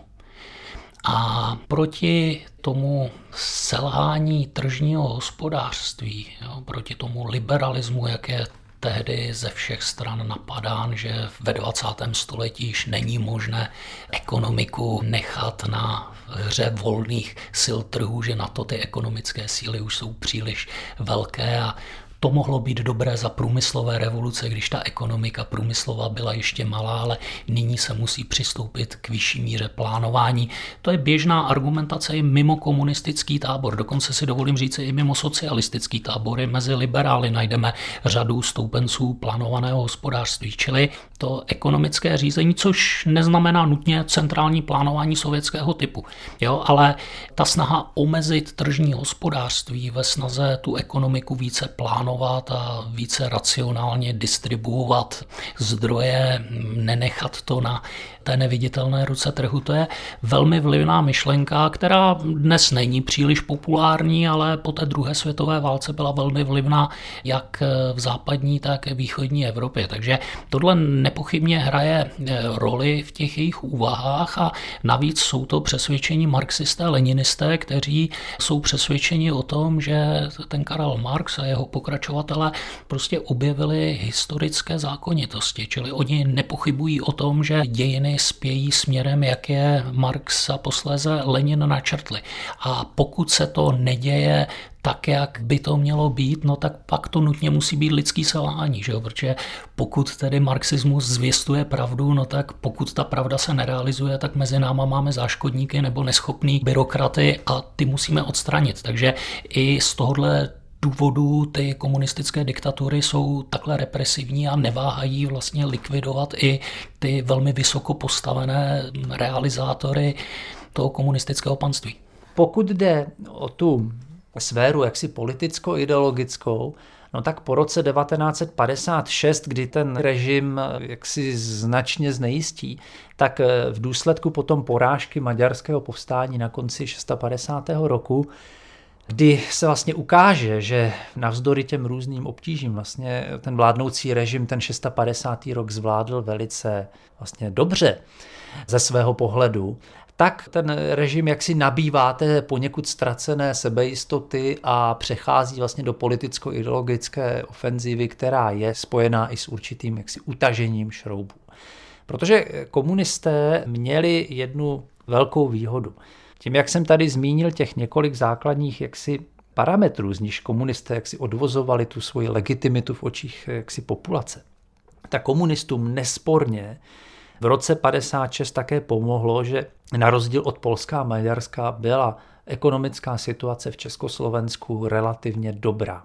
A 1.04 1.58
proti 1.68 2.46
tomu 2.62 3.12
selhání 3.36 4.48
tržního 4.48 5.08
hospodářství, 5.08 6.28
jo, 6.42 6.62
proti 6.66 6.96
tomu 6.96 7.26
liberalismu, 7.28 8.08
jak 8.08 8.30
je 8.30 8.48
tehdy 8.80 9.34
ze 9.34 9.50
všech 9.50 9.84
stran 9.84 10.28
napadán, 10.28 10.96
že 10.96 11.30
ve 11.40 11.54
20. 11.54 11.88
století 12.12 12.68
již 12.68 12.86
není 12.86 13.18
možné 13.18 13.72
ekonomiku 14.12 15.02
nechat 15.04 15.64
na 15.68 16.16
hře 16.28 16.70
volných 16.70 17.36
sil 17.62 17.80
trhu, 17.84 18.22
že 18.22 18.36
na 18.36 18.48
to 18.48 18.64
ty 18.64 18.76
ekonomické 18.76 19.48
síly 19.48 19.82
už 19.82 19.96
jsou 19.96 20.14
příliš 20.14 20.68
velké 21.00 21.60
a 21.60 21.76
to 22.24 22.30
mohlo 22.30 22.60
být 22.60 22.78
dobré 22.78 23.18
za 23.18 23.30
průmyslové 23.30 23.98
revoluce, 23.98 24.50
když 24.50 24.70
ta 24.70 24.82
ekonomika 24.86 25.44
průmyslová 25.44 26.10
byla 26.10 26.34
ještě 26.34 26.66
malá, 26.66 27.00
ale 27.00 27.18
nyní 27.48 27.78
se 27.78 27.94
musí 27.94 28.24
přistoupit 28.24 28.96
k 28.96 29.10
vyšší 29.10 29.42
míře 29.42 29.70
plánování. 29.76 30.50
To 30.82 30.92
je 30.92 30.98
běžná 30.98 31.42
argumentace 31.42 32.18
i 32.18 32.22
mimo 32.22 32.56
komunistický 32.56 33.40
tábor, 33.40 33.76
dokonce 33.76 34.14
si 34.14 34.26
dovolím 34.26 34.58
říct 34.58 34.80
i 34.80 34.92
mimo 34.92 35.16
socialistický 35.16 36.00
tábor. 36.00 36.40
I 36.40 36.48
mezi 36.48 36.76
liberály 36.76 37.32
najdeme 37.32 37.74
řadu 38.06 38.42
stoupenců 38.42 39.14
plánovaného 39.14 39.82
hospodářství, 39.82 40.52
čili 40.52 40.90
to 41.22 41.44
ekonomické 41.48 42.18
řízení, 42.18 42.56
což 42.56 43.06
neznamená 43.06 43.66
nutně 43.66 44.04
centrální 44.04 44.62
plánování 44.62 45.16
sovětského 45.16 45.74
typu. 45.74 46.06
Jo, 46.40 46.64
ale 46.66 46.96
ta 47.36 47.46
snaha 47.46 47.92
omezit 47.94 48.52
tržní 48.52 48.94
hospodářství 48.94 49.90
ve 49.90 50.04
snaze 50.04 50.58
tu 50.62 50.76
ekonomiku 50.76 51.36
více 51.36 51.68
plánovat 51.68 52.52
a 52.52 52.86
více 52.88 53.30
racionálně 53.30 54.14
distribuovat 54.14 55.26
zdroje, 55.58 56.46
nenechat 56.76 57.42
to 57.42 57.62
na 57.62 57.84
té 58.24 58.38
neviditelné 58.38 59.06
ruce 59.06 59.32
trhu. 59.32 59.60
To 59.60 59.74
je 59.74 59.88
velmi 60.24 60.60
vlivná 60.60 61.02
myšlenka, 61.02 61.70
která 61.70 62.14
dnes 62.14 62.72
není 62.72 63.02
příliš 63.02 63.40
populární, 63.40 64.28
ale 64.28 64.58
po 64.58 64.72
té 64.72 64.86
druhé 64.86 65.16
světové 65.16 65.60
válce 65.60 65.94
byla 65.94 66.12
velmi 66.12 66.44
vlivná 66.44 66.90
jak 67.24 67.64
v 67.94 68.00
západní, 68.00 68.60
tak 68.60 68.88
v 68.88 68.96
východní 68.96 69.48
Evropě. 69.48 69.88
Takže 69.88 70.20
tohle 70.50 70.76
nepochybně 70.76 71.60
hraje 71.60 72.12
eh, 72.28 72.42
roli 72.56 73.04
v 73.04 73.12
těch 73.12 73.38
jejich 73.38 73.64
úvahách 73.64 74.38
a 74.38 74.52
navíc 74.84 75.20
jsou 75.20 75.46
to 75.46 75.62
přesvědčení 75.62 76.28
marxisté, 76.28 76.88
leninisté, 76.88 77.58
kteří 77.58 78.10
jsou 78.42 78.60
přesvědčeni 78.60 79.32
o 79.32 79.44
tom, 79.44 79.82
že 79.82 80.28
ten 80.48 80.64
Karel 80.64 80.98
Marx 80.98 81.40
a 81.40 81.46
jeho 81.46 81.66
pokračovatele 81.66 82.52
prostě 82.88 83.20
objevili 83.20 84.00
historické 84.02 84.80
zákonitosti, 84.80 85.68
čili 85.68 85.92
oni 85.92 86.26
nepochybují 86.28 87.02
o 87.02 87.12
tom, 87.12 87.44
že 87.44 87.62
dějiny 87.68 88.11
dějiny 88.12 88.20
spějí 88.20 88.72
směrem, 88.72 89.24
jak 89.24 89.50
je 89.50 89.84
Marx 89.92 90.50
a 90.50 90.58
posléze 90.58 91.22
Lenin 91.24 91.60
načrtli. 91.68 92.22
A 92.60 92.86
pokud 92.96 93.32
se 93.32 93.48
to 93.48 93.72
neděje 93.72 94.48
tak, 94.82 95.08
jak 95.08 95.40
by 95.42 95.60
to 95.60 95.78
mělo 95.78 96.10
být, 96.10 96.44
no 96.44 96.56
tak 96.56 96.78
pak 96.86 97.08
to 97.08 97.22
nutně 97.22 97.50
musí 97.50 97.78
být 97.78 97.92
lidský 97.92 98.24
selhání, 98.24 98.84
že 98.84 98.92
jo? 98.92 99.02
protože 99.02 99.36
pokud 99.76 100.18
tedy 100.18 100.40
marxismus 100.40 101.06
zvěstuje 101.06 101.66
pravdu, 101.66 102.14
no 102.14 102.26
tak 102.26 102.54
pokud 102.54 102.94
ta 102.94 103.04
pravda 103.04 103.38
se 103.38 103.54
nerealizuje, 103.54 104.18
tak 104.18 104.36
mezi 104.36 104.60
náma 104.60 104.86
máme 104.86 105.12
záškodníky 105.12 105.82
nebo 105.82 106.04
neschopný 106.04 106.62
byrokraty 106.64 107.40
a 107.46 107.62
ty 107.76 107.86
musíme 107.86 108.24
odstranit. 108.24 108.82
Takže 108.82 109.14
i 109.50 109.82
z 109.82 109.96
tohohle 109.96 110.61
důvodů 110.82 111.46
ty 111.46 111.74
komunistické 111.74 112.44
diktatury 112.44 113.02
jsou 113.02 113.44
takhle 113.44 113.78
represivní 113.78 114.48
a 114.48 114.56
neváhají 114.56 115.26
vlastně 115.26 115.66
likvidovat 115.66 116.34
i 116.38 116.60
ty 117.00 117.22
velmi 117.22 117.54
vysoko 117.54 117.94
postavené 117.94 118.92
realizátory 119.10 120.16
toho 120.74 120.90
komunistického 120.90 121.56
panství. 121.56 121.96
Pokud 122.36 122.70
jde 122.70 123.08
o 123.30 123.50
tu 123.50 123.92
sféru 124.38 124.84
jaksi 124.84 125.08
politicko-ideologickou, 125.08 126.74
No 127.14 127.22
tak 127.22 127.40
po 127.40 127.56
roce 127.56 127.84
1956, 127.84 129.48
kdy 129.48 129.68
ten 129.68 129.96
režim 129.96 130.62
jaksi 130.80 131.38
značně 131.38 132.14
znejistí, 132.14 132.80
tak 133.16 133.42
v 133.72 133.82
důsledku 133.82 134.30
potom 134.30 134.64
porážky 134.64 135.20
maďarského 135.20 135.82
povstání 135.82 136.38
na 136.38 136.50
konci 136.50 136.88
650. 136.88 137.70
roku 137.70 138.28
kdy 139.08 139.44
se 139.50 139.66
vlastně 139.66 139.94
ukáže, 139.94 140.62
že 140.62 140.94
navzdory 141.16 141.64
těm 141.64 141.86
různým 141.86 142.28
obtížím 142.28 142.74
vlastně 142.74 143.28
ten 143.40 143.56
vládnoucí 143.56 144.14
režim 144.14 144.46
ten 144.46 144.62
650. 144.62 145.48
rok 145.48 145.72
zvládl 145.72 146.22
velice 146.22 146.88
vlastně 147.20 147.52
dobře 147.52 147.98
ze 148.68 148.80
svého 148.80 149.14
pohledu, 149.14 149.78
tak 150.16 150.50
ten 150.52 150.78
režim 150.92 151.28
jaksi 151.28 151.56
nabývá 151.56 152.14
té 152.14 152.42
poněkud 152.42 152.88
ztracené 152.88 153.56
sebejistoty 153.56 154.58
a 154.64 154.94
přechází 154.94 155.60
vlastně 155.60 155.84
do 155.84 155.94
politicko-ideologické 155.94 157.44
ofenzivy, 157.44 158.08
která 158.08 158.50
je 158.50 158.76
spojená 158.76 159.34
i 159.34 159.38
s 159.38 159.48
určitým 159.48 159.98
jaksi 159.98 160.20
utažením 160.20 160.92
šroubů. 160.92 161.36
Protože 162.06 162.46
komunisté 162.72 163.64
měli 163.68 164.28
jednu 164.30 164.86
velkou 165.08 165.48
výhodu. 165.48 165.96
Tím, 166.44 166.56
jak 166.56 166.70
jsem 166.70 166.86
tady 166.86 167.10
zmínil 167.10 167.52
těch 167.52 167.76
několik 167.76 168.16
základních 168.16 168.82
jaksi 168.82 169.20
parametrů, 169.54 170.14
z 170.14 170.20
níž 170.20 170.40
komunisté 170.40 170.96
jaksi 170.96 171.18
odvozovali 171.18 171.86
tu 171.86 172.02
svoji 172.02 172.30
legitimitu 172.30 172.94
v 172.94 173.04
očích 173.04 173.50
jaksi 173.52 173.82
populace, 173.82 174.44
tak 175.10 175.24
komunistům 175.24 175.96
nesporně 175.96 176.80
v 177.42 177.46
roce 177.46 177.76
56 177.76 178.52
také 178.52 178.82
pomohlo, 178.82 179.44
že 179.44 179.66
na 179.98 180.10
rozdíl 180.10 180.42
od 180.46 180.60
Polska 180.60 181.00
a 181.00 181.04
Maďarska 181.04 181.72
byla 181.72 182.18
ekonomická 182.46 183.18
situace 183.18 183.72
v 183.72 183.78
Československu 183.78 184.88
relativně 184.88 185.52
dobrá. 185.52 186.04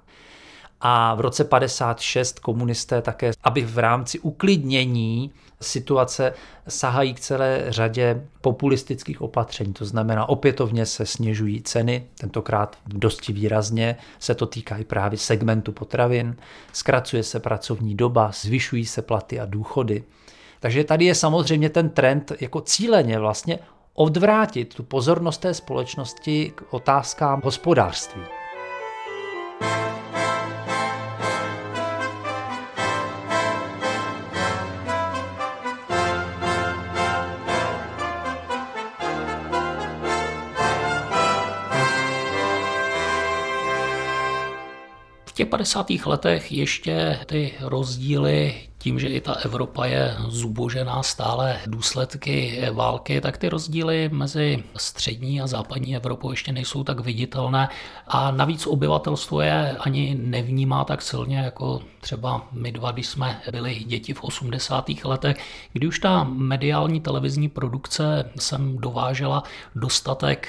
A 0.80 1.14
v 1.14 1.20
roce 1.20 1.44
56 1.44 2.38
komunisté 2.38 3.02
také, 3.02 3.30
aby 3.44 3.62
v 3.62 3.78
rámci 3.78 4.18
uklidnění 4.18 5.32
situace 5.60 6.34
sahají 6.68 7.14
k 7.14 7.20
celé 7.20 7.64
řadě 7.68 8.22
populistických 8.40 9.22
opatření. 9.22 9.72
To 9.72 9.84
znamená, 9.84 10.28
opětovně 10.28 10.86
se 10.86 11.06
snižují 11.06 11.62
ceny, 11.62 12.06
tentokrát 12.20 12.76
dosti 12.86 13.32
výrazně 13.32 13.96
se 14.18 14.34
to 14.34 14.46
týká 14.46 14.76
i 14.76 14.84
právě 14.84 15.18
segmentu 15.18 15.72
potravin, 15.72 16.36
zkracuje 16.72 17.22
se 17.22 17.40
pracovní 17.40 17.94
doba, 17.94 18.30
zvyšují 18.34 18.86
se 18.86 19.02
platy 19.02 19.40
a 19.40 19.46
důchody. 19.46 20.04
Takže 20.60 20.84
tady 20.84 21.04
je 21.04 21.14
samozřejmě 21.14 21.70
ten 21.70 21.88
trend 21.88 22.32
jako 22.40 22.60
cíleně 22.60 23.18
vlastně 23.18 23.58
odvrátit 23.94 24.74
tu 24.74 24.82
pozornost 24.82 25.38
té 25.38 25.54
společnosti 25.54 26.52
k 26.54 26.74
otázkám 26.74 27.40
hospodářství. 27.44 28.22
V 45.36 45.44
těch 45.44 45.48
50. 45.48 45.86
letech 46.06 46.52
ještě 46.52 47.18
ty 47.26 47.52
rozdíly 47.60 48.54
tím, 48.86 48.98
že 48.98 49.08
i 49.08 49.20
ta 49.20 49.32
Evropa 49.32 49.86
je 49.86 50.16
zubožená 50.28 51.02
stále 51.02 51.58
důsledky 51.66 52.62
války, 52.72 53.20
tak 53.20 53.38
ty 53.38 53.48
rozdíly 53.48 54.10
mezi 54.12 54.62
střední 54.76 55.40
a 55.40 55.46
západní 55.46 55.96
Evropou 55.96 56.30
ještě 56.30 56.52
nejsou 56.52 56.84
tak 56.84 57.00
viditelné 57.00 57.68
a 58.08 58.30
navíc 58.30 58.66
obyvatelstvo 58.66 59.40
je 59.40 59.76
ani 59.80 60.16
nevnímá 60.22 60.84
tak 60.84 61.02
silně 61.02 61.38
jako 61.38 61.82
třeba 62.00 62.46
my 62.52 62.72
dva, 62.72 62.90
když 62.90 63.06
jsme 63.06 63.40
byli 63.52 63.74
děti 63.74 64.14
v 64.14 64.24
80. 64.24 64.90
letech, 65.04 65.36
kdy 65.72 65.86
už 65.86 65.98
ta 65.98 66.24
mediální 66.24 67.00
televizní 67.00 67.48
produkce 67.48 68.30
sem 68.38 68.78
dovážela 68.78 69.42
dostatek 69.74 70.48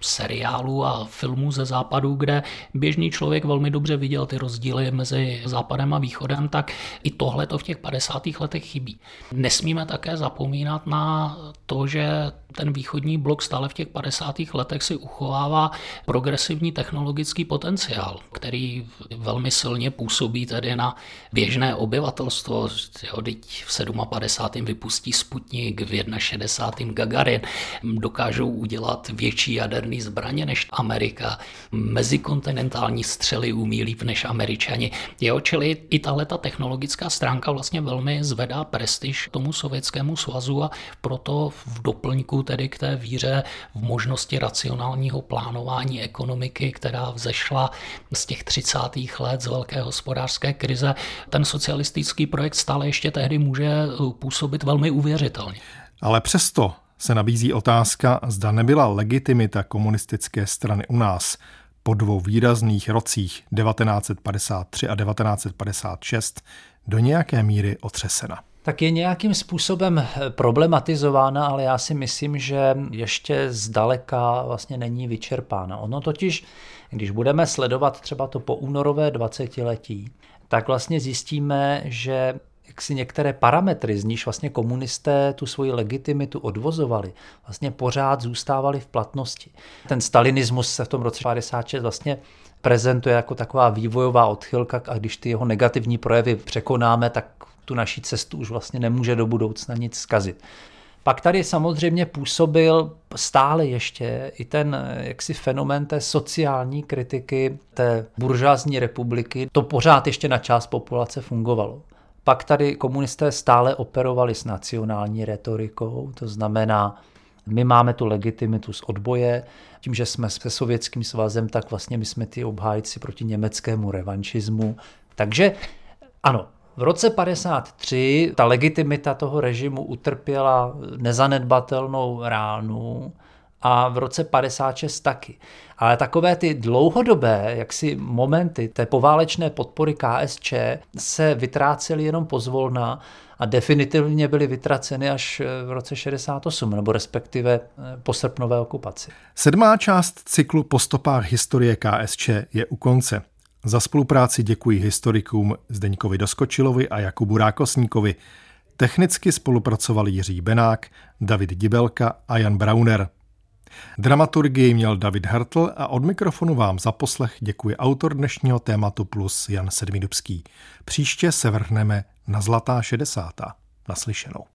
seriálů 0.00 0.84
a 0.84 1.04
filmů 1.04 1.52
ze 1.52 1.64
západu, 1.64 2.14
kde 2.14 2.42
běžný 2.74 3.10
člověk 3.10 3.44
velmi 3.44 3.70
dobře 3.70 3.96
viděl 3.96 4.26
ty 4.26 4.38
rozdíly 4.38 4.90
mezi 4.90 5.42
západem 5.44 5.94
a 5.94 5.98
východem, 5.98 6.48
tak 6.48 6.72
i 7.02 7.10
tohle 7.10 7.46
to 7.46 7.58
v 7.58 7.62
těch 7.62 7.77
50. 7.78 8.22
letech 8.40 8.64
chybí. 8.66 9.00
Nesmíme 9.32 9.86
také 9.86 10.16
zapomínat 10.16 10.86
na 10.86 11.36
to, 11.66 11.86
že 11.86 12.08
ten 12.56 12.72
východní 12.72 13.18
blok 13.18 13.42
stále 13.42 13.68
v 13.68 13.74
těch 13.74 13.88
50. 13.88 14.36
letech 14.54 14.82
si 14.82 14.96
uchovává 14.96 15.70
progresivní 16.06 16.72
technologický 16.72 17.44
potenciál, 17.44 18.20
který 18.32 18.86
velmi 19.16 19.50
silně 19.50 19.90
působí 19.90 20.46
tedy 20.46 20.76
na 20.76 20.96
běžné 21.32 21.74
obyvatelstvo. 21.74 22.68
Jo, 23.06 23.22
teď 23.22 23.64
v 23.64 23.80
57. 24.08 24.64
vypustí 24.64 25.12
Sputnik, 25.12 25.80
v 25.80 26.18
61. 26.18 26.92
Gagarin. 26.92 27.40
Dokážou 27.82 28.48
udělat 28.48 29.08
větší 29.08 29.54
jaderný 29.54 30.00
zbraně 30.00 30.46
než 30.46 30.66
Amerika. 30.70 31.38
Mezikontinentální 31.72 33.04
střely 33.04 33.52
umí 33.52 33.82
líp 33.82 34.02
než 34.02 34.24
Američani. 34.24 34.90
Jo, 35.20 35.40
čili 35.40 35.76
i 35.90 35.98
tahle 35.98 36.26
ta 36.26 36.38
technologická 36.38 37.10
stránka 37.10 37.50
vlastně 37.58 37.80
velmi 37.80 38.24
zvedá 38.24 38.64
prestiž 38.64 39.28
tomu 39.32 39.52
sovětskému 39.52 40.16
svazu 40.16 40.64
a 40.64 40.70
proto 41.00 41.50
v 41.50 41.82
doplňku 41.82 42.42
tedy 42.42 42.68
k 42.68 42.78
té 42.78 42.96
víře 42.96 43.42
v 43.74 43.82
možnosti 43.82 44.38
racionálního 44.38 45.22
plánování 45.22 46.02
ekonomiky, 46.02 46.72
která 46.72 47.10
vzešla 47.10 47.70
z 48.12 48.26
těch 48.26 48.44
30. 48.44 48.78
let 49.18 49.40
z 49.40 49.46
velké 49.46 49.82
hospodářské 49.82 50.52
krize, 50.52 50.94
ten 51.30 51.44
socialistický 51.44 52.26
projekt 52.26 52.54
stále 52.54 52.86
ještě 52.86 53.10
tehdy 53.10 53.38
může 53.38 53.70
působit 54.18 54.62
velmi 54.62 54.90
uvěřitelně. 54.90 55.60
Ale 56.02 56.20
přesto 56.20 56.72
se 56.98 57.14
nabízí 57.14 57.52
otázka, 57.52 58.20
zda 58.26 58.52
nebyla 58.52 58.86
legitimita 58.86 59.62
komunistické 59.62 60.46
strany 60.46 60.86
u 60.86 60.96
nás 60.96 61.38
po 61.82 61.94
dvou 61.94 62.20
výrazných 62.20 62.88
rocích 62.88 63.42
1953 63.56 64.88
a 64.88 64.96
1956 64.96 66.42
do 66.88 66.98
nějaké 66.98 67.42
míry 67.42 67.76
otřesena 67.80 68.38
tak 68.62 68.82
je 68.82 68.90
nějakým 68.90 69.34
způsobem 69.34 70.06
problematizována, 70.30 71.46
ale 71.46 71.62
já 71.62 71.78
si 71.78 71.94
myslím, 71.94 72.38
že 72.38 72.74
ještě 72.90 73.52
zdaleka 73.52 74.42
vlastně 74.42 74.76
není 74.76 75.08
vyčerpána. 75.08 75.76
Ono 75.76 76.00
totiž, 76.00 76.44
když 76.90 77.10
budeme 77.10 77.46
sledovat 77.46 78.00
třeba 78.00 78.26
to 78.26 78.40
po 78.40 78.54
únorové 78.54 79.10
20 79.10 79.56
letí, 79.56 80.10
tak 80.48 80.66
vlastně 80.66 81.00
zjistíme, 81.00 81.82
že 81.84 82.34
jak 82.66 82.82
si 82.82 82.94
některé 82.94 83.32
parametry, 83.32 83.98
z 83.98 84.04
níž 84.04 84.26
vlastně 84.26 84.50
komunisté 84.50 85.32
tu 85.32 85.46
svoji 85.46 85.72
legitimitu 85.72 86.38
odvozovali, 86.38 87.12
vlastně 87.46 87.70
pořád 87.70 88.20
zůstávaly 88.20 88.80
v 88.80 88.86
platnosti. 88.86 89.50
Ten 89.88 90.00
stalinismus 90.00 90.72
se 90.72 90.84
v 90.84 90.88
tom 90.88 91.02
roce 91.02 91.20
56 91.22 91.82
vlastně 91.82 92.18
prezentuje 92.60 93.14
jako 93.14 93.34
taková 93.34 93.68
vývojová 93.68 94.26
odchylka 94.26 94.82
a 94.88 94.98
když 94.98 95.16
ty 95.16 95.28
jeho 95.28 95.44
negativní 95.44 95.98
projevy 95.98 96.36
překonáme, 96.36 97.10
tak 97.10 97.26
tu 97.64 97.74
naší 97.74 98.00
cestu 98.00 98.38
už 98.38 98.50
vlastně 98.50 98.80
nemůže 98.80 99.16
do 99.16 99.26
budoucna 99.26 99.74
nic 99.74 99.98
zkazit. 99.98 100.42
Pak 101.02 101.20
tady 101.20 101.44
samozřejmě 101.44 102.06
působil 102.06 102.92
stále 103.16 103.66
ještě 103.66 104.32
i 104.34 104.44
ten 104.44 104.76
jaksi 105.00 105.34
fenomén 105.34 105.86
té 105.86 106.00
sociální 106.00 106.82
kritiky 106.82 107.58
té 107.74 108.06
buržázní 108.18 108.78
republiky. 108.78 109.48
To 109.52 109.62
pořád 109.62 110.06
ještě 110.06 110.28
na 110.28 110.38
část 110.38 110.66
populace 110.66 111.20
fungovalo. 111.20 111.82
Pak 112.24 112.44
tady 112.44 112.74
komunisté 112.76 113.32
stále 113.32 113.74
operovali 113.74 114.34
s 114.34 114.44
nacionální 114.44 115.24
retorikou, 115.24 116.12
to 116.14 116.28
znamená, 116.28 117.02
my 117.46 117.64
máme 117.64 117.94
tu 117.94 118.06
legitimitu 118.06 118.72
z 118.72 118.82
odboje, 118.82 119.44
tím, 119.80 119.94
že 119.94 120.06
jsme 120.06 120.30
se 120.30 120.50
sovětským 120.50 121.04
svazem, 121.04 121.48
tak 121.48 121.70
vlastně 121.70 121.98
my 121.98 122.04
jsme 122.04 122.26
ty 122.26 122.44
obhájci 122.44 123.00
proti 123.00 123.24
německému 123.24 123.90
revanšismu. 123.90 124.76
Takže 125.14 125.52
ano, 126.22 126.48
v 126.76 126.82
roce 126.82 127.10
53 127.10 128.32
ta 128.36 128.44
legitimita 128.44 129.14
toho 129.14 129.40
režimu 129.40 129.84
utrpěla 129.84 130.76
nezanedbatelnou 130.96 132.20
ránu 132.22 133.12
a 133.62 133.88
v 133.88 133.98
roce 133.98 134.24
56 134.24 135.00
taky. 135.00 135.38
Ale 135.78 135.96
takové 135.96 136.36
ty 136.36 136.54
dlouhodobé 136.54 137.54
jaksi 137.56 137.96
momenty 138.00 138.68
té 138.68 138.86
poválečné 138.86 139.50
podpory 139.50 139.94
KSČ 139.94 140.54
se 140.98 141.34
vytrácely 141.34 142.04
jenom 142.04 142.26
pozvolna 142.26 143.00
a 143.38 143.46
definitivně 143.46 144.28
byly 144.28 144.46
vytraceny 144.46 145.10
až 145.10 145.42
v 145.66 145.70
roce 145.70 145.96
68, 145.96 146.70
nebo 146.70 146.92
respektive 146.92 147.52
eh, 147.52 148.00
po 148.02 148.12
srpnové 148.12 148.60
okupaci. 148.60 149.10
Sedmá 149.34 149.76
část 149.76 150.22
cyklu 150.24 150.62
Po 150.62 150.78
stopách 150.78 151.30
historie 151.30 151.76
KSČ 151.76 152.28
je 152.28 152.66
u 152.66 152.76
konce. 152.76 153.22
Za 153.64 153.80
spolupráci 153.80 154.42
děkuji 154.42 154.78
historikům 154.78 155.56
Zdeňkovi 155.68 156.18
Doskočilovi 156.18 156.88
a 156.88 156.98
Jakubu 156.98 157.36
Rákosníkovi. 157.36 158.14
Technicky 158.76 159.32
spolupracovali 159.32 160.10
Jiří 160.10 160.40
Benák, 160.40 160.86
David 161.20 161.50
Dibelka 161.50 162.16
a 162.28 162.38
Jan 162.38 162.58
Brauner. 162.58 163.08
Dramaturgii 163.98 164.74
měl 164.74 164.96
David 164.96 165.26
Hartl 165.26 165.72
a 165.76 165.86
od 165.86 166.04
mikrofonu 166.04 166.54
vám 166.54 166.78
za 166.78 166.92
poslech 166.92 167.36
děkuje 167.40 167.76
autor 167.76 168.14
dnešního 168.14 168.58
tématu 168.58 169.04
plus 169.04 169.48
Jan 169.48 169.70
Sedmidubský. 169.70 170.44
Příště 170.84 171.32
se 171.32 171.50
vrhneme 171.50 172.04
na 172.26 172.40
zlatá 172.40 172.82
šedesátá. 172.82 173.54
Naslyšenou. 173.88 174.44